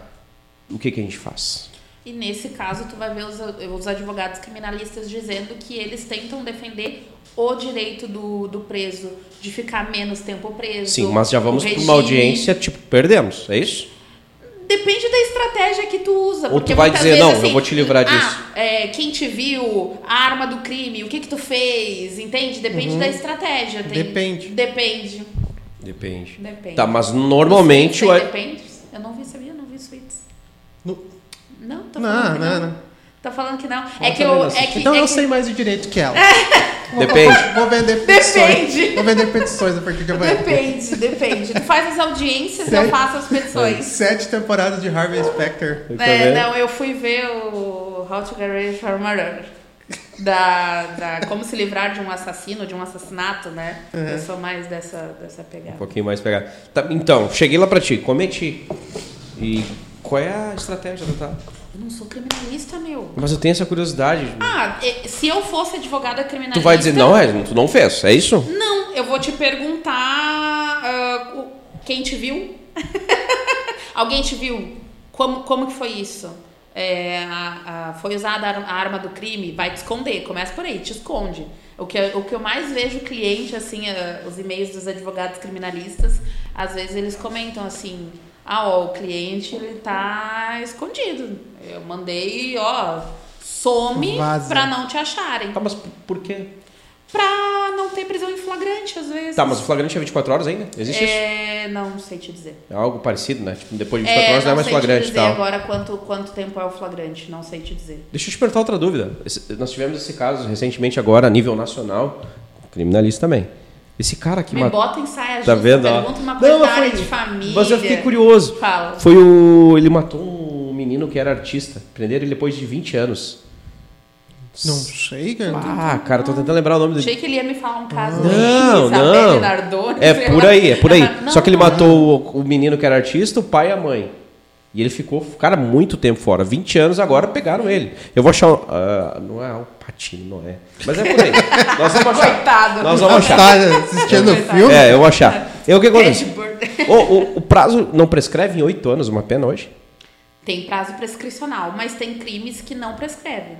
O 0.70 0.78
que 0.78 0.92
que 0.92 1.00
a 1.00 1.02
gente 1.02 1.18
faz? 1.18 1.71
E 2.04 2.12
nesse 2.12 2.48
caso, 2.50 2.88
tu 2.88 2.96
vai 2.96 3.14
ver 3.14 3.24
os, 3.24 3.38
os 3.74 3.86
advogados 3.86 4.40
criminalistas 4.40 5.08
dizendo 5.08 5.54
que 5.54 5.76
eles 5.76 6.04
tentam 6.04 6.42
defender 6.42 7.08
o 7.36 7.54
direito 7.54 8.08
do, 8.08 8.48
do 8.48 8.60
preso 8.60 9.10
de 9.40 9.50
ficar 9.50 9.90
menos 9.90 10.20
tempo 10.20 10.52
preso. 10.52 10.90
Sim, 10.92 11.06
mas 11.06 11.30
já 11.30 11.38
vamos 11.38 11.64
para 11.64 11.80
uma 11.80 11.92
audiência, 11.94 12.54
tipo, 12.54 12.78
perdemos, 12.90 13.48
é 13.48 13.58
isso? 13.58 13.88
Depende 14.66 15.08
da 15.08 15.18
estratégia 15.18 15.86
que 15.86 15.98
tu 15.98 16.12
usa. 16.12 16.48
Ou 16.48 16.60
tu 16.60 16.74
vai 16.74 16.90
dizer, 16.90 17.10
vezes, 17.10 17.20
não, 17.20 17.32
assim, 17.32 17.46
eu 17.46 17.52
vou 17.52 17.60
te 17.60 17.74
livrar 17.74 18.04
disso. 18.04 18.38
Ah, 18.54 18.58
é, 18.58 18.88
quem 18.88 19.10
te 19.10 19.28
viu, 19.28 19.98
a 20.06 20.14
arma 20.14 20.46
do 20.46 20.58
crime, 20.58 21.04
o 21.04 21.08
que 21.08 21.20
que 21.20 21.28
tu 21.28 21.36
fez, 21.36 22.18
entende? 22.18 22.60
Depende 22.60 22.94
uhum. 22.94 22.98
da 22.98 23.08
estratégia. 23.08 23.82
Tem, 23.82 23.92
depende. 23.92 24.48
Depende. 24.48 25.26
Depende. 25.80 26.38
Depende. 26.38 26.76
Tá, 26.76 26.86
mas 26.86 27.12
normalmente... 27.12 28.04
O... 28.04 28.12
Depende. 28.14 28.62
Eu 28.92 29.00
não 29.00 29.14
vi, 29.14 29.24
sabia? 29.24 29.52
Não 29.52 29.66
vi 29.66 29.78
suítes. 29.78 30.22
No... 30.84 30.98
Não, 31.72 31.82
tô 31.84 32.00
falando 32.00 32.24
não, 32.24 32.32
que 32.32 32.38
não. 32.38 32.60
não. 32.60 32.74
Tô 33.22 33.30
falando 33.30 33.58
que 33.58 33.68
não. 33.68 33.84
É 34.00 34.10
que 34.10 34.22
eu. 34.22 34.46
É 34.46 34.66
que, 34.66 34.80
então 34.80 34.94
é 34.94 34.98
eu 34.98 35.04
que... 35.04 35.10
sei 35.10 35.26
mais 35.28 35.46
de 35.46 35.54
direito 35.54 35.88
que 35.88 36.00
ela. 36.00 36.16
Depende. 36.98 37.54
Vou, 37.54 37.70
vender 37.70 38.04
petições. 38.04 38.74
Depende. 38.74 38.94
Vou 38.96 39.04
vender 39.04 39.26
petições 39.26 39.78
a 39.78 39.80
partir 39.80 40.04
de 40.04 40.12
amanhã. 40.12 40.34
Depende, 40.34 40.96
depende. 40.96 41.54
Tu 41.54 41.62
faz 41.62 41.92
as 41.92 41.98
audiências 41.98 42.68
e 42.68 42.74
eu 42.74 42.88
faço 42.90 43.16
as 43.18 43.28
petições. 43.28 43.84
Sete 43.84 44.28
temporadas 44.28 44.82
de 44.82 44.88
Harvey 44.88 45.22
Specter. 45.24 45.86
É, 45.98 46.34
não, 46.34 46.54
eu 46.54 46.68
fui 46.68 46.92
ver 46.92 47.26
o 47.28 48.06
How 48.10 48.22
to 48.24 48.34
Get 48.36 48.50
Ready 48.50 48.78
for 48.78 48.98
Murder. 48.98 49.44
Da, 50.18 50.82
da 50.98 51.26
como 51.26 51.44
se 51.44 51.56
livrar 51.56 51.94
de 51.94 52.00
um 52.00 52.10
assassino, 52.10 52.66
de 52.66 52.74
um 52.74 52.82
assassinato, 52.82 53.48
né? 53.48 53.78
Uhum. 53.94 54.08
Eu 54.08 54.18
sou 54.18 54.36
mais 54.36 54.66
dessa, 54.66 55.16
dessa 55.20 55.42
pegada. 55.42 55.74
Um 55.74 55.78
pouquinho 55.78 56.04
mais 56.04 56.20
pegada. 56.20 56.52
Tá, 56.74 56.86
então, 56.90 57.30
cheguei 57.30 57.56
lá 57.56 57.66
pra 57.66 57.80
ti, 57.80 57.96
cometi. 57.96 58.66
E 59.38 59.64
qual 60.02 60.20
é 60.20 60.50
a 60.50 60.54
estratégia 60.54 61.06
do 61.06 61.14
tá? 61.14 61.32
Eu 61.74 61.80
não 61.80 61.90
sou 61.90 62.06
criminalista, 62.06 62.78
meu. 62.78 63.10
Mas 63.16 63.32
eu 63.32 63.38
tenho 63.38 63.52
essa 63.52 63.64
curiosidade. 63.64 64.26
Ah, 64.40 64.78
se 65.06 65.28
eu 65.28 65.42
fosse 65.42 65.76
advogada 65.76 66.22
criminalista. 66.24 66.60
Tu 66.60 66.64
vai 66.64 66.76
dizer, 66.76 66.92
não, 66.92 67.16
é, 67.16 67.26
tu 67.42 67.54
não 67.54 67.66
fez, 67.66 68.04
é 68.04 68.12
isso? 68.12 68.38
Não, 68.50 68.92
eu 68.92 69.04
vou 69.04 69.18
te 69.18 69.32
perguntar 69.32 70.82
uh, 70.82 71.46
quem 71.84 72.02
te 72.02 72.16
viu. 72.16 72.56
Alguém 73.94 74.22
te 74.22 74.34
viu? 74.34 74.76
Como, 75.12 75.44
como 75.44 75.66
que 75.68 75.74
foi 75.74 75.88
isso? 75.88 76.30
É, 76.74 77.24
a, 77.24 77.90
a, 77.90 77.94
foi 77.94 78.16
usada 78.16 78.46
a 78.46 78.74
arma 78.74 78.98
do 78.98 79.10
crime? 79.10 79.52
Vai 79.52 79.70
te 79.70 79.76
esconder, 79.76 80.22
começa 80.24 80.52
por 80.52 80.64
aí, 80.64 80.78
te 80.78 80.92
esconde. 80.92 81.46
O 81.78 81.86
que, 81.86 81.98
o 82.14 82.22
que 82.22 82.34
eu 82.34 82.40
mais 82.40 82.70
vejo 82.72 83.00
cliente, 83.00 83.56
assim, 83.56 83.90
uh, 83.90 84.28
os 84.28 84.38
e-mails 84.38 84.70
dos 84.70 84.86
advogados 84.86 85.38
criminalistas, 85.38 86.20
às 86.54 86.74
vezes 86.74 86.96
eles 86.96 87.16
comentam 87.16 87.64
assim 87.64 88.10
ah, 88.44 88.68
ó, 88.68 88.84
o 88.86 88.88
cliente 88.88 89.54
ele 89.54 89.80
tá 89.80 90.60
escondido. 90.62 91.38
Eu 91.68 91.80
mandei, 91.82 92.56
ó, 92.58 93.00
some 93.40 94.16
Vaza. 94.16 94.48
pra 94.48 94.66
não 94.66 94.86
te 94.86 94.96
acharem. 94.96 95.52
Tá, 95.52 95.60
mas 95.60 95.76
por 96.06 96.18
quê? 96.18 96.46
Pra 97.10 97.72
não 97.76 97.90
ter 97.90 98.06
prisão 98.06 98.30
em 98.30 98.38
flagrante, 98.38 98.98
às 98.98 99.06
vezes. 99.08 99.36
Tá, 99.36 99.44
mas 99.44 99.60
o 99.60 99.62
flagrante 99.64 99.96
é 99.96 100.00
24 100.00 100.32
horas 100.32 100.46
ainda? 100.46 100.66
Existe 100.76 101.04
é... 101.04 101.64
isso? 101.64 101.74
Não 101.74 101.98
sei 101.98 102.18
te 102.18 102.32
dizer. 102.32 102.56
É 102.70 102.74
algo 102.74 102.98
parecido, 103.00 103.44
né? 103.44 103.54
Tipo, 103.54 103.74
depois 103.76 104.02
de 104.02 104.08
24 104.08 104.30
é, 104.30 104.32
horas 104.32 104.44
não 104.44 104.52
é 104.52 104.54
mais 104.54 104.68
flagrante 104.68 105.08
e 105.08 105.12
tal. 105.12 105.32
agora 105.32 105.58
quanto, 105.60 105.96
quanto 105.98 106.32
tempo 106.32 106.58
é 106.58 106.64
o 106.64 106.70
flagrante, 106.70 107.30
não 107.30 107.42
sei 107.42 107.60
te 107.60 107.74
dizer. 107.74 108.04
Deixa 108.10 108.28
eu 108.28 108.32
te 108.32 108.38
perguntar 108.38 108.60
outra 108.60 108.78
dúvida. 108.78 109.12
Esse, 109.24 109.52
nós 109.54 109.70
tivemos 109.70 109.98
esse 109.98 110.14
caso 110.14 110.48
recentemente 110.48 110.98
agora, 110.98 111.26
a 111.26 111.30
nível 111.30 111.54
nacional, 111.54 112.22
criminalista 112.72 113.20
também. 113.20 113.46
Esse 114.02 114.16
cara 114.16 114.40
aqui 114.40 114.52
Me 114.52 114.68
bota 114.68 114.98
em 114.98 115.06
saia 115.06 115.44
tá 115.44 115.54
vendo? 115.54 115.84
pergunta 115.84 116.18
uma 116.18 116.34
coisa 116.34 116.58
não, 116.58 116.68
foi... 116.68 116.90
de 116.90 117.04
família. 117.04 117.52
Mas 117.54 117.70
eu 117.70 117.78
fiquei 117.78 117.98
curioso. 117.98 118.56
Fala. 118.56 118.98
Foi 118.98 119.16
o... 119.16 119.78
Ele 119.78 119.88
matou 119.88 120.20
um 120.20 120.74
menino 120.74 121.06
que 121.06 121.20
era 121.20 121.30
artista. 121.30 121.80
Prenderam 121.94 122.24
ele 122.24 122.34
depois 122.34 122.56
de 122.56 122.66
20 122.66 122.96
anos. 122.96 123.38
Não 124.64 124.74
sei, 124.74 125.36
cara. 125.36 125.52
Ah, 125.54 125.98
cara, 126.00 126.24
tô 126.24 126.32
tentando 126.32 126.52
lembrar 126.52 126.78
o 126.78 126.78
nome 126.80 126.94
dele. 126.94 127.06
Achei 127.06 127.16
que 127.16 127.26
ele 127.26 127.36
ia 127.36 127.44
me 127.44 127.54
falar 127.54 127.78
um 127.78 127.86
caso 127.86 128.24
não, 128.24 128.86
aí, 128.86 128.90
não. 128.90 129.40
Nardoni, 129.40 129.98
é 130.00 130.14
por 130.28 130.44
aí, 130.44 130.70
é 130.72 130.76
por 130.76 130.92
aí. 130.92 131.08
Não, 131.22 131.30
Só 131.30 131.40
que 131.40 131.48
ele 131.48 131.56
matou 131.56 132.34
o, 132.34 132.40
o 132.40 132.44
menino 132.44 132.76
que 132.76 132.84
era 132.84 132.96
artista, 132.96 133.38
o 133.38 133.42
pai 133.44 133.68
e 133.68 133.72
a 133.72 133.76
mãe. 133.76 134.10
E 134.74 134.80
ele 134.80 134.88
ficou, 134.88 135.20
cara, 135.38 135.54
muito 135.54 135.98
tempo 135.98 136.18
fora. 136.18 136.42
20 136.42 136.78
anos 136.78 136.98
agora 136.98 137.26
pegaram 137.26 137.68
ele. 137.68 137.92
Eu 138.16 138.22
vou 138.22 138.30
achar. 138.30 138.50
Uh, 138.50 139.20
não 139.20 139.44
é 139.44 139.52
o 139.52 139.66
Patino, 139.84 140.36
não 140.36 140.48
é. 140.48 140.56
Mas 140.86 140.98
é 140.98 141.14
por 141.14 141.22
aí. 141.22 141.32
Nós 141.78 141.92
vamos 141.92 142.18
achar. 142.18 142.34
Coitado. 142.34 142.82
Nós 142.82 143.00
vamos 143.00 143.16
achar. 143.16 143.36
Tá 143.36 143.52
assistindo 143.52 144.32
o 144.32 144.36
filme? 144.36 144.72
É, 144.72 144.92
eu 144.92 144.98
vou 144.98 145.06
achar. 145.06 145.50
Eu 145.68 145.76
o 145.76 145.80
que 145.80 145.88
acontece? 145.88 146.26
o, 146.88 146.92
o, 146.94 147.36
o 147.36 147.40
prazo 147.42 147.90
não 147.92 148.06
prescreve 148.06 148.60
em 148.60 148.62
8 148.62 148.88
anos 148.88 149.08
uma 149.08 149.22
pena 149.22 149.46
hoje? 149.46 149.70
Tem 150.42 150.62
prazo 150.62 150.94
prescricional, 150.94 151.74
mas 151.76 151.94
tem 151.94 152.14
crimes 152.14 152.62
que 152.62 152.74
não 152.74 152.94
prescrevem. 152.94 153.58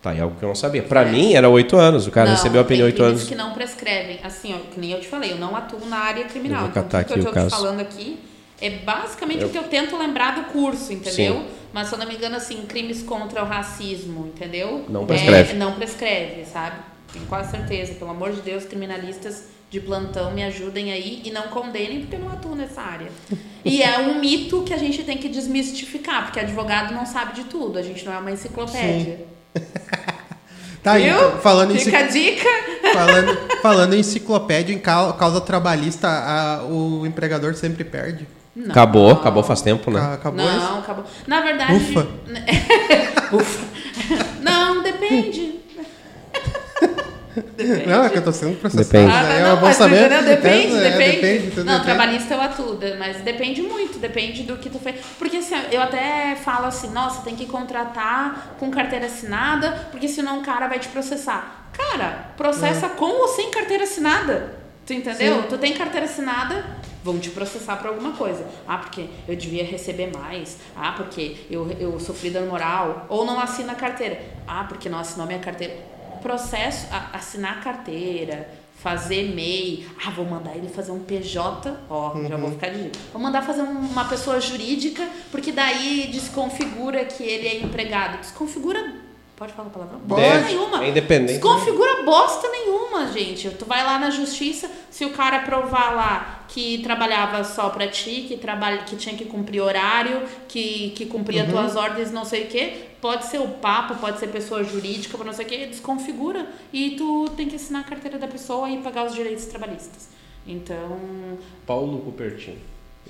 Tá, 0.00 0.14
é 0.14 0.20
algo 0.20 0.36
que 0.38 0.44
eu 0.44 0.48
não 0.48 0.56
sabia. 0.56 0.82
Pra 0.82 1.02
é. 1.02 1.10
mim 1.10 1.34
era 1.34 1.48
8 1.48 1.76
anos. 1.76 2.06
O 2.06 2.10
cara 2.10 2.30
não, 2.30 2.36
recebeu 2.36 2.62
a 2.62 2.64
pena 2.64 2.80
em 2.80 2.84
8 2.84 3.02
anos. 3.02 3.24
que 3.24 3.34
não 3.34 3.52
prescrevem. 3.52 4.18
Assim, 4.24 4.54
ó, 4.54 4.58
que 4.72 4.80
nem 4.80 4.92
eu 4.92 5.00
te 5.00 5.08
falei, 5.08 5.32
eu 5.32 5.36
não 5.36 5.54
atuo 5.54 5.84
na 5.86 5.98
área 5.98 6.24
criminal. 6.24 6.64
Eu 6.64 6.70
vou 6.70 6.82
então, 6.82 7.00
o 7.00 7.04
que 7.04 7.12
eu 7.12 7.24
tô 7.24 7.32
te 7.32 7.50
falando 7.50 7.80
aqui 7.80 8.18
é 8.60 8.70
basicamente 8.70 9.42
eu... 9.42 9.48
o 9.48 9.50
que 9.50 9.58
eu 9.58 9.64
tento 9.64 9.96
lembrar 9.96 10.34
do 10.34 10.52
curso, 10.52 10.92
entendeu? 10.92 11.34
Sim. 11.34 11.46
Mas 11.72 11.88
se 11.88 11.94
eu 11.94 11.98
não 11.98 12.06
me 12.06 12.14
engano, 12.14 12.36
assim, 12.36 12.64
crimes 12.66 13.02
contra 13.02 13.42
o 13.42 13.46
racismo, 13.46 14.26
entendeu? 14.26 14.84
Não 14.88 15.06
prescreve. 15.06 15.52
É, 15.52 15.56
não 15.56 15.74
prescreve, 15.74 16.44
sabe? 16.44 16.76
Tenho 17.12 17.26
quase 17.26 17.50
certeza. 17.50 17.94
Pelo 17.94 18.10
amor 18.10 18.32
de 18.32 18.40
Deus, 18.40 18.64
criminalistas 18.64 19.44
de 19.70 19.80
plantão 19.80 20.30
me 20.30 20.42
ajudem 20.44 20.92
aí 20.92 21.20
e 21.24 21.30
não 21.30 21.42
condenem, 21.48 22.00
porque 22.00 22.16
eu 22.16 22.20
não 22.20 22.30
atuo 22.30 22.54
nessa 22.54 22.80
área. 22.80 23.10
E 23.64 23.82
é 23.82 23.98
um 23.98 24.18
mito 24.18 24.62
que 24.62 24.72
a 24.72 24.78
gente 24.78 25.02
tem 25.02 25.18
que 25.18 25.28
desmistificar, 25.28 26.24
porque 26.24 26.40
advogado 26.40 26.94
não 26.94 27.04
sabe 27.04 27.34
de 27.34 27.44
tudo, 27.44 27.78
a 27.78 27.82
gente 27.82 28.04
não 28.04 28.12
é 28.12 28.18
uma 28.18 28.30
enciclopédia. 28.30 29.20
Tá 30.80 30.92
aí, 30.92 31.08
então, 31.08 31.40
falando 31.40 31.76
Fica 31.76 32.00
em, 32.00 32.04
a 32.04 32.06
dica. 32.06 32.48
Falando, 32.94 33.60
falando 33.60 33.94
em 33.94 33.98
enciclopédia, 33.98 34.72
em 34.72 34.78
causa 34.78 35.40
trabalhista, 35.40 36.08
a, 36.08 36.64
o 36.64 37.04
empregador 37.04 37.54
sempre 37.56 37.82
perde. 37.82 38.26
Não. 38.58 38.72
Acabou, 38.72 39.12
acabou 39.12 39.42
faz 39.44 39.62
tempo, 39.62 39.88
né? 39.88 40.00
Acabou 40.14 40.44
não, 40.44 40.56
isso? 40.58 40.78
acabou. 40.78 41.04
Na 41.28 41.40
verdade. 41.40 41.74
Ufa. 41.74 42.08
Ufa. 43.36 43.66
Não, 44.42 44.82
depende. 44.82 45.58
Depende. 47.56 47.86
Não, 47.86 48.04
é 48.04 48.10
que 48.10 48.18
eu 48.18 48.24
tô 48.24 48.32
sendo 48.32 48.58
processado. 48.58 48.88
Depende. 48.88 49.12
Ah, 49.12 49.22
não, 49.22 49.54
não, 49.54 49.62
mas 49.62 49.76
saber. 49.76 50.08
Depende, 50.08 50.76
é, 50.76 50.90
depende. 50.90 51.20
depende 51.20 51.56
não, 51.58 51.64
depende. 51.64 51.84
trabalhista 51.84 52.34
eu 52.34 52.40
atuo, 52.40 52.78
mas 52.98 53.18
depende 53.18 53.62
muito, 53.62 54.00
depende 54.00 54.42
do 54.42 54.56
que 54.56 54.68
tu 54.68 54.80
fez. 54.80 54.96
Porque 55.16 55.36
assim, 55.36 55.54
eu 55.70 55.80
até 55.80 56.34
falo 56.34 56.66
assim, 56.66 56.90
nossa, 56.90 57.22
tem 57.22 57.36
que 57.36 57.46
contratar 57.46 58.56
com 58.58 58.68
carteira 58.72 59.06
assinada, 59.06 59.86
porque 59.92 60.08
senão 60.08 60.40
o 60.40 60.42
cara 60.42 60.66
vai 60.66 60.80
te 60.80 60.88
processar. 60.88 61.70
Cara, 61.72 62.30
processa 62.36 62.86
é. 62.86 62.88
com 62.88 63.20
ou 63.20 63.28
sem 63.28 63.52
carteira 63.52 63.84
assinada. 63.84 64.54
Tu 64.84 64.94
entendeu? 64.94 65.42
Sim. 65.42 65.48
Tu 65.48 65.58
tem 65.58 65.74
carteira 65.74 66.06
assinada, 66.06 66.64
vão 67.12 67.18
te 67.18 67.30
processar 67.30 67.76
por 67.76 67.86
alguma 67.88 68.12
coisa. 68.12 68.46
Ah, 68.66 68.78
porque 68.78 69.06
eu 69.26 69.34
devia 69.34 69.64
receber 69.64 70.10
mais. 70.16 70.58
Ah, 70.76 70.92
porque 70.92 71.36
eu, 71.50 71.70
eu 71.80 71.98
sofri 71.98 72.30
dano 72.30 72.48
moral. 72.50 73.06
Ou 73.08 73.24
não 73.24 73.40
assina 73.40 73.72
a 73.72 73.74
carteira. 73.74 74.20
Ah, 74.46 74.64
porque 74.68 74.88
não 74.88 74.98
assinou 74.98 75.26
minha 75.26 75.38
carteira. 75.38 75.74
Processo, 76.22 76.86
a, 76.92 77.16
assinar 77.16 77.58
a 77.58 77.60
carteira, 77.60 78.48
fazer 78.82 79.34
MEI. 79.34 79.86
Ah, 80.04 80.10
vou 80.10 80.24
mandar 80.24 80.54
ele 80.56 80.68
fazer 80.68 80.92
um 80.92 81.00
PJ. 81.00 81.76
Ó, 81.88 82.14
já 82.28 82.36
vou 82.36 82.50
ficar 82.50 82.68
de. 82.68 82.90
Vou 83.12 83.22
mandar 83.22 83.42
fazer 83.42 83.62
um- 83.62 83.78
uma 83.80 84.04
pessoa 84.04 84.40
jurídica, 84.40 85.08
porque 85.30 85.50
daí 85.52 86.08
desconfigura 86.12 87.04
que 87.04 87.22
ele 87.22 87.48
é 87.48 87.60
empregado. 87.62 88.18
Desconfigura. 88.20 89.07
Pode 89.38 89.52
falar 89.52 89.68
a 89.68 89.70
palavra? 89.70 89.98
Bosta 89.98 90.22
Deve, 90.24 90.44
nenhuma. 90.48 90.84
é 90.84 90.88
independente, 90.88 91.32
Desconfigura 91.34 92.02
bosta 92.02 92.48
nenhuma, 92.48 93.06
gente. 93.12 93.48
Tu 93.50 93.64
vai 93.64 93.84
lá 93.84 93.96
na 93.96 94.10
justiça, 94.10 94.68
se 94.90 95.04
o 95.04 95.10
cara 95.10 95.40
provar 95.40 95.94
lá 95.94 96.44
que 96.48 96.78
trabalhava 96.82 97.44
só 97.44 97.68
pra 97.68 97.86
ti, 97.86 98.24
que, 98.26 98.36
trabalha, 98.36 98.78
que 98.78 98.96
tinha 98.96 99.14
que 99.14 99.26
cumprir 99.26 99.60
horário, 99.60 100.22
que, 100.48 100.90
que 100.96 101.06
cumpria 101.06 101.44
Uhum. 101.44 101.50
tuas 101.50 101.76
ordens, 101.76 102.10
não 102.10 102.24
sei 102.24 102.44
o 102.44 102.46
quê, 102.48 102.86
pode 103.00 103.26
ser 103.26 103.38
o 103.38 103.46
papo, 103.46 103.94
pode 103.96 104.18
ser 104.18 104.26
pessoa 104.26 104.64
jurídica, 104.64 105.16
não 105.22 105.32
sei 105.32 105.46
o 105.46 105.48
quê, 105.48 105.66
desconfigura. 105.66 106.44
E 106.72 106.96
tu 106.96 107.30
tem 107.36 107.46
que 107.48 107.54
assinar 107.54 107.82
a 107.82 107.84
carteira 107.84 108.18
da 108.18 108.26
pessoa 108.26 108.68
e 108.68 108.78
pagar 108.78 109.06
os 109.06 109.14
direitos 109.14 109.44
trabalhistas. 109.46 110.08
Então, 110.44 110.98
Paulo 111.64 111.98
Cupertino. 112.00 112.56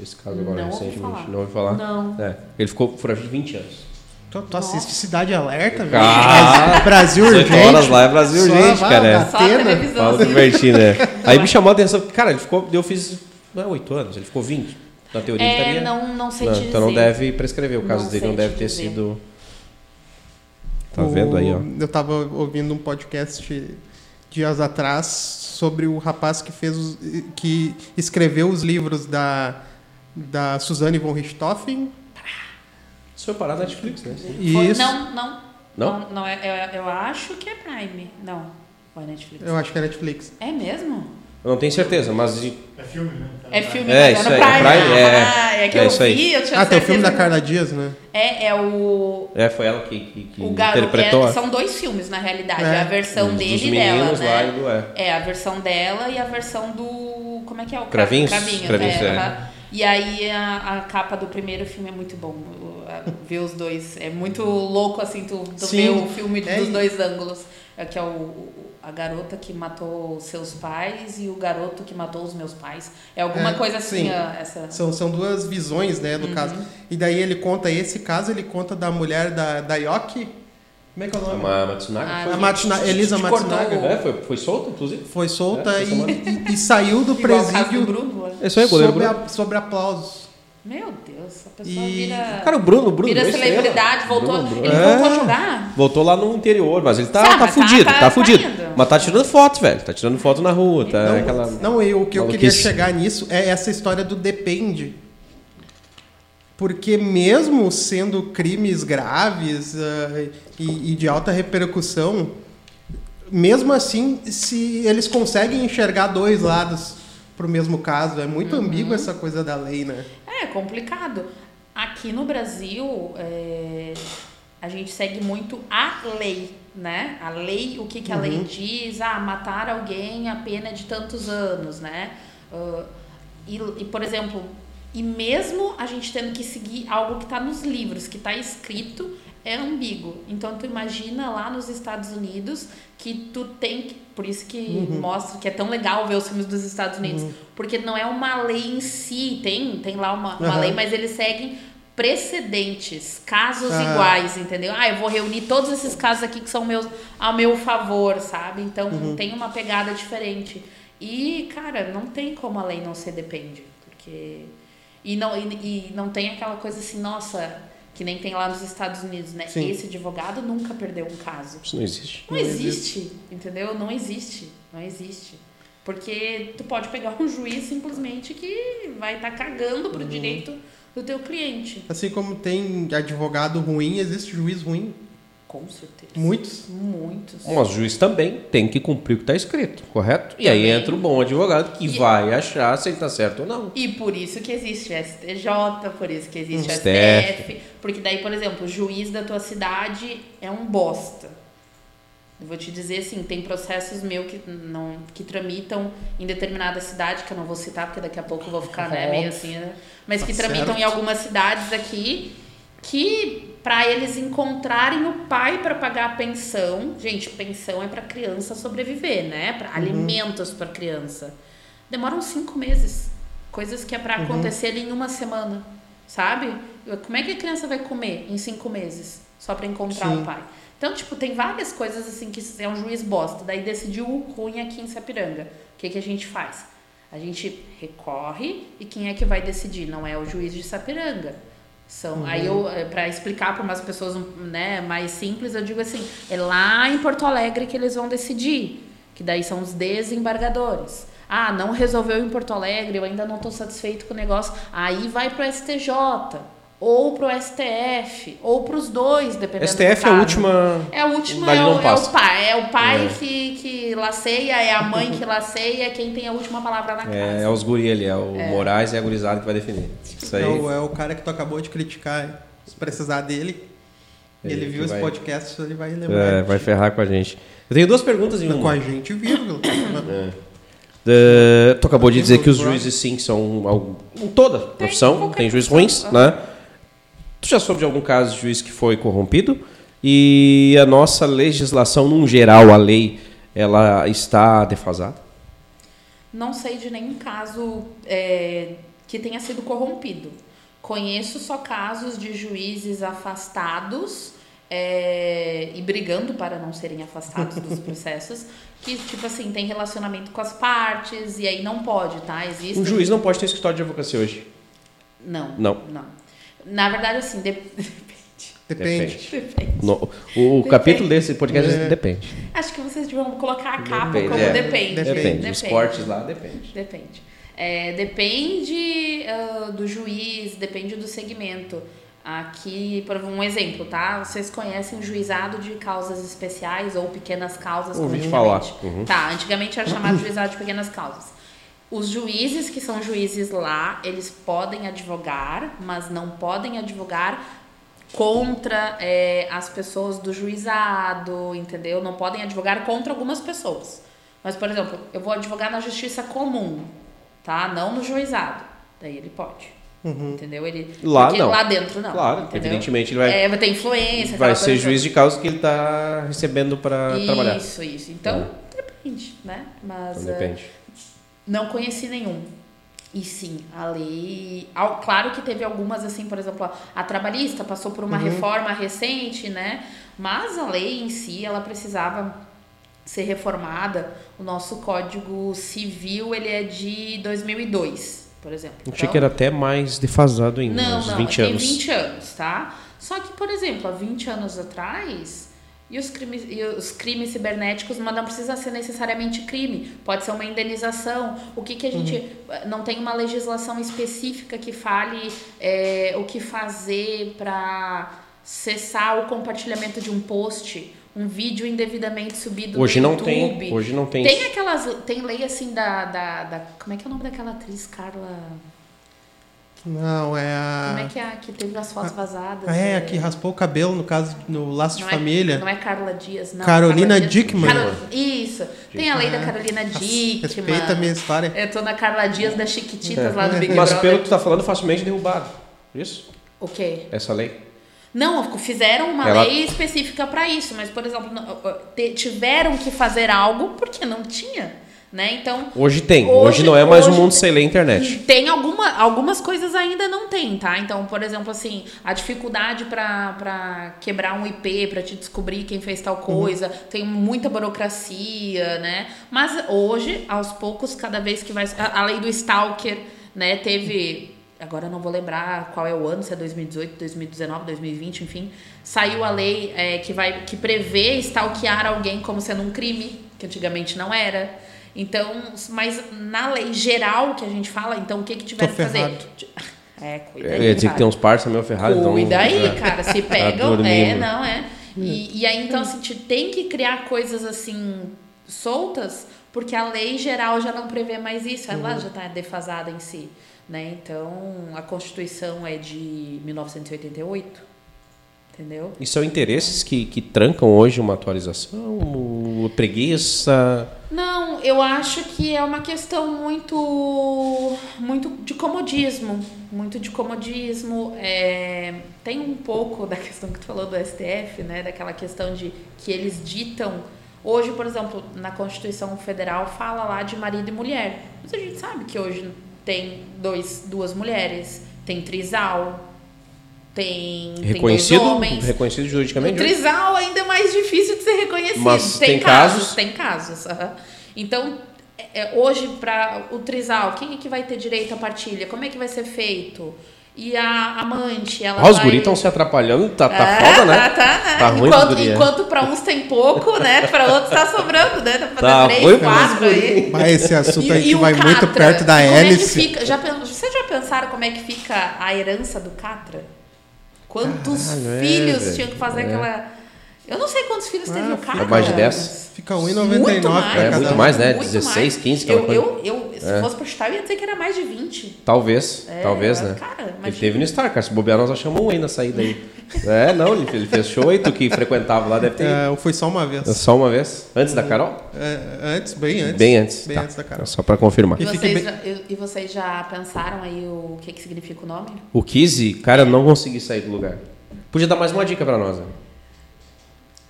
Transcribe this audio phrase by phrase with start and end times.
[0.01, 1.01] Esse caso agora Não ouvi recentemente.
[1.01, 1.29] falar.
[1.29, 1.73] Não ouvi falar?
[1.73, 2.23] Não.
[2.23, 2.37] É.
[2.59, 3.88] Ele ficou foragido 20 anos.
[4.31, 6.03] Tu, tu assiste Cidade Alerta, velho?
[6.05, 7.67] Ah, Brasil 18 urgente.
[7.67, 9.19] horas lá é Brasil Só urgente, vai, cara.
[9.21, 9.31] vai.
[9.31, 9.65] só a Atena.
[9.65, 10.05] televisão.
[10.05, 10.97] Paulo Cupertino, é.
[11.25, 12.01] Aí me chamou a atenção.
[12.03, 12.69] Cara, ele ficou.
[12.71, 13.19] Eu fiz.
[13.55, 14.77] Não é 8 anos, ele ficou 20.
[15.15, 15.81] Na teoria ele É, estaria.
[15.81, 17.79] não, não sei Não, te então não deve prescrever.
[17.79, 18.83] O caso Não dele não deve te ter dizer.
[18.91, 19.19] sido.
[20.95, 21.61] Tá O- vendo aí, ó?
[21.81, 23.65] Eu tava ouvindo um podcast
[24.31, 26.99] dias atrás sobre o rapaz que fez os,
[27.35, 29.55] que escreveu os livros da
[30.15, 31.91] da Suzanne von Richthofen.
[33.19, 34.15] Isso foi parar na Netflix, né?
[34.17, 34.81] Foi- Isso.
[34.81, 35.41] Não, não.
[35.77, 35.99] Não?
[36.01, 36.39] Não, não é,
[36.73, 38.09] eu, eu acho que é Prime.
[38.25, 38.47] Não.
[38.95, 39.45] Ou é Netflix?
[39.45, 40.33] Eu acho que é Netflix.
[40.39, 41.05] É mesmo?
[41.45, 42.37] Eu não tenho certeza, mas.
[42.45, 43.27] É filme, né?
[43.43, 44.83] Tá É no filme, É, mas isso é aí, é Prime.
[44.85, 45.23] Prime, é.
[45.23, 46.15] Ah, é que É eu isso aí.
[46.15, 47.11] vi, eu tinha Ah, tem o filme da.
[47.13, 47.91] Carla Dias, né?
[48.15, 49.29] É, é o...
[49.35, 51.29] É, foi ela que, que, que O garoto, interpretou.
[51.29, 52.63] é, são dois filmes, na realidade.
[52.65, 52.75] É.
[52.77, 54.27] É a versão Dos- dele dos e dela, meninos né?
[54.35, 54.85] lá e do- é.
[54.95, 57.43] É, a versão dela e a versão do...
[57.47, 57.79] Como é que é?
[57.81, 58.31] O Cra- Cravinhos?
[58.31, 59.05] Cravinhos, Cravinhos, é.
[59.07, 59.11] é.
[59.17, 59.49] aham.
[59.71, 62.35] E aí a, a capa do primeiro filme é muito bom.
[63.29, 63.97] Ver os dois.
[63.99, 67.45] É muito louco, assim, tu, tu ver o filme É, dos dois ângulos.
[67.77, 68.49] É que é o,
[68.83, 72.91] a garota que matou seus pais e o garoto que matou os meus pais.
[73.15, 74.09] É alguma É, coisa assim, sim.
[74.11, 74.69] a- essa...
[74.71, 76.57] São, são duas visões, né, do caso.
[76.91, 80.29] E daí ele conta esse caso, ele conta da mulher da, da Yoki.
[80.99, 81.43] Como é que é o A nome?
[81.45, 82.33] Ma- Matsunaga Ah, foi?
[82.33, 83.77] A Matsuna- Elisa Matsunaga.
[83.77, 85.05] É, foi, foi solto, inclusive.
[85.05, 85.87] Foi solta É, e,
[86.51, 88.29] e- e saiu do Igual o caso do presídio Bruno.
[88.43, 89.25] Isso aí, goleiro sobre, Bruno.
[89.25, 90.29] a- sobre aplausos.
[90.65, 92.43] Meu Deus, a pessoa E- vira...
[92.45, 93.15] Cara, o Bruno, o Bruno.
[93.15, 93.47] vira estrela.
[93.47, 94.33] celebridade, voltou...
[94.43, 94.65] Bruno, Bruno.
[94.67, 94.87] Ele É.
[94.97, 95.73] voltou a jogar?
[95.77, 98.11] Voltou lá no interior, mas ele tá, Tá, tá, mas tá- fudido, tá, tá- tá
[98.11, 98.43] fudido.
[98.45, 98.63] indo.
[98.77, 99.81] mas tá tirando foto, velho.
[99.81, 101.47] Tá tirando foto na rua, tá Não, aquela...
[101.63, 104.95] não eu, o que eu queria chegar nisso é essa história do depende.
[106.59, 110.29] Porque mesmo sendo crimes graves ah,
[110.59, 112.33] e, e de alta repercussão,
[113.31, 116.97] mesmo assim, se eles conseguem enxergar dois lados
[117.37, 118.65] pro mesmo caso, é muito Uhum.
[118.65, 120.05] ambíguo essa coisa da lei, né?
[120.27, 121.27] É complicado.
[121.73, 123.95] Aqui no Brasil, é,
[124.61, 127.19] a gente segue muito a lei, né?
[127.23, 129.01] A lei, o que, que a lei diz?
[129.01, 132.11] Ah, matar alguém a pena é de tantos anos, né?
[132.53, 132.83] Ah,
[133.47, 134.43] e, e, por exemplo,
[134.95, 139.17] e mesmo a gente tendo que seguir algo que está nos livros, que está escrito,
[139.45, 140.17] é ambíguo.
[140.29, 142.69] Então, tu imagina lá nos Estados Unidos
[142.99, 143.95] que tu tem que...
[144.15, 144.69] Por isso que
[145.01, 147.25] mostra que é tão legal ver os filmes dos Estados Unidos.
[147.55, 149.41] Porque não é uma lei em si.
[149.43, 150.61] Tem, tem lá uma, uma Aham.
[150.61, 151.59] lei, mas eles seguem
[151.95, 153.83] precedentes, casos Ah.
[153.83, 154.73] iguais, entendeu?
[154.77, 156.87] Ah, eu vou reunir todos esses casos aqui que são meus
[157.19, 158.63] a meu favor, sabe?
[158.63, 160.63] Então tem uma pegada diferente.
[161.01, 164.43] E, cara, não tem como a lei não ser depende, porque
[165.09, 167.63] e não e, e não tem aquela coisa assim, nossa,
[167.95, 169.47] que nem tem lá nos Estados Unidos, né?
[169.47, 169.71] Sim.
[169.71, 171.59] Esse advogado nunca perdeu um caso.
[171.65, 172.25] Isso não existe.
[172.29, 173.75] Não Não existe, entendeu?
[173.75, 175.39] Não existe, não existe.
[175.83, 180.53] Porque tu pode pegar um juiz simplesmente que vai estar cagando pro direito
[180.95, 181.83] do teu cliente.
[181.89, 184.93] Assim como tem advogado ruim, existe juiz ruim.
[185.49, 186.13] Com certeza.
[186.15, 186.65] Muitos.
[186.69, 187.47] Muitos.
[187.47, 190.37] Mas o juiz também tem que cumprir o que tá escrito, correto?
[190.39, 190.71] E aí Também.
[190.83, 193.73] entra o bom advogado que E- vai achar se ele tá certo ou não.
[193.75, 197.33] E por isso que existe o STJ, por isso que existe o STF.
[197.43, 197.61] STF.
[197.81, 201.31] Porque daí, por exemplo, o juiz da tua cidade é um bosta.
[202.41, 205.91] Eu vou te dizer assim, tem processos meus que não que tramitam
[206.21, 208.89] em determinada cidade, que eu não vou citar, porque daqui a pouco eu vou ficar
[208.91, 209.73] né, meio assim, né?
[210.07, 210.79] mas que Tá tramitam certo.
[210.79, 212.37] em algumas cidades aqui,
[212.83, 218.55] que para eles encontrarem o pai para pagar a pensão, gente, pensão é para criança
[218.55, 219.53] sobreviver, né?
[219.53, 221.35] Para alimentos para criança.
[221.91, 223.11] Demoram cinco meses,
[223.51, 225.65] coisas que é para acontecer ali em uma semana,
[226.07, 226.55] sabe?
[227.05, 230.23] Como é que a criança vai comer em cinco meses só para encontrar Sim.
[230.23, 230.43] o pai?
[230.79, 233.43] Então, tipo, tem várias coisas assim que é um juiz bosta.
[233.45, 234.07] Daí decidiu
[234.37, 235.51] ruim aqui em Sapiranga.
[235.75, 236.67] O que, que a gente faz?
[237.11, 239.87] A gente recorre e quem é que vai decidir?
[239.87, 241.35] Não é o juiz de Sapiranga.
[241.89, 246.37] São, Aí eu, para explicar para umas pessoas né, mais simples, eu digo assim: é
[246.37, 248.85] lá em Porto Alegre que eles vão decidir.
[249.15, 251.07] Que daí são os desembargadores.
[251.27, 254.53] Ah, não resolveu em Porto Alegre, eu ainda não estou satisfeito com o negócio.
[254.71, 256.39] Aí vai para o STJ,
[256.81, 260.07] ou para o STF, ou para os dois, dependendo STF do caso.
[260.07, 260.81] é a última.
[260.93, 262.09] É a última, é não o, é passa.
[262.09, 262.51] o pai.
[262.51, 263.09] É o pai É.
[263.19, 267.03] Que, que laceia, é a mãe que laceia, é quem tem a última palavra na
[267.03, 267.17] casa.
[267.17, 269.91] É, é os guri ali, é o Moraes e a gurizada que vai definir.
[270.23, 270.45] Isso aí.
[270.45, 272.47] É o, é o cara que tu acabou de criticar.
[272.67, 273.65] Se precisar dele,
[274.45, 276.17] Ele ele, viu esse vai- podcast, ele vai lembrar.
[276.17, 277.37] É, vai ferrar com a gente.
[277.69, 278.73] Eu tenho duas perguntas em Com uma.
[278.73, 279.59] a gente, vírgula.
[281.07, 285.69] É, tu acabou de dizer que os juízes sim são em toda profissão, tem juízes
[285.69, 286.35] profissão, ruins, né?
[287.41, 289.59] Tu já soube de algum caso de juiz que foi corrompido?
[290.03, 293.21] E a nossa legislação, num geral, a lei,
[293.55, 295.17] ela está defasada?
[296.33, 298.75] Não sei de nenhum caso é,
[299.07, 300.31] que tenha sido corrompido.
[300.81, 304.33] Conheço só casos de juízes afastados
[304.71, 308.47] é, e brigando para não serem afastados dos processos,
[308.83, 312.47] que, tipo assim, tem relacionamento com as partes e aí não pode, tá?
[312.47, 312.79] Existe.
[312.79, 314.47] Um juiz não pode ter escritório de advocacia hoje.
[315.21, 315.57] Não.
[315.59, 315.83] Não.
[315.91, 316.05] Não.
[316.65, 317.57] Na verdade, assim, de-
[318.69, 319.29] Depende.
[319.31, 319.73] depende.
[319.83, 321.89] No- o o capítulo desse podcast É.
[321.89, 322.29] depende.
[322.53, 324.53] Acho que vocês deviam colocar a capa Depende, como é.
[324.53, 324.95] depende.
[325.03, 325.51] Depende.
[325.51, 326.71] Os cortes lá depende.
[326.75, 327.23] Depende.
[327.57, 331.83] É, depende ah, do juiz, depende do segmento.
[332.23, 334.23] Aqui, por um exemplo, tá?
[334.23, 337.97] Vocês conhecem o juizado de causas especiais ou pequenas causas?
[337.97, 338.63] como Ouvi falar.
[338.83, 339.05] Uhum.
[339.07, 341.33] Tá, antigamente era chamado de juizado de pequenas causas.
[341.91, 347.43] Os juízes que são juízes lá, eles podem advogar, mas não podem advogar
[348.13, 352.03] contra é, as pessoas do juizado, entendeu?
[352.03, 354.03] Não podem advogar contra algumas pessoas.
[354.43, 356.85] Mas, por exemplo, eu vou advogar na justiça comum,
[357.43, 357.69] tá?
[357.69, 358.65] Não no juizado.
[359.01, 359.69] Daí ele pode.
[360.05, 360.67] Entendeu?
[360.67, 361.49] Ele, Lá não.
[361.49, 362.13] lá dentro não.
[362.13, 362.59] Claro, entendeu?
[362.69, 364.39] evidentemente ele vai, É, vai ter influência.
[364.39, 367.57] vai ser juiz de causa que ele está recebendo para trabalhar.
[367.57, 368.13] Isso, isso.
[368.13, 369.67] Então, depende, né?
[369.83, 370.65] Mas Então é, depende.
[371.49, 372.43] Não conheci nenhum.
[373.15, 374.69] E sim, a lei.
[374.75, 378.71] ao- Claro que teve algumas, assim, por exemplo, a, a trabalhista passou por uma reforma
[378.73, 379.87] recente, né?
[380.19, 382.37] Mas a lei em si, ela precisava
[383.07, 384.13] ser reformada.
[384.39, 388.77] O nosso Código Civil, ele é de 2002, por exemplo.
[388.83, 391.63] Achei Então, que era até mais defasado ainda, não, uns não, 20 tem anos.
[391.63, 392.75] 20 anos, tá?
[392.99, 395.48] Só que, por exemplo, há 20 anos atrás,
[395.91, 400.33] e os crimes, e os crimes cibernéticos, mas não precisa ser necessariamente crime, pode ser
[400.33, 401.39] uma indenização.
[401.57, 402.15] O que, que a gente.
[402.15, 402.69] Uhum.
[402.69, 410.01] Não tem uma legislação específica que fale é, o que fazer para cessar o compartilhamento
[410.01, 413.59] de um post, um vídeo indevidamente subido Hoje no não YouTube.
[413.59, 414.25] tem, hoje não tem.
[414.25, 414.95] Tem aquelas.
[415.07, 416.59] Tem lei assim da, da, da.
[416.79, 418.39] Como é que é o nome daquela atriz, Carla?
[419.87, 420.43] Não, é
[420.89, 421.09] Como é a.
[421.09, 422.65] que é a que teve as fotos vazadas?
[422.69, 425.55] Ah, é, a que raspou o cabelo, no caso, no Laço de não Família.
[425.55, 426.67] É, não é Carla Dias, não.
[426.67, 427.73] Carolina Carla Dias- Dickmann.
[427.73, 428.67] Carol- Isso.
[428.93, 430.41] Tem a lei da Carolina Dickmann.
[430.43, 431.53] Respeita a minha história.
[431.55, 433.37] Eu tô na Carla Dias das Chiquititas É.
[433.37, 434.01] lá do Big Mas Brother.
[434.11, 435.49] pelo que tu tá falando, facilmente derrubado.
[435.95, 436.31] Isso?
[436.61, 437.07] O quê?
[437.13, 437.67] Essa lei?
[438.13, 441.47] Não, fizeram uma Ela- lei específica para isso, mas, por exemplo, não-
[441.95, 444.73] te- tiveram que fazer algo porque não tinha.
[445.11, 445.37] Né?
[445.41, 446.27] Então, Hoje tem.
[446.27, 448.19] Hoje, Hoje- não é mais um mundo sem lei internet.
[448.27, 450.79] Tem alguma, algumas coisas ainda não tem, tá?
[450.79, 456.03] Então, por exemplo, assim, a dificuldade para quebrar um IP, para te descobrir quem fez
[456.03, 459.07] tal coisa, tem muita burocracia, né?
[459.31, 461.65] Mas hoje, aos poucos, cada vez que vai.
[461.79, 462.99] A, a lei do Stalker,
[463.35, 463.57] né?
[463.57, 464.35] Teve.
[464.61, 468.51] Agora eu não vou lembrar qual é o ano, se é 2018, 2019, 2020, enfim.
[468.85, 473.47] Saiu a lei é, que, vai, que prevê stalkear alguém como sendo um crime, que
[473.47, 474.69] antigamente não era.
[474.97, 478.75] Então, mas na lei geral que a gente fala, então o que que tiver Tô
[478.75, 478.99] que fazer?
[478.99, 479.25] ferrado.
[480.01, 480.99] É, cuida Eu aí, ia dizer que cara.
[480.99, 481.99] tem uns parça meio ferrados.
[481.99, 482.75] então- Cuida aí, é.
[482.75, 483.03] cara.
[483.03, 484.65] Se pegam, é, não, é.
[484.97, 488.03] E, e aí, então, assim, te- tem que criar coisas assim
[488.47, 492.99] soltas, porque a lei geral já não prevê mais isso, ela já está defasada em
[492.99, 493.29] si.
[493.69, 493.97] Né?
[494.03, 494.33] Então,
[494.75, 497.61] a Constituição é de 1988,
[498.59, 498.93] entendeu?
[498.99, 502.71] E são interesses que, que trancam hoje uma atualização?
[502.75, 503.89] Preguiça?
[504.11, 509.41] Não, eu acho que é uma questão muito, muito de comodismo,
[509.71, 511.15] muito de comodismo.
[511.19, 514.83] É, tem um pouco da questão que tu falou do STF, né?
[514.83, 517.05] Daquela questão de que eles ditam.
[517.45, 521.79] Hoje, por exemplo, na Constituição Federal fala lá de marido e mulher, mas a gente
[521.79, 522.51] sabe que hoje
[522.85, 526.08] tem dois, duas mulheres, tem trisal,
[526.95, 528.65] tem, tem Reconhecido, dois homens.
[528.65, 529.61] reconhecido O juridicamente?
[529.63, 529.73] hoje?
[529.75, 531.81] trisal ainda é mais difícil de ser reconhecido.
[531.81, 532.95] Mas tem, tem casos, casos?
[532.95, 533.67] tem casos.
[533.67, 533.93] aham.
[534.37, 534.79] Então,
[535.17, 538.67] é, é, hoje, para o trisal, quem é que vai ter direito à partilha?
[538.67, 539.95] Como é que vai ser feito?
[540.41, 543.85] e a amante, ela Ah, os vai- guris estão se atrapalhando, tá, tá É, foda,
[543.87, 544.09] né?
[544.11, 544.57] Tá, né?
[544.57, 545.25] Tá ruim enquanto, é.
[545.25, 547.09] enquanto pra uns tem pouco, né?
[547.09, 548.39] Pra outros tá sobrando, né?
[548.39, 550.09] Tá pra Tá três, quatro aí.
[550.13, 552.35] Mas esse assunto a E- gente e o vai muito Catra, perto da é que
[552.35, 552.81] hélice.
[552.83, 556.45] fica- já, vocês já pensaram como é que fica a herança do Catra?
[557.43, 558.75] Quantos Caralho, é, filhos velho.
[558.75, 559.25] tinham que fazer É.
[559.27, 559.67] aquela.
[560.27, 561.63] Eu não sei quantos filhos teve Ah, o Catra.
[561.63, 562.51] É mais de 10?
[562.55, 563.73] Fica Muito 1,99 mais.
[563.73, 564.55] pra É, muito mais, né?
[564.55, 565.17] Muito 16, mais.
[565.17, 566.09] 15, aquela eu, coisa.
[566.09, 566.61] eu, eu, se É.
[566.61, 568.43] fosse pra chutar, eu ia dizer que era mais de 20.
[568.45, 569.77] Talvez, É, talvez, né?
[569.79, 571.01] cara, ele teve no Star, cara.
[571.03, 572.63] Se bobear, nós achamos um aí na saída aí.
[573.07, 575.65] É, não, ele, ele fez show aí, tu que frequentava lá deve ter.
[575.65, 576.67] É, foi só uma vez.
[576.77, 577.51] Só uma vez?
[577.55, 578.17] Antes da Carol?
[578.35, 579.57] É, antes, bem antes.
[579.59, 580.07] Bem antes.
[580.07, 580.23] Bem tá.
[580.23, 580.67] antes da Carol.
[580.67, 581.41] Só pra confirmar.
[581.41, 584.85] E E vocês, bem- já, e- e vocês já pensaram aí o que, que significa
[584.85, 585.11] o nome?
[585.33, 587.37] O Kizzy, cara, eu não consegui sair do lugar.
[587.93, 589.05] Podia dar mais uma dica pra nós, né?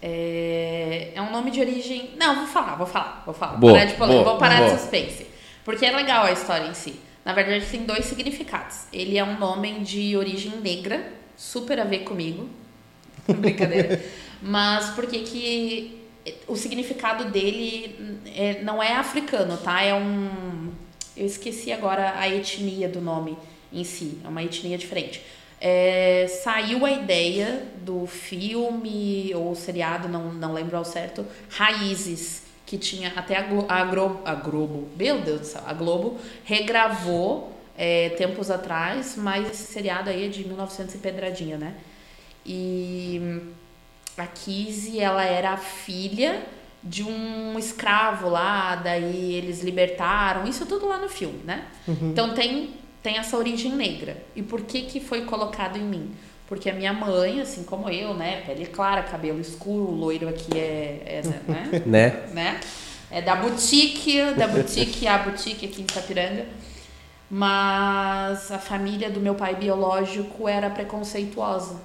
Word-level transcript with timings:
É, 0.01 1.11
é 1.14 1.22
um 1.22 1.30
nome 1.32 1.51
de 1.51 1.61
origem. 1.61 2.11
Não, 2.18 2.36
vou 2.36 2.47
falar, 2.47 2.76
vou 2.76 2.86
falar, 2.86 3.22
vou 3.24 3.34
falar. 3.34 3.57
Boa, 3.57 3.72
parar 3.74 3.84
de 3.86 3.95
boa, 3.95 4.24
vou 4.24 4.36
parar 4.39 4.59
boa. 4.59 4.70
de 4.74 4.80
suspense. 4.80 5.26
Porque 5.64 5.84
é 5.84 5.91
legal 5.91 6.24
a 6.24 6.32
história 6.32 6.66
em 6.68 6.74
si. 6.74 7.01
Na 7.24 7.32
verdade, 7.32 7.66
tem 7.66 7.84
dois 7.84 8.05
significados. 8.07 8.84
Ele 8.93 9.18
é 9.18 9.24
um 9.24 9.39
nome 9.39 9.80
de 9.80 10.16
origem 10.16 10.53
negra, 10.62 11.03
super 11.39 11.80
a 11.80 11.84
ver 11.84 12.01
comigo. 12.01 12.49
Brincadeira. 13.26 14.03
Mas 14.43 14.91
porque 14.91 15.20
que 15.20 16.01
o 16.47 16.57
significado 16.57 17.26
dele 17.30 18.20
é- 18.36 18.61
não 18.62 18.82
é 18.82 18.93
africano, 18.95 19.57
tá? 19.57 19.82
É 19.82 19.95
um. 19.95 20.70
Eu 21.16 21.24
esqueci 21.26 21.72
agora 21.72 22.14
a 22.18 22.28
etnia 22.28 22.89
do 22.89 23.01
nome 23.01 23.36
em 23.72 23.84
si. 23.84 24.18
É 24.24 24.28
uma 24.28 24.43
etnia 24.43 24.76
diferente. 24.76 25.22
É, 25.61 26.26
saiu 26.45 26.86
a 26.86 26.91
ideia 26.93 27.66
do 27.82 28.07
filme 28.07 29.32
ou 29.34 29.55
seriado, 29.57 30.09
não, 30.09 30.32
não 30.32 30.53
lembro 30.53 30.76
ao 30.76 30.84
certo, 30.84 31.26
Raízes, 31.51 32.43
que 32.64 32.78
tinha 32.78 33.12
até 33.16 33.36
a, 33.36 33.43
Glo 33.43 33.66
a, 33.68 33.84
Gro- 33.84 34.20
a 34.24 34.34
Globo, 34.36 34.89
meu 34.97 35.20
Deus 35.20 35.41
do 35.41 35.47
céu, 35.47 35.62
a 35.66 35.72
Globo 35.72 36.18
regravou 36.45 37.53
é, 37.79 38.09
tempos 38.11 38.51
atrás, 38.51 39.14
mas 39.16 39.49
esse 39.49 39.72
seriado 39.72 40.11
aí 40.11 40.26
é 40.26 40.29
de 40.29 40.45
1900 40.45 40.97
e 40.97 40.99
pedradinha, 40.99 41.57
né? 41.57 41.74
E 42.45 43.41
a 44.16 44.26
Kizzy, 44.26 44.99
ela 44.99 45.22
era 45.22 45.53
a 45.53 45.57
filha 45.57 46.43
de 46.83 47.05
um 47.05 47.57
escravo 47.57 48.29
lá, 48.29 48.74
daí 48.74 49.35
eles 49.35 49.62
libertaram, 49.62 50.47
isso 50.49 50.66
tudo 50.66 50.87
lá 50.87 50.99
no 50.99 51.09
filme, 51.09 51.41
né? 51.45 51.66
Então 52.11 52.35
tem, 52.35 52.70
tem 53.01 53.18
essa 53.18 53.37
origem 53.37 53.72
negra. 53.72 54.16
E 54.35 54.43
por 54.43 54.62
que 54.62 54.83
que 54.83 54.99
foi 54.99 55.22
colocado 55.22 55.76
em 55.76 55.85
mim? 55.85 56.11
Porque 56.49 56.70
a 56.70 56.74
minha 56.74 56.93
mãe, 56.93 57.41
assim 57.41 57.62
como 57.62 57.89
eu, 57.91 58.14
né, 58.14 58.43
pele 58.47 58.66
clara, 58.66 59.03
cabelo 59.03 59.39
escuro, 59.39 59.85
o 59.85 59.95
loiro 59.95 60.29
aqui 60.29 60.59
é, 60.59 61.03
é 61.05 61.22
né? 61.47 61.83
Né? 61.87 62.09
né? 62.33 62.61
É 63.11 63.22
da 63.22 63.37
boutique, 63.37 64.33
da 64.35 64.49
boutique, 64.49 65.07
a 65.07 65.18
boutique 65.18 65.66
aqui 65.66 65.83
em 65.83 65.87
Sapiranga. 65.93 66.47
Mas 67.31 68.51
a 68.51 68.59
família 68.59 69.11
do 69.11 69.20
meu 69.20 69.35
pai 69.35 69.55
biológico 69.55 70.49
era 70.49 70.70
preconceituosa. 70.70 71.76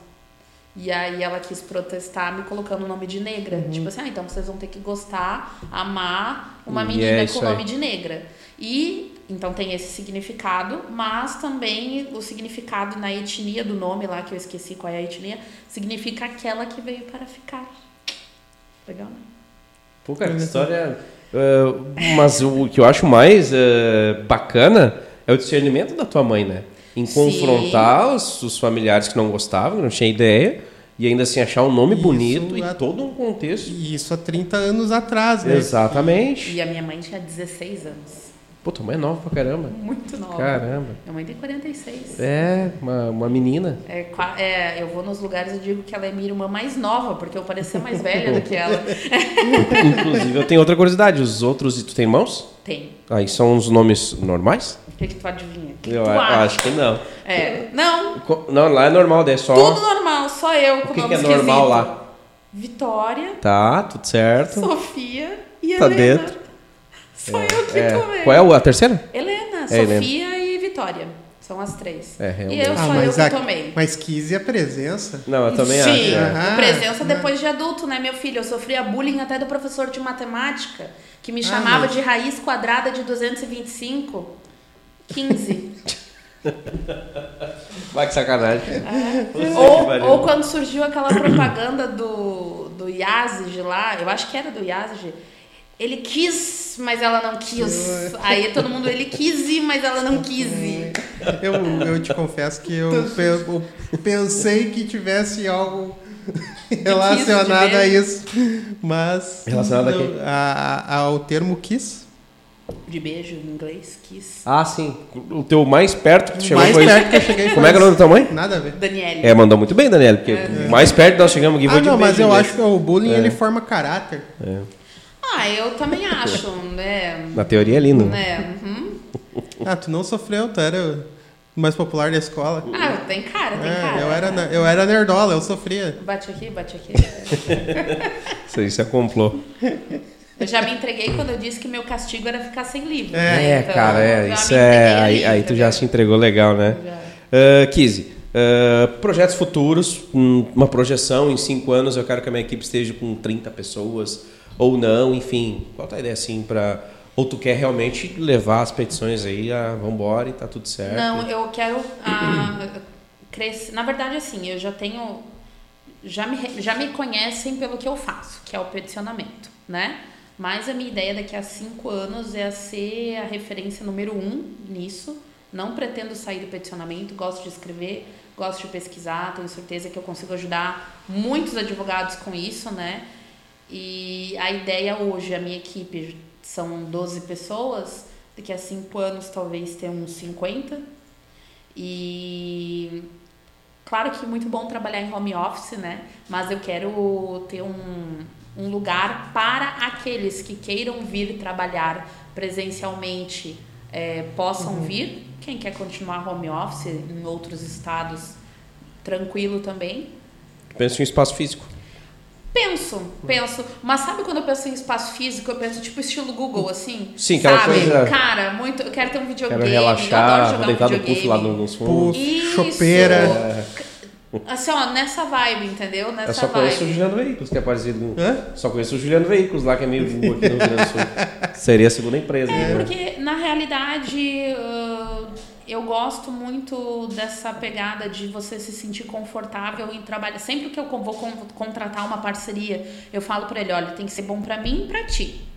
E 0.75 0.91
aí 0.91 1.21
ela 1.21 1.39
quis 1.39 1.61
protestar 1.61 2.35
me 2.35 2.43
colocando 2.43 2.83
o 2.83 2.87
nome 2.87 3.05
de 3.05 3.19
negra. 3.19 3.57
Uhum. 3.57 3.69
Tipo 3.69 3.87
assim, 3.89 4.01
ah, 4.01 4.07
então 4.07 4.23
vocês 4.27 4.47
vão 4.47 4.57
ter 4.57 4.67
que 4.67 4.79
gostar, 4.79 5.59
amar 5.71 6.61
uma 6.65 6.83
menina 6.83 7.21
é 7.21 7.27
com 7.27 7.39
o 7.39 7.43
nome 7.43 7.57
aí. 7.57 7.65
de 7.65 7.77
negra. 7.77 8.25
E 8.57 9.13
então 9.29 9.53
tem 9.53 9.73
esse 9.73 9.91
significado, 9.91 10.81
mas 10.89 11.39
também 11.39 12.09
o 12.13 12.21
significado 12.21 12.99
na 12.99 13.11
etnia 13.11 13.63
do 13.63 13.73
nome 13.73 14.07
lá, 14.07 14.21
que 14.21 14.33
eu 14.33 14.37
esqueci 14.37 14.75
qual 14.75 14.91
é 14.91 14.97
a 14.97 15.01
etnia, 15.01 15.37
significa 15.69 16.25
aquela 16.25 16.65
que 16.65 16.81
veio 16.81 17.03
para 17.03 17.25
ficar. 17.25 17.69
Legal, 18.87 19.07
né? 19.07 19.15
Pô, 20.03 20.15
cara, 20.15 20.31
que 20.31 20.37
história. 20.37 20.99
é, 21.33 22.15
mas 22.15 22.41
o 22.41 22.67
que 22.67 22.79
eu 22.79 22.85
acho 22.85 23.05
mais 23.05 23.51
é, 23.53 24.21
bacana 24.27 25.01
é 25.26 25.34
o 25.34 25.38
discernimento 25.38 25.95
da 25.95 26.05
tua 26.05 26.24
mãe, 26.24 26.45
né? 26.45 26.63
Em 26.95 27.05
confrontar 27.05 28.15
os, 28.15 28.43
os 28.43 28.57
familiares 28.57 29.07
que 29.07 29.17
não 29.17 29.30
gostavam, 29.30 29.78
que 29.78 29.84
não 29.84 29.89
tinha 29.89 30.09
ideia, 30.09 30.61
e 30.97 31.07
ainda 31.07 31.24
assim 31.24 31.39
achar 31.41 31.63
um 31.63 31.71
nome 31.71 31.95
Isso 31.95 32.03
bonito 32.03 32.57
e 32.57 32.61
é- 32.61 32.74
todo 32.74 33.03
um 33.03 33.13
contexto. 33.13 33.69
E 33.69 33.95
isso 33.95 34.13
há 34.13 34.17
30 34.17 34.57
anos 34.57 34.91
atrás, 34.91 35.43
né? 35.43 35.55
Exatamente. 35.55 36.51
E 36.51 36.61
a 36.61 36.65
minha 36.65 36.84
mãe 36.84 36.99
tinha 36.99 37.19
16 37.19 37.88
anos. 37.88 38.24
Pô, 38.63 38.71
tua 38.71 38.86
mãe 38.86 38.95
é 38.95 38.97
nova 38.97 39.19
pra 39.19 39.43
caramba. 39.43 39.69
Muito 39.78 40.15
nova. 40.17 40.38
Caramba. 40.38 40.88
Minha 41.03 41.13
mãe 41.13 41.26
tem 41.26 41.36
46. 41.36 42.17
É, 42.17 42.71
uma, 42.82 43.09
uma 43.09 43.30
menina. 43.30 43.78
É, 43.89 44.05
é, 44.38 44.82
eu 44.82 44.88
vou 44.88 45.03
nos 45.03 45.19
lugares 45.19 45.55
e 45.55 45.59
digo 45.59 45.84
que 45.84 45.93
ela 45.93 46.05
é 46.05 46.13
minha 46.13 46.30
irmã 46.30 46.47
mais 46.47 46.78
nova, 46.78 47.15
porque 47.15 47.38
eu 47.38 47.41
parecia 47.41 47.82
mais 47.82 48.01
velha 48.01 48.32
do 48.32 48.41
que 48.41 48.55
ela. 48.55 48.82
Inclusive, 49.99 50.38
eu 50.38 50.47
tenho 50.47 50.61
outra 50.61 50.78
curiosidade. 50.78 51.21
Os 51.21 51.43
outros, 51.43 51.78
e 51.78 51.84
tu 51.84 51.93
tem 51.93 52.03
irmãos? 52.03 52.47
Tem. 52.63 52.91
Aí 53.09 53.28
são 53.28 53.57
os 53.57 53.69
nomes 53.69 54.13
normais? 54.21 54.80
Que, 55.07 55.13
que 55.15 55.19
tu 55.19 55.27
adivinha? 55.27 55.75
Que, 55.81 55.89
que 55.91 55.95
eu 55.95 56.03
tu 56.03 56.09
a- 56.09 56.43
acho 56.43 56.59
que 56.59 56.69
não. 56.71 56.99
É. 57.25 57.67
Não, 57.73 58.19
Co- 58.19 58.45
Não, 58.49 58.67
lá 58.71 58.85
é 58.85 58.89
normal, 58.89 59.23
daí 59.23 59.35
é 59.35 59.37
só. 59.37 59.53
tudo 59.53 59.81
normal, 59.81 60.29
só 60.29 60.53
eu 60.55 60.81
com 60.81 60.91
O 60.91 60.93
que, 60.93 61.01
nome 61.01 61.09
que 61.09 61.13
é 61.15 61.17
esquisito. 61.21 61.37
normal 61.45 61.67
lá? 61.69 62.03
Vitória, 62.51 63.31
Tá, 63.41 63.83
tudo 63.83 64.05
certo. 64.05 64.59
Sofia 64.59 65.39
e 65.61 65.75
Tá 65.75 65.85
Helena. 65.87 66.17
dentro. 66.17 66.39
Só 67.15 67.39
eu 67.39 67.65
que 67.65 67.79
É, 67.79 67.91
tomei. 67.97 68.21
Qual 68.21 68.35
é 68.35 68.41
o- 68.41 68.53
a 68.53 68.59
terceira? 68.59 69.09
Helena, 69.13 69.65
É, 69.69 69.77
Helena. 69.77 70.01
Sofia 70.01 70.37
e 70.39 70.57
Vitória. 70.59 71.07
São 71.41 71.59
as 71.59 71.73
três. 71.73 72.19
É, 72.21 72.29
e 72.29 72.31
realmente. 72.31 72.65
eu 72.67 72.73
Ah, 72.73 72.77
só 72.77 72.83
eu 72.83 72.93
mas, 73.05 73.15
que 73.15 73.21
a, 73.21 73.29
tomei. 73.29 73.73
mas 73.75 73.95
15 73.97 74.33
é 74.35 74.39
presença. 74.39 75.23
Não, 75.27 75.47
eu 75.47 75.55
também 75.55 75.81
Sim, 75.81 75.89
acho. 75.89 76.15
é. 76.15 76.33
Ah, 76.37 76.55
presença 76.55 77.03
ah. 77.03 77.05
depois 77.05 77.39
de 77.39 77.45
adulto, 77.45 77.85
né, 77.85 77.99
meu 77.99 78.13
filho? 78.13 78.37
Eu 78.39 78.43
sofria 78.45 78.81
bullying 78.83 79.19
até 79.19 79.37
do 79.37 79.45
professor 79.45 79.89
de 79.89 79.99
matemática, 79.99 80.89
que 81.21 81.31
me 81.33 81.43
chamava 81.43 81.79
mas- 81.79 81.91
de 81.91 81.99
raiz 82.01 82.39
quadrada 82.39 82.91
de 82.91 83.03
225. 83.03 84.37
15. 85.07 85.71
Vai 87.93 88.07
que 88.07 88.13
sacanagem. 88.13 88.83
ou, 89.55 89.85
pariu. 89.85 90.05
ou 90.05 90.19
quando 90.19 90.43
surgiu 90.43 90.83
aquela 90.83 91.07
propaganda 91.09 91.87
do, 91.87 92.69
do 92.77 92.89
Yazid 92.89 93.61
lá, 93.61 93.97
eu 94.01 94.09
acho 94.09 94.29
que 94.29 94.37
era 94.37 94.51
do 94.51 94.63
Yazid. 94.63 95.13
Ele 95.79 95.97
quis, 95.97 96.75
mas 96.79 97.01
ela 97.01 97.21
não 97.21 97.37
quis. 97.37 98.13
Aí 98.21 98.51
todo 98.53 98.69
mundo, 98.69 98.87
ele 98.87 99.05
quis 99.05 99.47
ir, 99.49 99.61
mas 99.61 99.83
ela 99.83 100.01
não 100.01 100.21
quis 100.21 100.47
ir. 100.51 100.93
Eu, 101.41 101.53
eu 101.87 102.01
te 102.01 102.13
confesso 102.13 102.61
que 102.61 102.73
eu, 102.75 102.91
pe- 103.15 103.43
eu 103.91 103.97
pensei 104.03 104.69
que 104.71 104.85
tivesse 104.85 105.47
algo 105.47 105.97
relacionado 106.69 107.75
a 107.75 107.85
isso, 107.87 108.23
mas 108.81 109.43
Relacionado 109.47 110.19
a 110.21 110.29
a- 110.29 110.95
a- 110.95 110.95
ao 110.99 111.19
termo 111.19 111.55
kiss. 111.57 112.02
De 112.88 112.97
beijo 112.99 113.36
em 113.36 113.49
inglês, 113.55 113.99
quis. 114.03 114.41
Ah, 114.45 114.64
sim. 114.64 114.95
O 115.30 115.43
teu 115.43 115.66
mais 115.66 115.93
perto 115.93 116.32
que 116.32 116.38
tu 116.38 116.43
chegou 116.45 116.64
mais 116.64 116.74
foi. 116.74 116.86
perto 116.86 117.09
que 117.09 117.16
eu 117.18 117.22
cheguei 117.22 117.49
Como 117.49 117.66
é 117.66 117.70
que 117.72 117.76
é 117.78 117.82
o 117.82 117.84
nome 117.86 117.97
tua 117.97 118.07
mãe? 118.07 118.28
Nada 118.32 118.55
a 118.55 118.59
ver. 118.59 118.72
Daniele. 118.74 119.20
É, 119.26 119.34
mandou 119.34 119.57
muito 119.57 119.76
bem, 119.76 119.89
Daniela, 119.89 120.18
porque 120.18 120.36
mais 120.70 120.91
perto 120.91 121.18
nós 121.18 121.32
chegamos 121.32 121.57
aqui 121.59 121.68
foi 121.68 121.80
Ah, 121.80 121.82
de 121.82 121.88
não, 121.89 121.97
mas 121.97 122.16
beijo 122.16 122.22
eu 122.22 122.28
mesmo. 122.30 122.39
acho 122.41 122.53
que 122.55 122.61
o 122.61 122.80
bullying 122.80 123.14
É. 123.14 123.18
ele 123.18 123.32
forma 123.32 123.59
caráter. 123.59 124.22
Ah, 125.22 125.49
eu 125.49 125.72
também 125.72 126.05
acho, 126.05 126.47
né? 126.76 127.26
Na 127.36 127.43
teoria 127.43 127.78
é 127.78 127.80
lindo. 127.80 128.05
né? 128.05 128.39
né? 128.39 128.55
Uhum. 128.64 128.91
Ah, 129.66 129.76
tu 129.76 129.89
não 129.91 130.03
sofreu, 130.03 130.47
tu 130.49 130.61
era 130.61 131.05
o 131.57 131.59
mais 131.59 131.76
popular 131.76 132.11
da 132.11 132.18
escola. 132.18 132.64
Ah, 132.74 132.97
tem 133.07 133.24
cara, 133.24 133.57
tem 133.57 133.70
É, 133.72 133.76
cara. 133.76 134.01
eu, 134.01 134.11
era, 134.11 134.28
eu 134.53 134.66
era 134.66 134.86
nerdola, 134.86 135.34
eu 135.34 135.41
sofria. 135.41 135.97
Bate 136.05 136.30
aqui, 136.32 136.49
bate 136.49 136.76
aqui. 136.78 136.93
Isso 138.47 138.59
aí, 138.82 138.88
é 138.88 138.89
complô. 138.89 139.36
Eu 140.43 140.47
já 140.47 140.61
me 140.61 140.73
entreguei 140.73 141.13
quando 141.15 141.29
eu 141.29 141.37
disse 141.37 141.57
que 141.57 141.69
meu 141.69 141.83
castigo 141.83 142.27
era 142.27 142.39
ficar 142.41 142.65
sem 142.65 142.83
livro. 142.83 143.15
É, 143.15 143.19
né? 143.19 143.51
É, 143.51 143.59
Então, 143.59 143.73
cara, 143.73 144.03
é. 144.03 144.33
Isso 144.33 144.53
é. 144.53 144.95
Aí, 144.99 145.25
aí 145.25 145.43
tu 145.43 145.55
já 145.55 145.71
se 145.71 145.85
entregou 145.85 146.17
legal, 146.17 146.53
né? 146.53 146.75
Já. 146.83 146.93
Uh, 146.93 147.71
Kizzy, 147.71 148.13
uh, 148.33 148.87
projetos 148.99 149.35
futuros, 149.35 150.03
um, 150.13 150.45
uma 150.53 150.67
projeção 150.67 151.31
em 151.31 151.37
cinco 151.37 151.71
anos, 151.71 151.95
eu 151.95 152.03
quero 152.03 152.21
que 152.21 152.27
a 152.27 152.31
minha 152.31 152.43
equipe 152.43 152.61
esteja 152.61 152.93
com 152.93 153.15
30 153.15 153.49
pessoas, 153.51 154.25
ou 154.57 154.77
não, 154.77 155.15
enfim. 155.15 155.65
Qual 155.75 155.85
a 155.85 155.89
tua 155.89 155.99
ideia 155.99 156.13
assim 156.13 156.43
para 156.43 156.83
Ou 157.15 157.23
tu 157.23 157.37
quer 157.37 157.55
realmente 157.55 158.15
levar 158.19 158.61
as 158.61 158.71
petições 158.71 159.25
aí, 159.25 159.49
a 159.49 159.75
vambora 159.75 160.27
e 160.27 160.33
tá 160.33 160.45
tudo 160.45 160.67
certo? 160.67 160.97
Não, 160.97 161.27
eu 161.27 161.47
quero 161.47 161.79
ah, 162.05 162.67
crescer. 163.31 163.71
Na 163.71 163.83
verdade, 163.83 164.17
assim, 164.17 164.49
eu 164.49 164.59
já 164.59 164.73
tenho. 164.73 165.23
Já 166.03 166.27
me, 166.27 166.61
já 166.61 166.75
me 166.75 166.89
conhecem 166.89 167.55
pelo 167.55 167.77
que 167.77 167.87
eu 167.87 167.95
faço, 167.95 168.41
que 168.43 168.53
é 168.53 168.59
o 168.59 168.65
peticionamento, 168.65 169.49
né? 169.69 170.01
Mas 170.38 170.67
a 170.67 170.73
minha 170.73 170.89
ideia 170.89 171.13
daqui 171.13 171.36
a 171.36 171.43
cinco 171.43 171.89
anos 171.89 172.34
é 172.34 172.49
ser 172.49 173.17
a 173.17 173.25
referência 173.25 173.86
número 173.86 174.13
um 174.13 174.55
nisso. 174.67 175.21
Não 175.51 175.75
pretendo 175.75 176.15
sair 176.15 176.39
do 176.39 176.47
peticionamento, 176.47 177.13
gosto 177.13 177.43
de 177.43 177.49
escrever, 177.49 178.07
gosto 178.36 178.63
de 178.63 178.67
pesquisar, 178.69 179.36
tenho 179.36 179.47
certeza 179.47 179.89
que 179.89 179.97
eu 179.97 180.01
consigo 180.01 180.34
ajudar 180.34 181.03
muitos 181.07 181.55
advogados 181.55 182.15
com 182.15 182.34
isso, 182.34 182.71
né? 182.71 183.07
E 183.69 184.36
a 184.38 184.51
ideia 184.51 184.97
hoje, 184.97 185.34
a 185.36 185.39
minha 185.39 185.57
equipe 185.57 186.17
são 186.41 186.84
12 186.86 187.21
pessoas, 187.21 188.07
daqui 188.36 188.51
a 188.51 188.57
5 188.57 188.97
anos 188.99 189.29
talvez 189.29 189.75
tenha 189.75 189.91
uns 189.91 190.11
50. 190.11 190.81
E 191.75 193.03
claro 193.86 194.11
que 194.11 194.25
é 194.25 194.27
muito 194.27 194.49
bom 194.49 194.67
trabalhar 194.67 195.01
em 195.01 195.13
home 195.13 195.36
office, 195.36 195.77
né? 195.77 196.07
Mas 196.27 196.49
eu 196.51 196.59
quero 196.59 197.45
ter 197.47 197.61
um, 197.61 198.25
um 198.57 198.69
lugar 198.69 199.31
para 199.33 199.67
aqueles 199.87 200.41
que 200.41 200.55
queiram 200.55 201.01
vir 201.05 201.37
trabalhar 201.37 202.07
presencialmente 202.35 203.57
é, 203.91 204.23
possam 204.35 204.73
uhum. 204.73 204.83
vir. 204.83 205.27
Quem 205.41 205.57
quer 205.57 205.73
continuar 205.73 206.27
home 206.27 206.49
office 206.49 206.87
em 206.87 207.25
outros 207.25 207.61
estados, 207.61 208.35
tranquilo 209.03 209.59
também. 209.59 210.09
Penso 210.77 211.01
em 211.01 211.03
espaço 211.03 211.35
físico. 211.35 211.65
Penso, 212.53 213.01
penso. 213.25 213.65
Mas 213.81 214.01
sabe 214.01 214.23
quando 214.23 214.37
eu 214.37 214.43
penso 214.43 214.69
em 214.69 214.73
espaço 214.73 215.17
físico, 215.17 215.49
eu 215.49 215.55
penso 215.55 215.81
tipo 215.81 215.99
estilo 215.99 216.33
Google, 216.33 216.69
assim? 216.69 217.11
Sim, 217.17 217.39
aquela 217.39 217.59
sabe? 217.59 217.79
coisa... 217.79 218.05
Cara, 218.05 218.53
muito... 218.53 218.83
Eu 218.83 218.91
quero 218.91 219.09
ter 219.09 219.17
um 219.17 219.25
videogame, 219.25 219.63
quero 219.63 219.73
relaxar, 219.73 220.39
eu 220.39 220.45
adoro 220.45 220.51
jogar 220.51 220.85
um 220.85 220.89
videogame. 220.89 221.15
Puff 221.15 221.27
lá 221.27 221.37
nos 221.39 221.75
fundos. 221.75 222.17
chopeira. 222.53 223.65
Assim, 224.47 224.71
ó, 224.71 224.91
nessa 224.91 225.25
vibe, 225.25 225.65
entendeu? 225.67 226.11
Nessa 226.11 226.29
eu 226.29 226.34
só 226.34 226.47
vibe. 226.47 226.53
conheço 226.53 226.84
o 226.84 226.88
Juliano 226.88 227.15
Veículos, 227.15 227.49
que 227.49 227.57
é 227.57 227.61
parecido. 227.61 228.15
Hã? 228.17 228.55
Só 228.55 228.69
conheço 228.69 228.95
o 228.95 228.99
Juliano 228.99 229.27
Veículos 229.27 229.63
lá, 229.63 229.77
que 229.77 229.84
é 229.84 229.88
meio 229.88 230.05
aqui 230.05 230.13
no 230.13 230.21
Rio 230.21 230.39
Grande 230.39 230.57
do 230.57 230.88
Sul. 230.88 231.01
Seria 231.53 231.88
a 231.88 231.91
segunda 231.91 232.17
empresa. 232.17 232.51
É, 232.51 232.73
né? 232.73 232.75
porque 232.75 233.19
na 233.19 233.36
realidade 233.36 234.55
uh, 234.57 235.27
eu 235.67 235.84
gosto 235.84 236.31
muito 236.31 237.07
dessa 237.07 237.53
pegada 237.53 238.09
de 238.09 238.27
você 238.27 238.59
se 238.59 238.71
sentir 238.71 239.03
confortável 239.03 239.93
em 239.93 240.01
trabalhar. 240.01 240.39
Sempre 240.39 240.71
que 240.71 240.79
eu 240.79 240.86
vou 240.86 241.13
contratar 241.53 242.05
uma 242.05 242.17
parceria, 242.17 242.86
eu 243.11 243.21
falo 243.21 243.45
para 243.45 243.61
ele: 243.61 243.71
olha, 243.71 243.91
tem 243.91 244.05
que 244.05 244.11
ser 244.11 244.23
bom 244.23 244.41
para 244.41 244.57
mim 244.57 244.86
e 244.86 244.88
para 244.88 245.03
ti. 245.05 245.47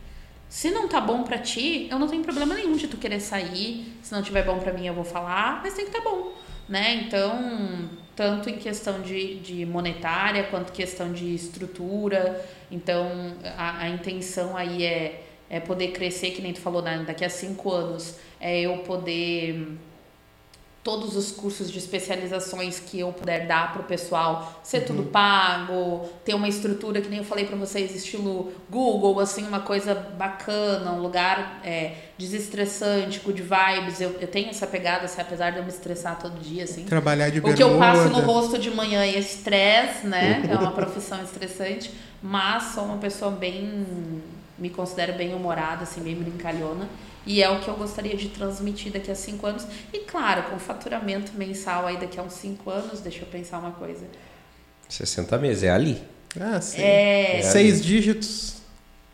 Se 0.48 0.70
não 0.70 0.86
tá 0.86 1.00
bom 1.00 1.22
para 1.22 1.38
ti, 1.38 1.88
eu 1.90 1.98
não 1.98 2.06
tenho 2.06 2.22
problema 2.22 2.54
nenhum 2.54 2.76
de 2.76 2.86
tu 2.86 2.96
querer 2.96 3.20
sair. 3.20 3.98
Se 4.02 4.12
não 4.12 4.22
tiver 4.22 4.44
bom 4.44 4.58
para 4.58 4.72
mim, 4.72 4.86
eu 4.86 4.94
vou 4.94 5.04
falar, 5.04 5.60
mas 5.62 5.74
tem 5.74 5.86
que 5.86 5.90
tá 5.90 6.00
bom, 6.00 6.32
né? 6.68 7.02
Então, 7.04 7.88
tanto 8.16 8.48
em 8.48 8.56
questão 8.56 9.02
de, 9.02 9.36
de 9.36 9.66
monetária 9.66 10.44
quanto 10.44 10.72
questão 10.72 11.12
de 11.12 11.34
estrutura. 11.34 12.42
Então, 12.72 13.36
a, 13.56 13.82
a 13.82 13.88
intenção 13.90 14.56
aí 14.56 14.84
é, 14.84 15.22
é 15.50 15.60
poder 15.60 15.88
crescer, 15.88 16.30
que 16.30 16.40
nem 16.40 16.54
tu 16.54 16.60
falou, 16.60 16.80
né? 16.80 17.04
daqui 17.06 17.24
a 17.24 17.30
cinco 17.30 17.70
anos, 17.70 18.16
é 18.40 18.62
eu 18.62 18.78
poder 18.78 19.76
todos 20.86 21.16
os 21.16 21.32
cursos 21.32 21.68
de 21.68 21.78
especializações 21.78 22.78
que 22.78 23.00
eu 23.00 23.12
puder 23.12 23.44
dar 23.48 23.72
para 23.72 23.82
o 23.82 23.84
pessoal, 23.86 24.60
ser 24.62 24.82
uhum. 24.82 24.84
tudo 24.84 25.02
pago, 25.02 26.08
ter 26.24 26.32
uma 26.32 26.46
estrutura 26.46 27.00
que 27.00 27.08
nem 27.08 27.18
eu 27.18 27.24
falei 27.24 27.44
para 27.44 27.56
vocês, 27.56 27.92
estilo 27.92 28.52
Google, 28.70 29.18
assim, 29.18 29.44
uma 29.48 29.58
coisa 29.58 29.96
bacana, 29.96 30.92
um 30.92 31.02
lugar 31.02 31.60
é, 31.64 31.94
desestressante, 32.16 33.18
good 33.18 33.42
vibes. 33.42 34.00
Eu, 34.00 34.14
eu 34.20 34.28
tenho 34.28 34.48
essa 34.48 34.64
pegada, 34.64 35.06
assim, 35.06 35.20
apesar 35.20 35.50
de 35.50 35.56
eu 35.56 35.64
me 35.64 35.70
estressar 35.70 36.20
todo 36.20 36.38
dia, 36.38 36.62
assim. 36.62 36.84
Trabalhar 36.84 37.30
de 37.30 37.40
O 37.40 37.52
que 37.52 37.60
eu 37.60 37.76
passo 37.76 38.08
no 38.08 38.20
rosto 38.20 38.56
de 38.56 38.70
manhã 38.70 39.02
é 39.02 39.18
estresse, 39.18 40.06
né? 40.06 40.48
é 40.48 40.54
uma 40.54 40.70
profissão 40.70 41.20
estressante, 41.20 41.90
mas 42.22 42.62
sou 42.74 42.84
uma 42.84 42.98
pessoa 42.98 43.32
bem 43.32 44.22
me 44.58 44.70
considero 44.70 45.14
bem 45.14 45.34
humorada, 45.34 45.82
assim, 45.82 46.00
bem 46.00 46.14
brincalhona. 46.14 46.88
E 47.26 47.42
é 47.42 47.50
o 47.50 47.60
que 47.60 47.68
eu 47.68 47.74
gostaria 47.74 48.16
de 48.16 48.28
transmitir 48.28 48.92
daqui 48.92 49.10
a 49.10 49.14
cinco 49.14 49.46
anos. 49.46 49.66
E 49.92 50.00
claro, 50.00 50.44
com 50.44 50.58
faturamento 50.58 51.32
mensal 51.34 51.86
aí 51.86 51.96
daqui 51.96 52.20
a 52.20 52.22
uns 52.22 52.34
cinco 52.34 52.70
anos, 52.70 53.00
deixa 53.00 53.22
eu 53.22 53.26
pensar 53.26 53.58
uma 53.58 53.72
coisa. 53.72 54.06
60 54.88 55.36
meses, 55.38 55.64
é 55.64 55.70
ali. 55.70 56.00
Ah, 56.38 56.60
sim. 56.60 56.80
É... 56.80 57.42
Seis 57.42 57.84
dígitos. 57.84 58.56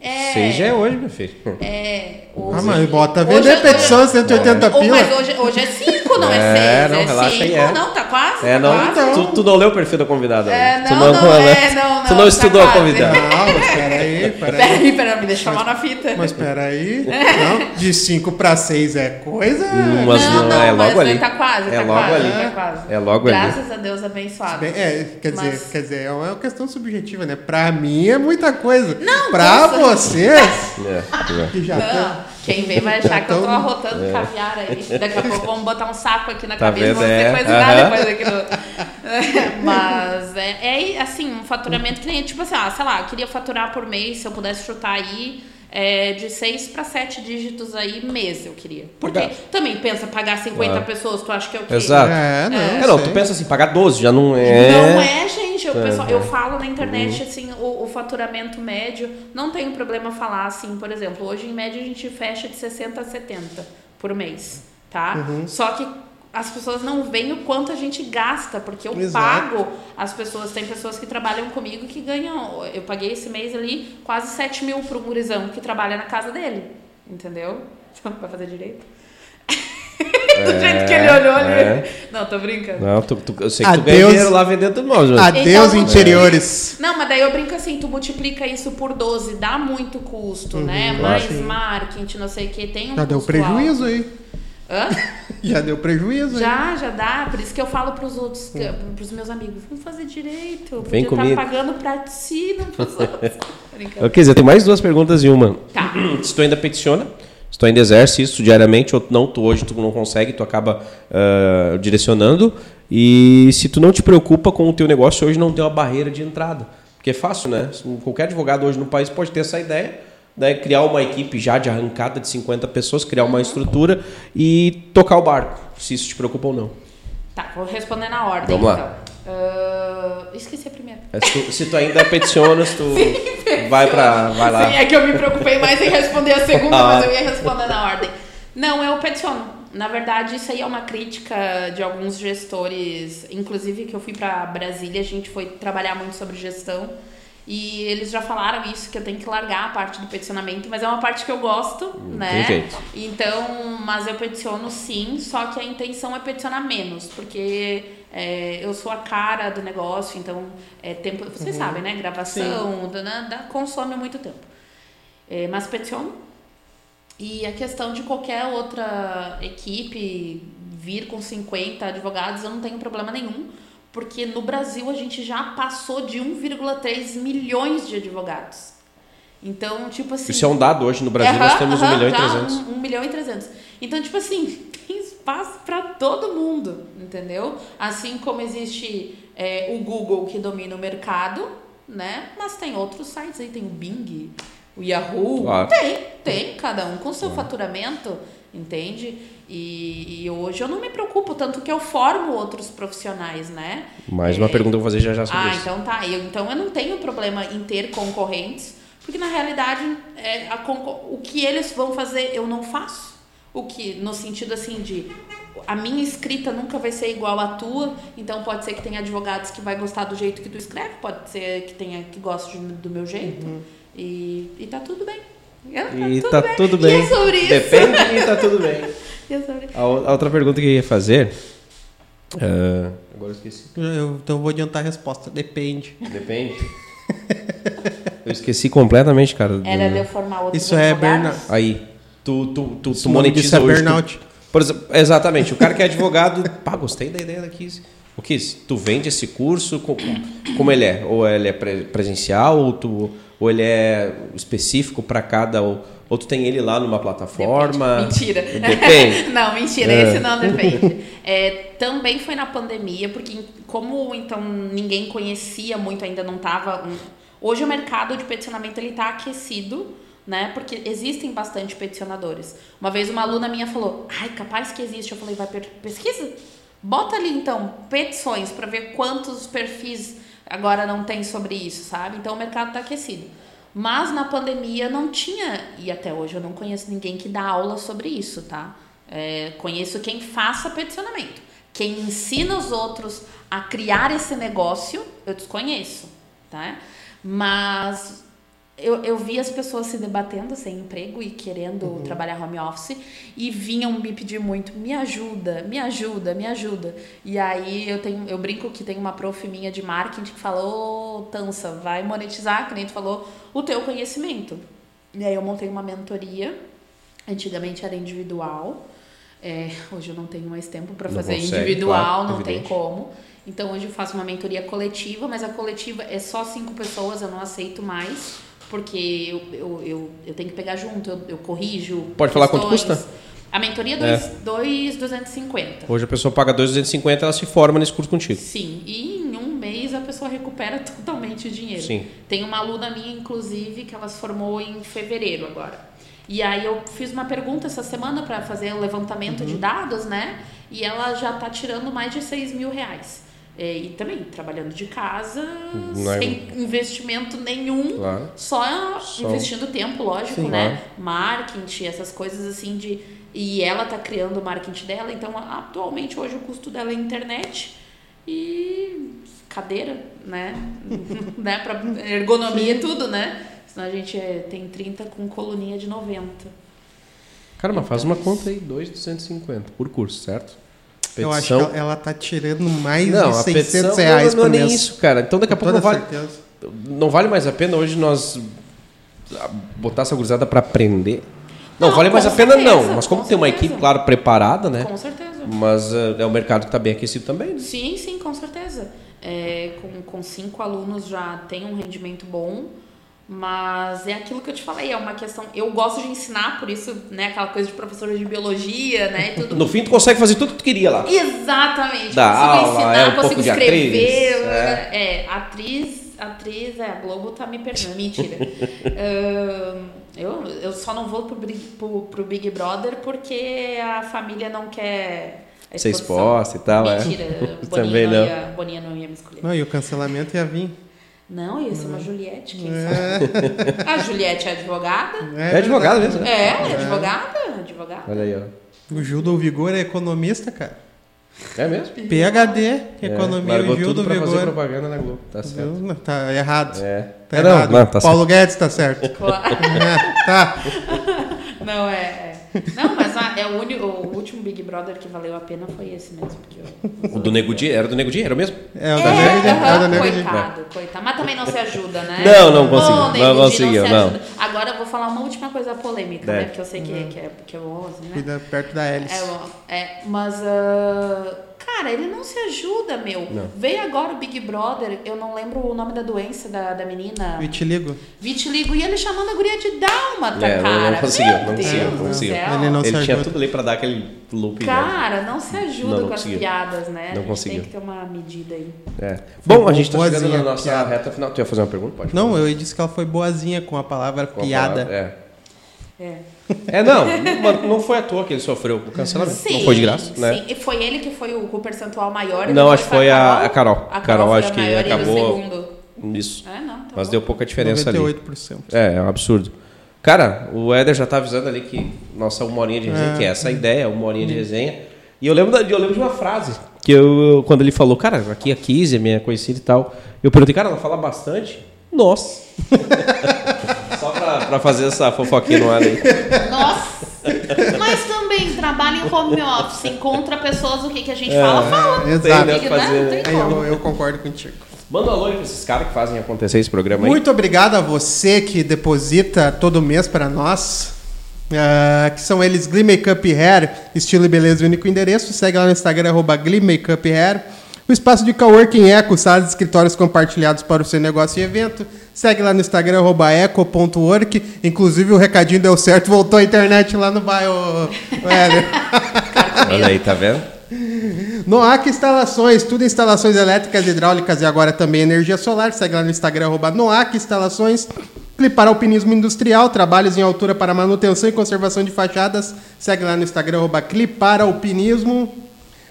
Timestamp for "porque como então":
263.08-264.40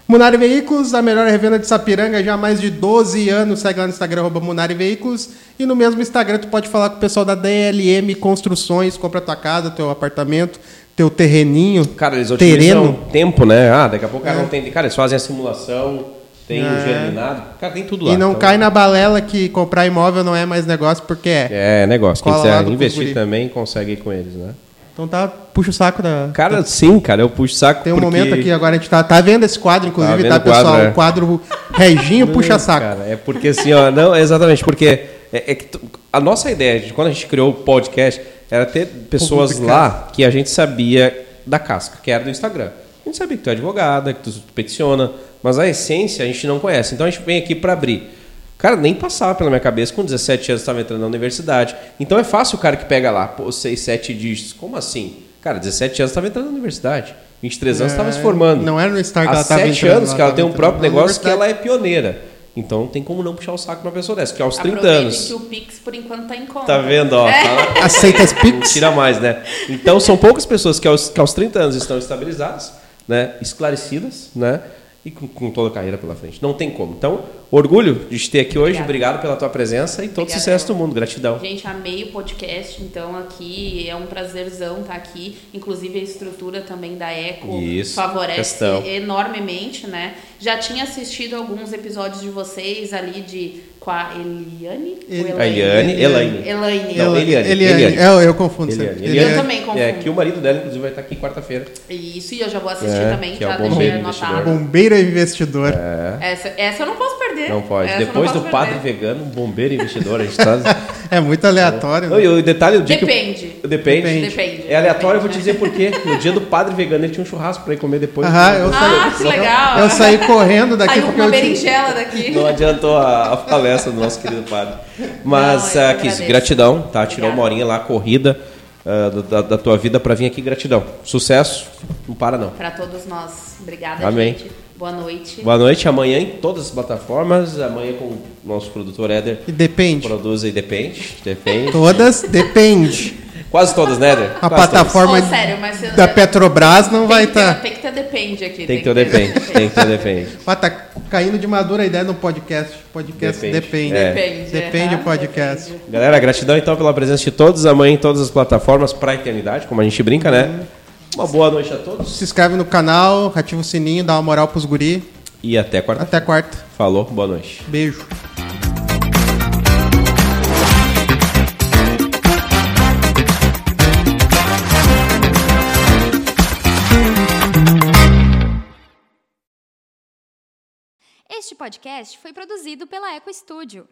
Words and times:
Munari 0.08 0.36
Veículos, 0.36 0.94
a 0.94 1.02
melhor 1.02 1.26
revenda 1.28 1.58
de 1.58 1.66
Sapiranga 1.66 2.22
já 2.24 2.34
há 2.34 2.38
mais 2.38 2.60
de 2.60 2.70
12 2.70 3.30
anos. 3.30 3.60
Segue 3.60 3.80
lá 3.80 3.86
no 3.88 3.94
Instagram, 3.94 4.22
arroba 4.22 4.40
Munari 4.42 4.74
Veículos. 4.74 5.30
E 5.58 5.66
no 5.66 5.76
mesmo 5.76 6.02
Instagram 6.02 6.38
tu 6.38 6.48
pode 6.50 6.68
falar 6.68 6.90
com 6.90 6.98
o 6.98 7.00
pessoal 7.00 7.26
da 7.26 7.34
DLM 7.36 8.14
Construções, 8.16 8.98
compra 8.98 9.22
tua 9.22 9.36
casa, 9.38 9.70
teu 9.72 9.90
apartamento, 9.90 10.60
teu 10.96 11.10
terreninho, 11.10 11.88
Cara, 11.88 12.16
eles 12.16 12.30
terreno. 12.32 13.00
tempo, 13.12 13.46
né? 13.46 13.72
Ah, 13.72 13.88
daqui 13.88 14.04
a 14.04 14.08
pouco 14.10 14.26
cara 14.26 14.40
É. 14.40 14.42
não 14.42 14.50
tem. 14.50 14.70
Cara, 14.70 14.88
eles 14.88 14.96
fazem 14.96 15.16
a 15.16 15.20
simulação, 15.20 16.04
tem 16.46 16.62
o 16.62 16.68
É. 16.68 16.86
germinado. 16.86 17.44
Cara, 17.62 17.72
tem 17.72 17.84
tudo 17.84 18.04
lá. 18.06 18.12
E 18.14 18.18
não 18.18 18.30
Então, 18.32 18.42
cai 18.42 18.58
na 18.58 18.70
balela 18.70 19.22
que 19.22 19.48
comprar 19.48 19.86
imóvel 19.86 20.26
não 20.26 20.36
é 20.36 20.46
mais 20.46 20.66
negócio, 20.66 21.06
porque 21.08 21.30
é. 21.30 21.48
É, 21.84 21.88
negócio. 21.88 22.22
Quem 22.22 22.34
quiser 22.34 22.68
investir 22.68 23.14
também 23.14 23.48
consegue 23.48 23.94
ir 23.94 23.98
com 23.98 24.12
eles, 24.12 24.34
né? 24.34 24.50
Então 24.94 25.08
tá, 25.08 25.28
puxa 25.28 25.70
o 25.70 25.74
saco 25.74 26.02
da. 26.04 26.30
Cara, 26.34 26.64
sim, 26.64 27.00
cara, 27.00 27.22
eu 27.22 27.30
puxo 27.30 27.56
saco 27.56 27.84
Tem 27.84 27.94
um 27.94 27.96
porque... 27.96 28.06
momento 28.06 28.34
aqui 28.34 28.52
agora, 28.52 28.76
a 28.76 28.78
gente 28.78 28.90
tá, 28.90 29.02
tá 29.04 29.22
vendo 29.22 29.44
esse 29.44 29.58
quadro, 29.58 29.88
inclusive, 29.88 30.24
vendo 30.24 30.30
tá, 30.30 30.38
o 30.38 30.42
quadro, 30.42 30.64
pessoal? 30.64 30.82
é. 30.82 30.90
O 30.90 30.94
quadro 30.94 31.42
Reginho 31.74 32.28
puxa 32.28 32.60
saco. 32.60 32.86
Cara, 32.86 33.06
é 33.08 33.16
porque 33.16 33.50
assim, 33.50 33.72
ó, 33.72 33.90
não, 33.90 34.16
exatamente, 34.16 34.64
porque 34.64 35.06
é, 35.32 35.52
é 35.52 35.56
que 35.56 35.80
a 36.12 36.20
nossa 36.20 36.52
ideia, 36.52 36.80
de 36.80 36.92
quando 36.92 37.08
a 37.08 37.12
gente 37.12 37.26
criou 37.28 37.50
o 37.52 37.54
podcast, 37.54 38.22
era 38.50 38.66
ter 38.66 38.86
pessoas 39.10 39.58
lá 39.60 40.10
que 40.12 40.26
a 40.26 40.30
gente 40.30 40.50
sabia 40.50 41.26
da 41.46 41.58
casca, 41.58 42.00
que 42.04 42.12
era 42.12 42.24
do 42.24 42.30
Instagram. 42.30 42.70
A 43.06 43.10
gente 43.10 43.18
sabia 43.18 43.38
que 43.38 43.44
tu 43.44 43.50
é 43.50 43.54
advogada, 43.54 44.14
que 44.14 44.22
tu 44.22 44.32
peticiona, 44.54 45.12
mas 45.42 45.58
a 45.58 45.68
essência 45.68 46.24
a 46.24 46.28
gente 46.28 46.46
não 46.46 46.60
conhece. 46.60 46.94
Então 46.94 47.08
a 47.08 47.10
gente 47.10 47.24
vem 47.24 47.38
aqui 47.40 47.56
para 47.56 47.74
abrir. 47.74 48.10
Cara, 48.62 48.76
nem 48.76 48.94
passava 48.94 49.34
pela 49.36 49.50
minha 49.50 49.60
cabeça, 49.60 49.92
com 49.94 50.04
17 50.06 50.52
anos 50.52 50.62
estava 50.62 50.80
entrando 50.82 51.02
na 51.02 51.08
universidade. 51.08 51.76
Então 52.00 52.20
é 52.20 52.24
fácil 52.24 52.58
o 52.58 52.62
cara 52.62 52.78
que 52.78 52.86
pega 52.86 53.10
lá, 53.10 53.28
pô, 53.28 53.52
6, 53.52 53.80
7 53.80 54.14
dígitos. 54.14 54.54
Como 54.54 54.76
assim? 54.78 55.18
Cara, 55.42 55.58
17 55.60 56.02
anos 56.04 56.12
estava 56.12 56.28
entrando 56.28 56.46
na 56.46 56.52
universidade. 56.52 57.16
23 57.42 57.82
anos 57.82 57.94
estava 57.94 58.10
É, 58.10 58.12
se 58.12 58.20
formando. 58.22 58.62
não 58.62 58.80
era 58.80 58.92
no 58.92 59.04
Star 59.04 59.24
que 59.26 59.32
Há 59.32 59.36
ela 59.38 59.44
tava 59.44 59.62
7 59.62 59.78
entrando, 59.78 59.98
anos 59.98 60.14
que 60.14 60.22
ela 60.22 60.32
tem 60.32 60.46
um 60.46 60.52
próprio 60.52 60.82
negócio 60.84 61.20
que 61.20 61.28
ela 61.28 61.48
é 61.48 61.54
pioneira. 61.56 62.22
Então 62.56 62.82
não 62.82 62.88
tem 62.88 63.02
como 63.02 63.24
não 63.24 63.34
puxar 63.34 63.54
o 63.54 63.58
saco 63.58 63.82
pra 63.82 63.90
uma 63.90 63.96
pessoa 63.96 64.16
dessa, 64.16 64.34
que 64.34 64.42
aos 64.42 64.58
30 64.58 64.76
Aproveitem 64.78 65.06
anos. 65.06 65.26
que 65.28 65.34
o 65.34 65.40
Pix, 65.40 65.80
por 65.80 65.96
enquanto, 65.96 66.28
tá 66.28 66.36
em 66.36 66.46
conta. 66.46 66.66
Tá 66.68 66.78
vendo, 66.80 67.14
ó? 67.14 67.28
É. 67.28 67.44
Tá- 67.44 67.74
Aceita 67.86 68.22
as 68.22 68.34
não 68.34 68.42
pics? 68.42 68.74
tira 68.74 68.92
mais, 68.92 69.20
né? 69.20 69.42
Então 69.70 70.00
são 70.00 70.16
poucas 70.18 70.46
pessoas 70.46 70.78
que 70.80 70.88
aos, 70.88 71.10
que 71.10 71.20
aos 71.20 71.34
30 71.34 71.58
anos 71.60 71.76
estão 71.78 71.98
estabilizadas, 71.98 72.74
né? 73.08 73.32
esclarecidas, 73.42 74.30
né? 74.36 74.60
E 75.04 75.10
com, 75.10 75.28
com 75.28 75.50
toda 75.50 75.70
a 75.70 75.72
carreira 75.72 75.98
pela 75.98 76.14
frente. 76.14 76.40
Não 76.44 76.54
tem 76.54 76.70
como. 76.70 76.94
Então, 76.94 77.24
orgulho 77.50 78.06
de 78.08 78.20
te 78.20 78.30
ter 78.30 78.42
aqui 78.42 78.58
hoje. 78.60 78.80
Obrigada. 78.80 78.84
Obrigado 78.84 79.22
pela 79.22 79.36
tua 79.36 79.50
presença 79.50 80.06
e 80.06 80.08
todo 80.10 80.24
Obrigada, 80.24 80.40
sucesso 80.40 80.68
do 80.68 80.76
mundo. 80.76 80.94
Gratidão. 80.94 81.40
Gente, 81.40 81.66
amei 81.66 82.04
o 82.04 82.08
podcast, 82.12 82.82
então 82.84 83.18
aqui 83.18 83.90
é 83.90 83.96
um 83.96 84.06
prazerzão 84.06 84.82
estar 84.82 84.94
aqui. 84.94 85.38
Inclusive 85.54 86.00
a 86.00 86.04
estrutura 86.04 86.62
também 86.62 86.98
da 86.98 87.12
Eco 87.12 87.60
Isso, 87.60 87.96
favorece 87.96 88.36
questão. 88.36 88.86
enormemente, 88.86 89.88
né? 89.88 90.16
Já 90.40 90.60
tinha 90.60 90.84
assistido 90.84 91.36
alguns 91.36 91.74
episódios 91.74 92.22
de 92.22 92.30
vocês 92.30 92.94
ali 92.94 93.22
de 93.22 93.71
com 93.82 93.90
a 93.90 94.12
Eliane? 94.16 94.96
Eli- 95.10 95.34
Ou 95.34 95.40
A 95.40 95.48
Eliane, 95.48 96.00
Elaine. 96.02 96.48
Elaine. 96.48 96.96
Não, 96.96 97.18
Eliane, 97.18 97.50
Eliane. 97.50 97.82
Eliane. 97.84 97.98
É, 97.98 98.06
eu, 98.08 98.22
eu 98.22 98.34
confundo 98.36 98.72
Eliane. 98.72 98.94
sempre. 98.94 99.10
Eliane. 99.10 99.32
Eu 99.32 99.38
também 99.38 99.62
confundo. 99.64 99.80
É 99.84 99.92
que 99.94 100.08
o 100.10 100.14
marido 100.14 100.40
dela, 100.40 100.58
inclusive, 100.60 100.82
vai 100.82 100.90
estar 100.92 101.02
aqui 101.02 101.16
quarta-feira. 101.16 101.66
Isso, 101.90 102.36
e 102.36 102.42
eu 102.42 102.50
já 102.50 102.60
vou 102.60 102.70
assistir 102.72 102.96
É, 103.02 103.10
também, 103.12 103.36
que 103.36 103.44
é 103.44 103.48
já 103.48 103.58
bombeiro 103.58 103.78
deixei 103.80 104.00
investidor. 104.00 104.30
anotado. 104.36 104.52
Bombeiro 104.58 104.96
investidor. 105.00 105.74
Essa, 106.22 106.54
essa 106.58 106.84
eu 106.84 106.88
não 106.88 106.96
posso 106.96 107.18
perder. 107.18 107.50
Não 107.50 107.62
pode. 107.64 107.90
Essa 107.90 107.96
eu 107.96 108.06
não 108.06 108.14
Depois 108.14 108.32
do 108.32 108.40
posso 108.42 108.52
padre 108.52 108.76
perder. 108.76 108.94
vegano, 108.94 109.24
um 109.24 109.30
bombeiro 109.30 109.74
investidor, 109.74 110.22
a 110.22 110.24
gente 110.26 110.38
tá. 110.38 110.60
É 111.12 111.20
muito 111.20 111.44
aleatório. 111.46 112.08
Não, 112.10 112.16
né? 112.16 112.24
e 112.24 112.28
o 112.30 112.42
detalhe, 112.42 112.78
o 112.78 112.84
dia 112.84 112.98
que. 112.98 113.06
Depende. 113.06 113.56
eu- 113.62 113.68
Depende. 113.70 114.02
Depende. 114.02 114.30
Depende. 114.30 114.64
É 114.70 114.78
aleatório, 114.78 115.18
eu 115.18 115.22
vou 115.22 115.30
te 115.30 115.38
Depende, 115.40 115.58
dizer 115.74 115.92
por 115.92 116.02
quê. 116.02 116.10
No 116.10 116.18
dia 116.18 116.32
do 116.32 116.40
padre 116.40 116.74
vegano, 116.74 117.04
ele 117.04 117.12
tinha 117.12 117.22
um 117.22 117.28
churrasco 117.28 117.66
pra 117.66 117.74
ir 117.74 117.78
comer 117.78 118.00
depois. 118.00 118.26
Aham, 118.28 118.54
eu 118.60 118.68
Ah, 118.70 118.72
saí, 118.72 119.18
que 119.18 119.24
legal. 119.38 119.80
eu 119.80 119.90
saí 119.90 120.18
correndo 120.20 120.78
daqui 120.78 120.94
Saiu 120.94 121.06
porque 121.08 121.20
uma 121.20 121.28
eu 121.28 121.32
tinha- 121.32 121.42
berinjela 121.44 121.92
daqui. 121.94 122.32
Não 122.32 122.46
adiantou 122.48 122.96
a, 122.98 123.34
a 123.34 123.38
palestra 123.38 123.71
do 123.80 123.94
nosso 123.94 124.20
querido 124.20 124.44
padre. 124.44 124.76
Mas, 125.24 125.74
Não, 125.76 125.82
agradeço. 125.84 126.24
gratidão, 126.26 126.82
tá? 126.82 127.06
Tirou 127.06 127.30
Obrigada. 127.30 127.34
uma 127.34 127.44
horinha 127.44 127.66
lá, 127.66 127.80
corrida 127.80 128.40
ah, 128.86 129.10
da, 129.30 129.42
da 129.42 129.58
tua 129.58 129.78
vida 129.78 130.00
pra 130.00 130.14
vir 130.14 130.26
aqui, 130.26 130.42
gratidão. 130.42 130.84
Sucesso, 131.04 131.68
não 132.08 132.16
para 132.16 132.38
não. 132.38 132.50
Para 132.50 132.72
todos 132.72 133.06
nós. 133.06 133.56
Obrigada, 133.62 134.06
Amém. 134.08 134.34
gente. 134.38 134.52
Boa 134.78 134.92
noite. 134.92 135.42
Boa 135.44 135.58
noite, 135.60 135.88
amanhã 135.88 136.18
em 136.18 136.26
todas 136.26 136.66
as 136.66 136.72
plataformas, 136.72 137.60
amanhã 137.60 137.94
com 137.94 138.06
o 138.06 138.22
nosso 138.44 138.72
produtor 138.72 139.12
Éder, 139.12 139.42
E 139.48 139.52
depende. 139.52 140.08
produz 140.08 140.44
e 140.44 140.52
depende, 140.52 141.18
depende. 141.24 141.72
Todas, 141.72 142.24
depende. 142.24 143.21
Quase 143.52 143.76
todas, 143.76 143.98
né, 144.00 144.12
Éder? 144.12 144.32
A 144.42 144.48
Quase 144.50 144.56
plataforma 144.70 145.20
Ô, 145.20 145.22
sério, 145.24 145.58
mas 145.60 145.84
eu- 145.84 145.92
da 145.92 146.08
Petrobras 146.08 146.90
não 146.90 147.00
tem 147.02 147.08
vai 147.10 147.24
estar. 147.26 147.56
Tem 147.62 147.74
que 147.74 147.80
ter 147.82 147.92
depende 147.92 148.46
aqui. 148.46 148.66
Tem 148.66 148.78
que 148.78 148.84
ter 148.86 148.90
o 148.90 148.94
depende, 148.94 149.34
tem 149.42 149.68
que 149.70 149.76
ter 149.76 149.82
o 149.82 149.88
depende. 149.90 150.28
Ah, 150.48 150.56
tá 150.56 150.70
caindo 151.10 151.38
de 151.38 151.46
madura 151.48 151.84
a 151.84 151.86
ideia 151.86 152.06
no 152.06 152.14
podcast. 152.14 152.74
Podcast 152.94 153.42
Depende. 153.42 153.60
depende. 153.62 153.96
É. 153.96 154.14
Depende. 154.14 154.52
Depende 154.52 154.88
aham, 154.88 154.98
do 154.98 155.04
podcast. 155.04 155.66
depende. 155.70 155.92
Galera, 155.92 156.18
gratidão 156.20 156.58
então 156.58 156.78
pela 156.78 156.94
presença 156.94 157.24
de 157.26 157.32
todos 157.32 157.66
amanhã 157.66 157.94
em 157.94 157.98
todas 157.98 158.22
as 158.22 158.30
plataformas 158.30 158.94
pra 158.94 159.16
eternidade, 159.16 159.68
como 159.68 159.82
a 159.82 159.84
gente 159.84 160.02
brinca, 160.02 160.32
né? 160.32 160.62
Uma 161.14 161.28
boa 161.28 161.52
noite 161.52 161.74
a 161.74 161.78
todos 161.78 162.10
Se 162.18 162.24
inscreve 162.24 162.56
no 162.56 162.64
canal, 162.64 163.34
ativa 163.36 163.60
o 163.60 163.64
sininho, 163.66 164.02
dá 164.02 164.14
uma 164.14 164.22
moral 164.22 164.48
pros 164.48 164.64
guri. 164.64 165.04
e 165.44 165.58
até 165.58 165.82
quarta. 165.82 166.04
Até 166.04 166.22
quarta. 166.22 166.58
Falou, 166.78 167.04
boa 167.04 167.28
noite. 167.28 167.62
Beijo. 167.68 168.06
Este 181.52 181.58
podcast 181.58 182.18
foi 182.20 182.32
produzido 182.32 182.88
pela 182.88 183.14
Eco 183.14 183.30
Studio. 183.34 183.86